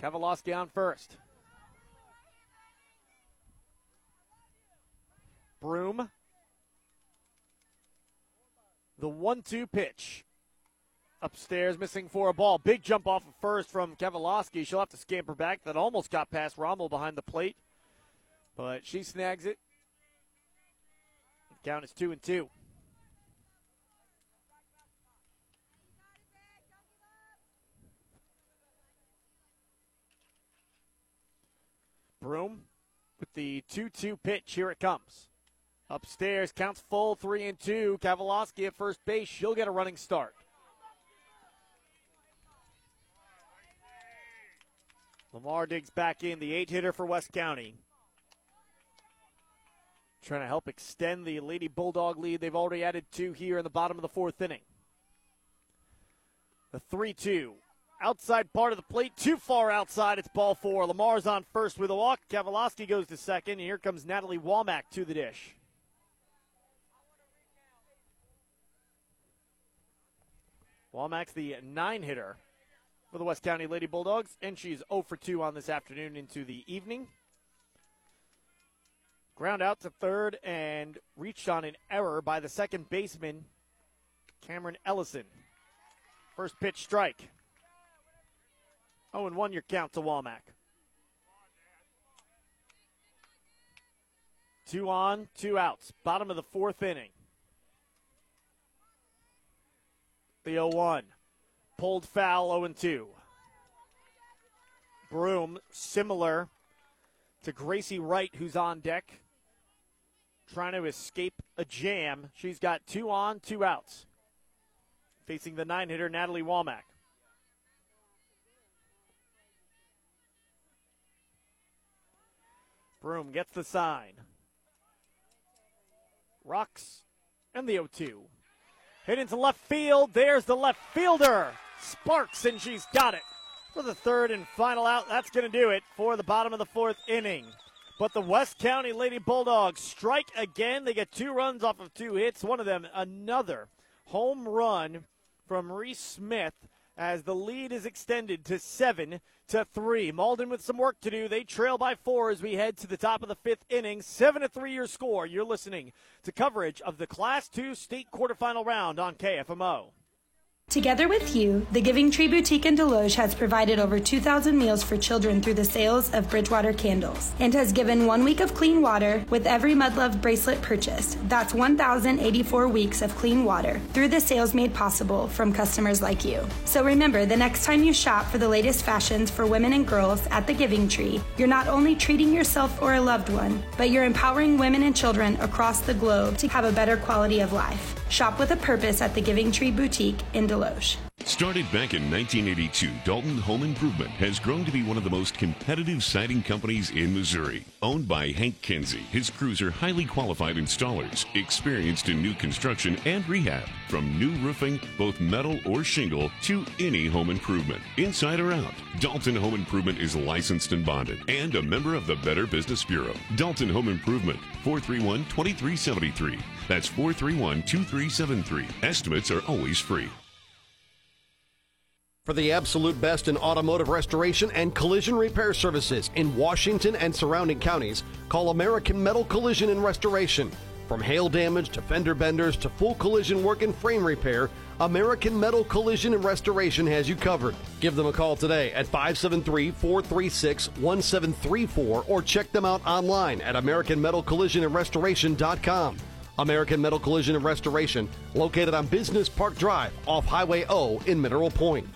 [0.00, 1.16] Kavaloski on first.
[5.60, 6.10] Broom.
[8.98, 10.24] The 1 2 pitch.
[11.20, 12.58] Upstairs, missing for a ball.
[12.58, 14.66] Big jump off of first from Kavaloski.
[14.66, 15.62] She'll have to scamper back.
[15.62, 17.56] That almost got past Rommel behind the plate.
[18.56, 19.58] But she snags it.
[21.64, 22.48] Count is 2 and 2.
[32.20, 32.62] Broom
[33.20, 34.42] with the 2 2 pitch.
[34.46, 35.28] Here it comes.
[35.90, 37.98] Upstairs, counts full, 3 and 2.
[38.00, 39.28] Kavaloski at first base.
[39.28, 40.34] She'll get a running start.
[45.32, 47.76] Lamar digs back in, the eight hitter for West County.
[50.22, 52.40] Trying to help extend the Lady Bulldog lead.
[52.40, 54.60] They've already added two here in the bottom of the fourth inning.
[56.70, 57.54] The 3 2
[58.02, 60.18] outside part of the plate, too far outside.
[60.18, 60.86] It's ball four.
[60.86, 62.20] Lamar's on first with a walk.
[62.28, 65.54] Kavaloski goes to second, and here comes Natalie Womack to the dish.
[70.94, 72.36] Womack's the nine hitter
[73.10, 76.44] for the West County Lady Bulldogs, and she's 0 for 2 on this afternoon into
[76.44, 77.06] the evening.
[79.42, 83.44] Ground out to third and reached on an error by the second baseman,
[84.40, 85.24] Cameron Ellison.
[86.36, 87.28] First pitch strike.
[89.10, 90.54] 0 and 1 your count to Womack.
[94.68, 95.92] Two on, two outs.
[96.04, 97.10] Bottom of the fourth inning.
[100.44, 101.02] The 0 1.
[101.78, 103.08] Pulled foul 0 and 2.
[105.10, 106.48] Broom, similar
[107.42, 109.18] to Gracie Wright, who's on deck,
[110.52, 112.30] trying to escape a jam.
[112.34, 114.06] She's got two on, two outs.
[115.26, 116.82] Facing the nine hitter, Natalie Womack.
[123.00, 124.12] Broom gets the sign.
[126.44, 127.02] Rocks
[127.54, 128.20] and the 0 2.
[129.06, 130.10] Hit into left field.
[130.12, 131.52] There's the left fielder.
[131.80, 133.22] Sparks, and she's got it
[133.74, 135.08] for the third and final out.
[135.08, 137.46] That's going to do it for the bottom of the fourth inning.
[137.98, 140.84] But the West County Lady Bulldogs strike again.
[140.84, 142.42] They get two runs off of two hits.
[142.42, 143.68] One of them, another
[144.06, 145.04] home run
[145.46, 146.54] from Reese Smith
[146.96, 150.12] as the lead is extended to seven to three.
[150.12, 151.28] Malden with some work to do.
[151.28, 154.02] They trail by four as we head to the top of the fifth inning.
[154.02, 155.26] Seven to three your score.
[155.26, 155.92] You're listening
[156.24, 159.90] to coverage of the Class Two state quarterfinal round on KFMO.
[160.72, 164.96] Together with you, the Giving Tree Boutique in Desloge has provided over 2,000 meals for
[164.96, 169.22] children through the sales of Bridgewater candles and has given one week of clean water
[169.28, 171.18] with every Mud Love bracelet purchased.
[171.28, 176.40] That's 1,084 weeks of clean water through the sales made possible from customers like you.
[176.64, 180.26] So remember, the next time you shop for the latest fashions for women and girls
[180.30, 184.06] at the Giving Tree, you're not only treating yourself or a loved one, but you're
[184.06, 188.01] empowering women and children across the globe to have a better quality of life.
[188.12, 190.98] Shop with a purpose at the Giving Tree Boutique in Desloge.
[191.24, 195.34] Started back in 1982, Dalton Home Improvement has grown to be one of the most
[195.34, 197.64] competitive siding companies in Missouri.
[197.80, 203.26] Owned by Hank Kinsey, his crews are highly qualified installers, experienced in new construction and
[203.28, 203.68] rehab.
[203.88, 208.74] From new roofing, both metal or shingle, to any home improvement, inside or out.
[208.98, 213.14] Dalton Home Improvement is licensed and bonded and a member of the Better Business Bureau.
[213.36, 216.38] Dalton Home Improvement, 431 2373.
[216.68, 218.66] That's 431 2373.
[218.82, 220.08] Estimates are always free.
[222.24, 227.58] For the absolute best in automotive restoration and collision repair services in Washington and surrounding
[227.58, 230.48] counties, call American Metal Collision and Restoration.
[230.86, 235.64] From hail damage to fender benders to full collision work and frame repair, American Metal
[235.64, 237.56] Collision and Restoration has you covered.
[237.80, 243.56] Give them a call today at 573 436 1734 or check them out online at
[243.56, 245.96] AmericanMetalCollisionandRestoration.com.
[246.38, 251.50] American Metal Collision and Restoration, located on Business Park Drive off Highway O in Mineral
[251.50, 251.88] Point.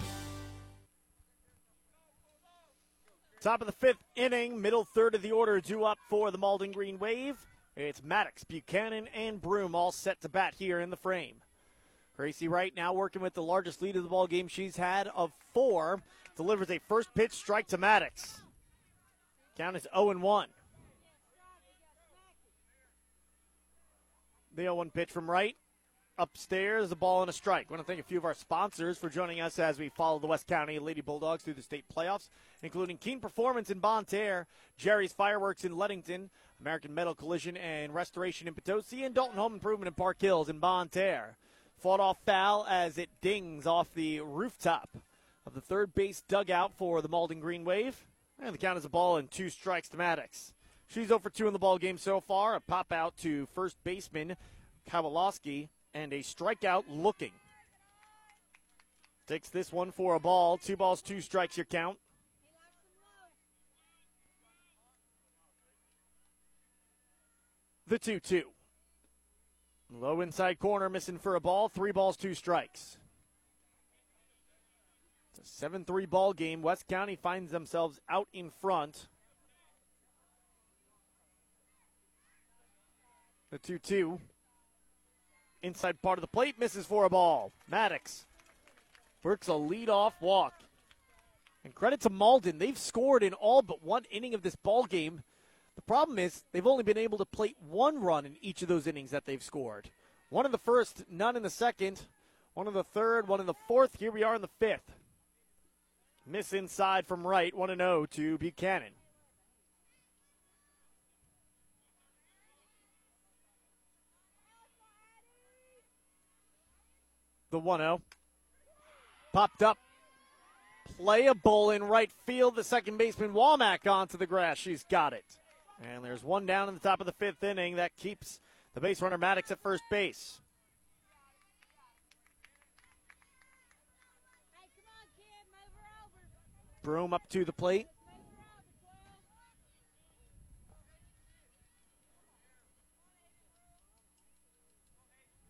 [3.47, 6.73] Top of the fifth inning, middle third of the order due up for the Malden
[6.73, 7.36] Green Wave.
[7.77, 11.36] It's Maddox, Buchanan, and Broom all set to bat here in the frame.
[12.16, 15.31] Gracie Wright now working with the largest lead of the ball game she's had of
[15.55, 16.02] four.
[16.36, 18.40] Delivers a first pitch strike to Maddox.
[19.56, 20.48] Count is 0 1.
[24.56, 25.55] The 0 1 pitch from Wright.
[26.18, 27.66] Upstairs, the ball and a strike.
[27.68, 30.18] I want to thank a few of our sponsors for joining us as we follow
[30.18, 32.30] the West County Lady Bulldogs through the state playoffs,
[32.62, 34.47] including Keen Performance in Bonne Terre,
[34.78, 39.88] Jerry's Fireworks in Leadington, American Metal Collision and Restoration in Potosi, and Dalton Home Improvement
[39.88, 41.36] in Park Hills in Bonne Terre.
[41.76, 44.88] Fought off foul as it dings off the rooftop
[45.47, 48.06] of the third base dugout for the Malden Green Wave.
[48.40, 50.55] And the count is a ball and two strikes to Maddox.
[50.88, 52.55] She's over 2 in the ball game so far.
[52.55, 54.38] A pop out to first baseman
[54.88, 57.32] Kowalowski and a strikeout looking.
[59.27, 60.59] Takes this one for a ball.
[60.59, 61.97] Two balls, two strikes, your count.
[67.89, 68.43] The 2 2.
[69.90, 71.68] Low inside corner, missing for a ball.
[71.68, 72.98] Three balls, two strikes.
[75.31, 76.62] It's a 7 3 ball game.
[76.62, 79.09] West County finds themselves out in front.
[83.51, 84.20] The 2 2.
[85.66, 87.51] Inside part of the plate, misses for a ball.
[87.68, 88.24] Maddox
[89.24, 90.52] works a lead-off walk.
[91.64, 92.59] And credit to Malden.
[92.59, 95.24] They've scored in all but one inning of this ball game.
[95.74, 98.86] The problem is they've only been able to plate one run in each of those
[98.86, 99.90] innings that they've scored.
[100.30, 102.01] One in the first, none in the second,
[102.55, 103.98] one in the third, one in the fourth.
[103.98, 104.94] Here we are in the fifth.
[106.24, 108.93] Miss inside from right, 1 0 to Buchanan.
[117.56, 118.02] The 1 0.
[119.32, 119.78] Popped up.
[120.98, 122.54] Playable in right field.
[122.54, 124.58] The second baseman Womack onto the grass.
[124.58, 125.24] She's got it.
[125.82, 127.76] And there's one down in the top of the fifth inning.
[127.76, 128.40] That keeps
[128.74, 130.38] the base runner Maddox at first base.
[136.82, 137.86] Broom up to the plate.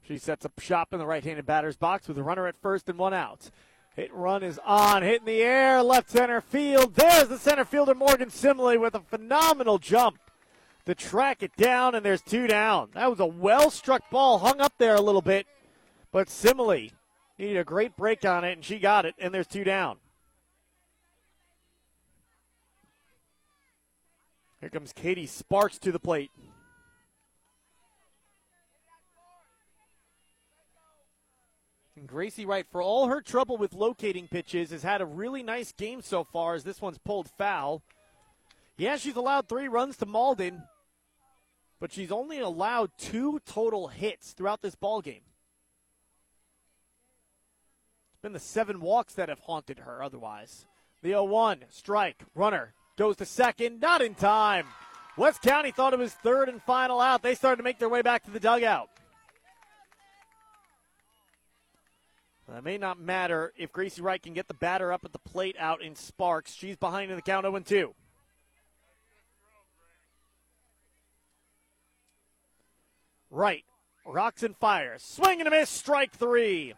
[0.06, 2.88] She sets up shop in the right handed batter's box with a runner at first
[2.88, 3.50] and one out.
[3.96, 6.94] Hit run is on, hit in the air, left center field.
[6.94, 10.18] There's the center fielder Morgan Simley with a phenomenal jump
[10.84, 12.90] to track it down, and there's two down.
[12.94, 15.46] That was a well struck ball, hung up there a little bit,
[16.12, 16.92] but Simley
[17.38, 19.96] needed a great break on it, and she got it, and there's two down.
[24.60, 26.30] Here comes Katie Sparks to the plate.
[31.96, 35.72] And Gracie Wright, for all her trouble with locating pitches, has had a really nice
[35.72, 37.82] game so far as this one's pulled foul.
[38.76, 40.62] Yeah, she's allowed three runs to Malden,
[41.80, 45.22] but she's only allowed two total hits throughout this ball game.
[48.12, 50.66] It's been the seven walks that have haunted her otherwise.
[51.02, 54.66] The 0 1 strike, runner goes to second, not in time.
[55.16, 57.22] West County thought it was third and final out.
[57.22, 58.90] They started to make their way back to the dugout.
[62.48, 65.18] Uh, that may not matter if Gracie Wright can get the batter up at the
[65.18, 66.54] plate out in Sparks.
[66.54, 67.94] She's behind in the count 0 2.
[73.30, 73.64] Right.
[74.06, 75.02] Rocks and fires.
[75.02, 75.68] Swing and a miss.
[75.68, 76.74] Strike three.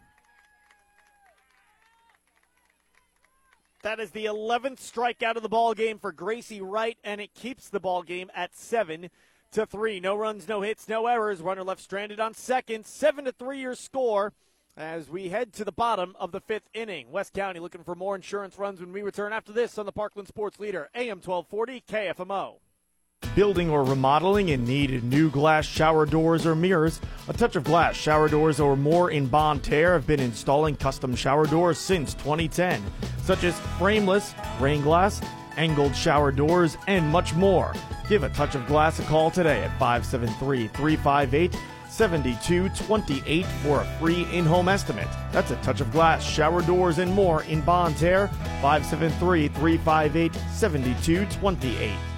[3.83, 7.69] That is the 11th strikeout of the ball game for Gracie Wright, and it keeps
[7.69, 9.09] the ball game at seven
[9.53, 10.01] to three.
[10.01, 11.41] No runs, no hits, no errors.
[11.41, 12.87] Runner left stranded on second.
[12.87, 14.33] Seven to three your score
[14.79, 17.11] as we head to the bottom of the fifth inning.
[17.11, 20.29] West County looking for more insurance runs when we return after this on the Parkland
[20.29, 22.55] Sports Leader, AM 1240 KFMO.
[23.35, 27.01] Building or remodeling and need new glass shower doors or mirrors?
[27.27, 31.17] A Touch of Glass shower doors or more in Bonne Terre have been installing custom
[31.17, 32.81] shower doors since 2010,
[33.25, 35.21] such as frameless, rain glass,
[35.57, 37.75] angled shower doors, and much more.
[38.09, 41.57] Give a Touch of Glass a call today at 573 358
[41.99, 45.09] 7228 for a free in home estimate.
[45.33, 48.29] That's a touch of glass, shower doors, and more in Bonne Terre,
[48.63, 52.18] 573 358 7228.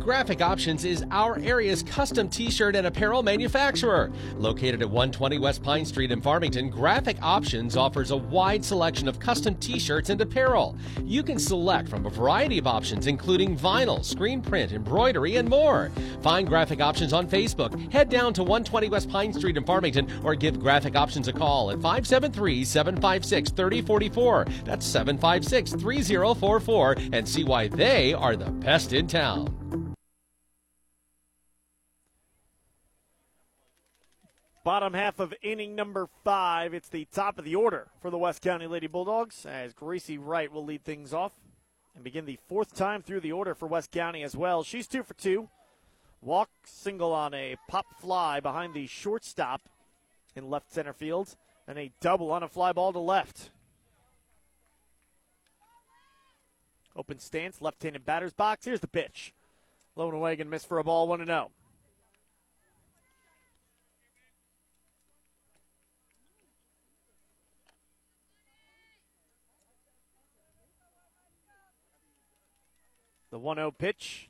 [0.00, 4.10] Graphic Options is our area's custom t shirt and apparel manufacturer.
[4.38, 9.20] Located at 120 West Pine Street in Farmington, Graphic Options offers a wide selection of
[9.20, 10.74] custom t shirts and apparel.
[11.04, 15.92] You can select from a variety of options, including vinyl, screen print, embroidery, and more.
[16.22, 17.92] Find Graphic Options on Facebook.
[17.92, 21.70] Head down to 120 West Pine Street in Farmington or give Graphic Options a call
[21.70, 24.46] at 573 756 3044.
[24.64, 29.59] That's 756 3044 and see why they are the best in town.
[34.70, 36.74] Bottom half of inning number five.
[36.74, 40.52] It's the top of the order for the West County Lady Bulldogs as Gracie Wright
[40.52, 41.32] will lead things off
[41.96, 44.62] and begin the fourth time through the order for West County as well.
[44.62, 45.48] She's two for two.
[46.22, 49.62] Walk single on a pop fly behind the shortstop
[50.36, 51.34] in left center field,
[51.66, 53.50] and a double on a fly ball to left.
[56.94, 58.66] Open stance, left handed batter's box.
[58.66, 59.34] Here's the pitch.
[59.96, 61.50] Low and away, miss for a ball, 1 0.
[73.30, 74.28] The 1 0 pitch.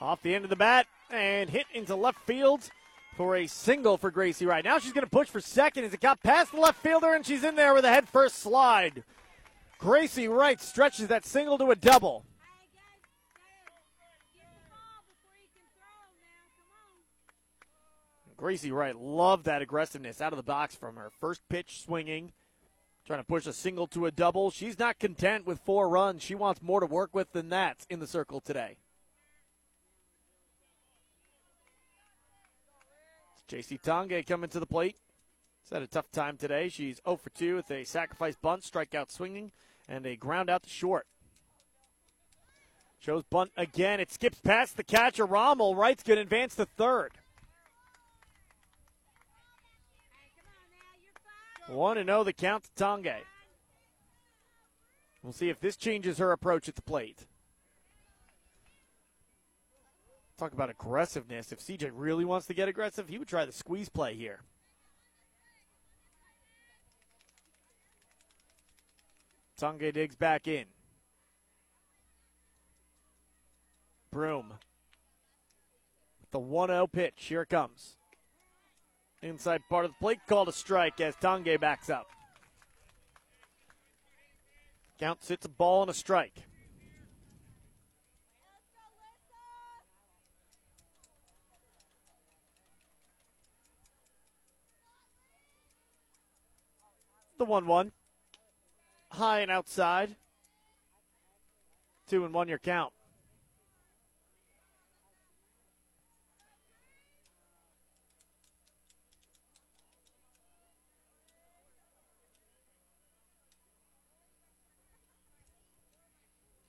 [0.00, 2.68] Off the end of the bat and hit into left field
[3.16, 4.64] for a single for Gracie Wright.
[4.64, 7.24] Now she's going to push for second as it got past the left fielder and
[7.24, 9.04] she's in there with a head first slide.
[9.78, 12.24] Gracie Wright stretches that single to a double.
[18.36, 22.32] Gracie Wright loved that aggressiveness out of the box from her first pitch swinging
[23.06, 24.50] Trying to push a single to a double.
[24.50, 26.24] She's not content with four runs.
[26.24, 28.78] She wants more to work with than that in the circle today.
[33.48, 34.96] JC Tonge coming to the plate.
[35.62, 36.68] She's had a tough time today.
[36.68, 39.52] She's 0 for 2 with a sacrifice bunt, strikeout swinging,
[39.88, 41.06] and a ground out to short.
[42.98, 44.00] Shows bunt again.
[44.00, 45.26] It skips past the catcher.
[45.26, 45.76] Rommel.
[45.76, 47.12] Wright's going to advance to third.
[51.68, 53.22] 1 0 the count to Tonge.
[55.22, 57.26] We'll see if this changes her approach at the plate.
[60.38, 61.50] Talk about aggressiveness.
[61.50, 64.40] If CJ really wants to get aggressive, he would try the squeeze play here.
[69.58, 70.66] Tonge digs back in.
[74.10, 74.54] Broom.
[76.30, 77.14] The 1 0 pitch.
[77.16, 77.96] Here it comes.
[79.22, 82.06] Inside part of the plate called a strike as Tonge backs up.
[84.98, 86.42] Count sits a ball and a strike.
[97.38, 97.92] The 1 1.
[99.10, 100.16] High and outside.
[102.08, 102.92] Two and one your count.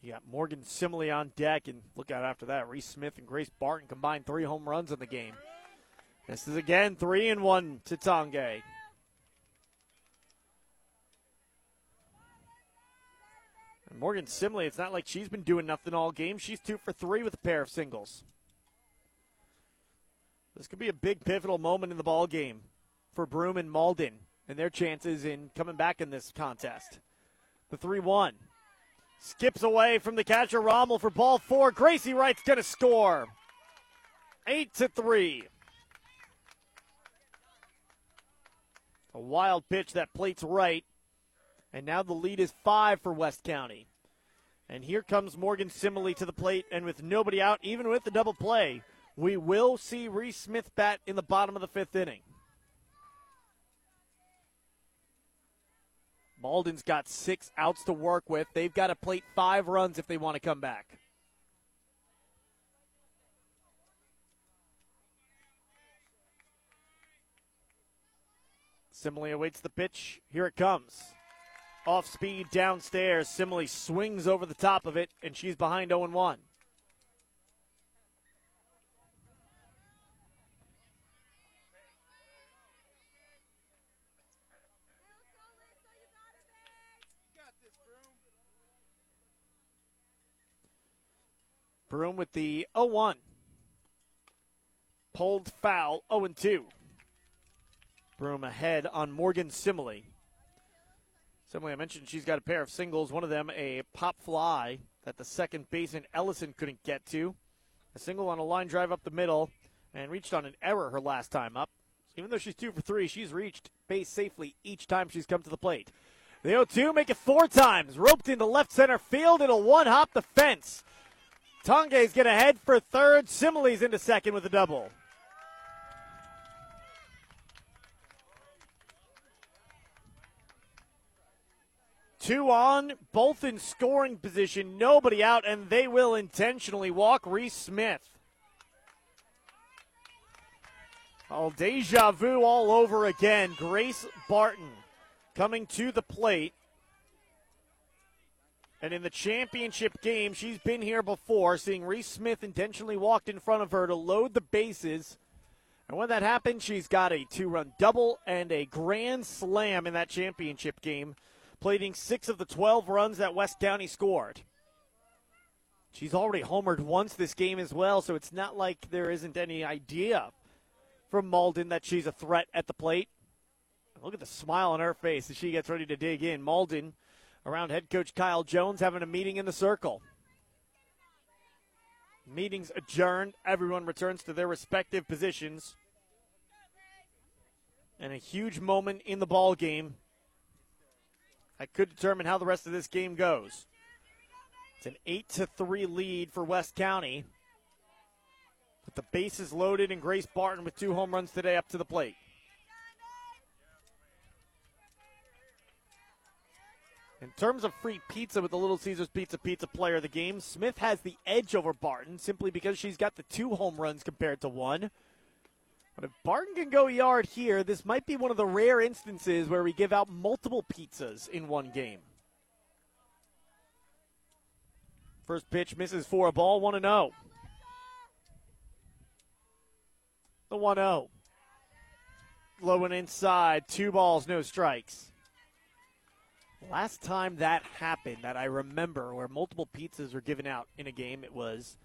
[0.07, 2.69] You got Morgan Simile on deck, and look out after that.
[2.69, 5.33] Reese Smith and Grace Barton combined three home runs in the game.
[6.29, 8.63] This is again three and one to Tonge.
[13.89, 16.37] And Morgan Simile, it's not like she's been doing nothing all game.
[16.37, 18.23] She's two for three with a pair of singles.
[20.55, 22.61] This could be a big pivotal moment in the ball game
[23.13, 27.01] for Broome and Malden and their chances in coming back in this contest.
[27.71, 28.35] The 3 1.
[29.19, 31.71] Skips away from the catcher Rommel for ball four.
[31.71, 33.27] Gracie Wright's going to score.
[34.45, 35.43] Eight to three.
[39.13, 40.85] A wild pitch that plates right.
[41.73, 43.87] And now the lead is five for West County.
[44.69, 46.65] And here comes Morgan Simile to the plate.
[46.71, 48.83] And with nobody out, even with the double play,
[49.15, 52.21] we will see Reese Smith bat in the bottom of the fifth inning.
[56.41, 58.47] Malden's got six outs to work with.
[58.53, 60.99] They've got to plate five runs if they want to come back.
[68.91, 70.21] Simile awaits the pitch.
[70.31, 71.01] Here it comes.
[71.85, 73.29] Off speed downstairs.
[73.29, 76.37] Simile swings over the top of it, and she's behind 0 1.
[91.89, 93.15] Broome with the 0 1.
[95.13, 96.65] Pulled foul 0 2.
[98.17, 100.01] Broom ahead on Morgan Simile.
[101.49, 103.13] Simile, I mentioned she's got a pair of singles.
[103.13, 107.35] One of them a pop fly that the second baseman Ellison couldn't get to.
[107.95, 109.49] A single on a line drive up the middle
[109.93, 111.69] and reached on an error her last time up.
[112.17, 115.49] Even though she's two for three, she's reached base safely each time she's come to
[115.49, 115.91] the plate.
[116.43, 117.97] The 0 2 make it four times.
[117.97, 119.41] Roped into left center field.
[119.41, 120.83] It'll one hop the fence.
[121.67, 123.27] Tonge's going to head for third.
[123.27, 124.89] Similes into second with a double.
[132.19, 137.99] Two on, both in scoring position, nobody out, and they will intentionally walk Reese Smith.
[141.29, 143.53] Oh, deja vu all over again.
[143.57, 144.71] Grace Barton
[145.35, 146.53] coming to the plate.
[148.87, 153.37] And in the championship game, she's been here before, seeing Reese Smith intentionally walked in
[153.37, 155.17] front of her to load the bases.
[155.89, 159.93] And when that happened, she's got a two run double and a grand slam in
[159.95, 161.17] that championship game,
[161.59, 164.43] plating six of the 12 runs that West County scored.
[165.91, 169.65] She's already homered once this game as well, so it's not like there isn't any
[169.65, 170.31] idea
[171.11, 173.09] from Malden that she's a threat at the plate.
[174.01, 176.41] Look at the smile on her face as she gets ready to dig in.
[176.41, 176.93] Malden
[177.47, 180.01] around head coach Kyle Jones having a meeting in the circle.
[182.27, 183.33] Meetings adjourned.
[183.45, 185.75] Everyone returns to their respective positions.
[187.99, 189.95] And a huge moment in the ball game.
[191.59, 193.65] I could determine how the rest of this game goes.
[194.77, 197.23] It's an 8 to 3 lead for West County.
[198.85, 201.85] With the bases loaded and Grace Barton with two home runs today up to the
[201.85, 202.15] plate.
[207.19, 210.39] In terms of free pizza with the Little Caesars Pizza Pizza player of the game,
[210.39, 214.39] Smith has the edge over Barton simply because she's got the two home runs compared
[214.41, 214.91] to one.
[215.95, 219.49] But if Barton can go yard here, this might be one of the rare instances
[219.49, 222.01] where we give out multiple pizzas in one game.
[225.25, 227.09] First pitch misses for a ball, 1 0.
[230.49, 231.09] The 1 0.
[232.61, 235.11] Low and inside, two balls, no strikes.
[236.71, 240.91] Last time that happened, that I remember, where multiple pizzas were given out in a
[240.91, 241.77] game, it was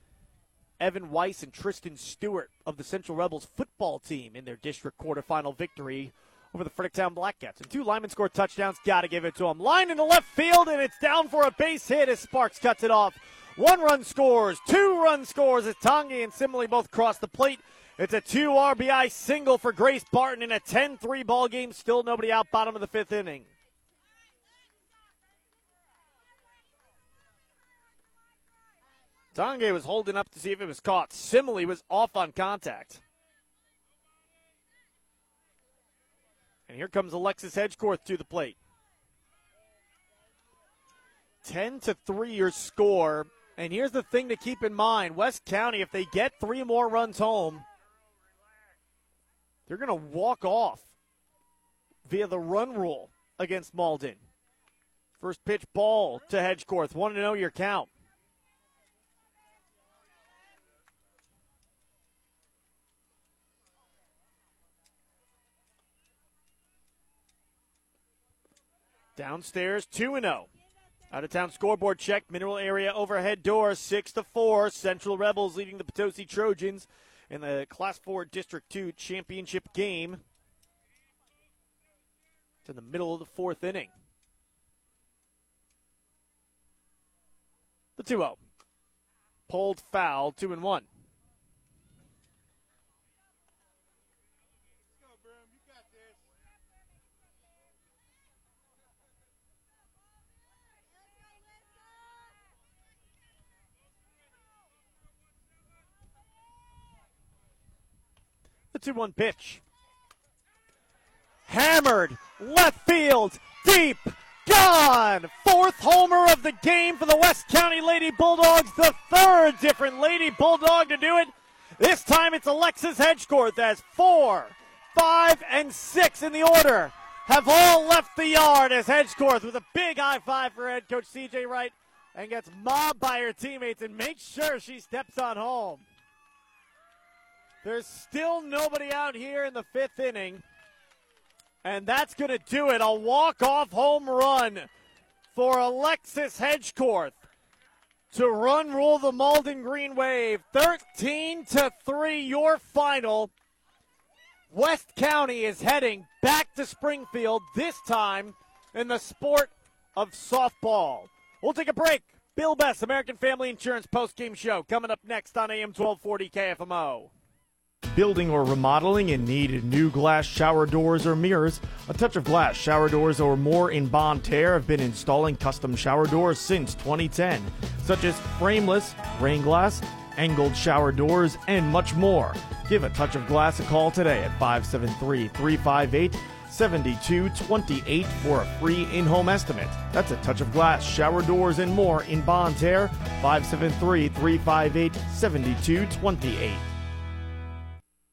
[0.80, 5.56] Evan Weiss and Tristan Stewart of the Central Rebels football team in their district quarterfinal
[5.56, 6.12] victory
[6.54, 7.60] over the Fredericktown Blackcats.
[7.60, 8.78] And two linemen score touchdowns.
[8.84, 9.60] Got to give it to them.
[9.60, 12.82] Line in the left field, and it's down for a base hit as Sparks cuts
[12.82, 13.16] it off.
[13.56, 17.60] One run scores, two run scores as Tangi and Simile both cross the plate.
[17.98, 21.72] It's a two RBI single for Grace Barton in a 10 3 ball game.
[21.72, 23.44] Still nobody out, bottom of the fifth inning.
[29.34, 31.12] Tange was holding up to see if it was caught.
[31.12, 33.00] Simile was off on contact.
[36.68, 38.56] And here comes Alexis Edgeworth to the plate.
[41.44, 43.26] 10 to 3 your score.
[43.58, 46.88] And here's the thing to keep in mind West County, if they get three more
[46.88, 47.62] runs home,
[49.66, 50.80] they're going to walk off
[52.08, 54.16] via the run rule against Malden.
[55.20, 56.94] First pitch ball to Edgeworth.
[56.94, 57.88] 1 0 your count.
[69.22, 70.48] Downstairs, 2 0.
[71.12, 72.24] Out of town scoreboard check.
[72.28, 74.68] Mineral area overhead door, 6 to 4.
[74.68, 76.88] Central Rebels leading the Potosi Trojans
[77.30, 80.22] in the Class 4 District 2 championship game.
[82.58, 83.90] It's in the middle of the fourth inning.
[87.96, 88.38] The 2 0.
[89.48, 90.82] Pulled foul, 2 and 1.
[108.82, 109.62] 2 1 pitch.
[111.46, 113.96] Hammered, left field, deep,
[114.48, 115.30] gone.
[115.44, 118.74] Fourth homer of the game for the West County Lady Bulldogs.
[118.76, 121.28] The third different Lady Bulldog to do it.
[121.78, 124.46] This time it's Alexis Edgeworth as four,
[124.94, 126.92] five, and six in the order
[127.26, 131.04] have all left the yard as Edgeworth with a big high five for head coach
[131.04, 131.72] CJ Wright
[132.14, 135.78] and gets mobbed by her teammates and makes sure she steps on home.
[137.64, 140.42] There's still nobody out here in the fifth inning.
[141.64, 142.80] And that's going to do it.
[142.80, 144.60] A walk-off home run
[145.34, 147.14] for Alexis Edgeworth
[148.14, 150.40] to run rule the Malden Green Wave.
[150.52, 153.30] 13 to 3 your final.
[154.50, 158.34] West County is heading back to Springfield this time
[158.74, 159.50] in the sport
[159.96, 161.04] of softball.
[161.42, 162.02] We'll take a break.
[162.34, 167.10] Bill Best, American Family Insurance post-game show coming up next on AM 1240 KFMO.
[167.94, 171.60] Building or remodeling and need new glass shower doors or mirrors?
[171.88, 175.76] A Touch of Glass shower doors or more in Bonne Terre have been installing custom
[175.76, 177.42] shower doors since 2010,
[177.84, 179.82] such as frameless, rain glass,
[180.16, 182.32] angled shower doors, and much more.
[182.70, 186.16] Give a Touch of Glass a call today at 573 358
[186.48, 189.68] 7228 for a free in home estimate.
[189.92, 192.88] That's a touch of glass, shower doors, and more in Bonne Terre,
[193.22, 196.71] 573 358 7228.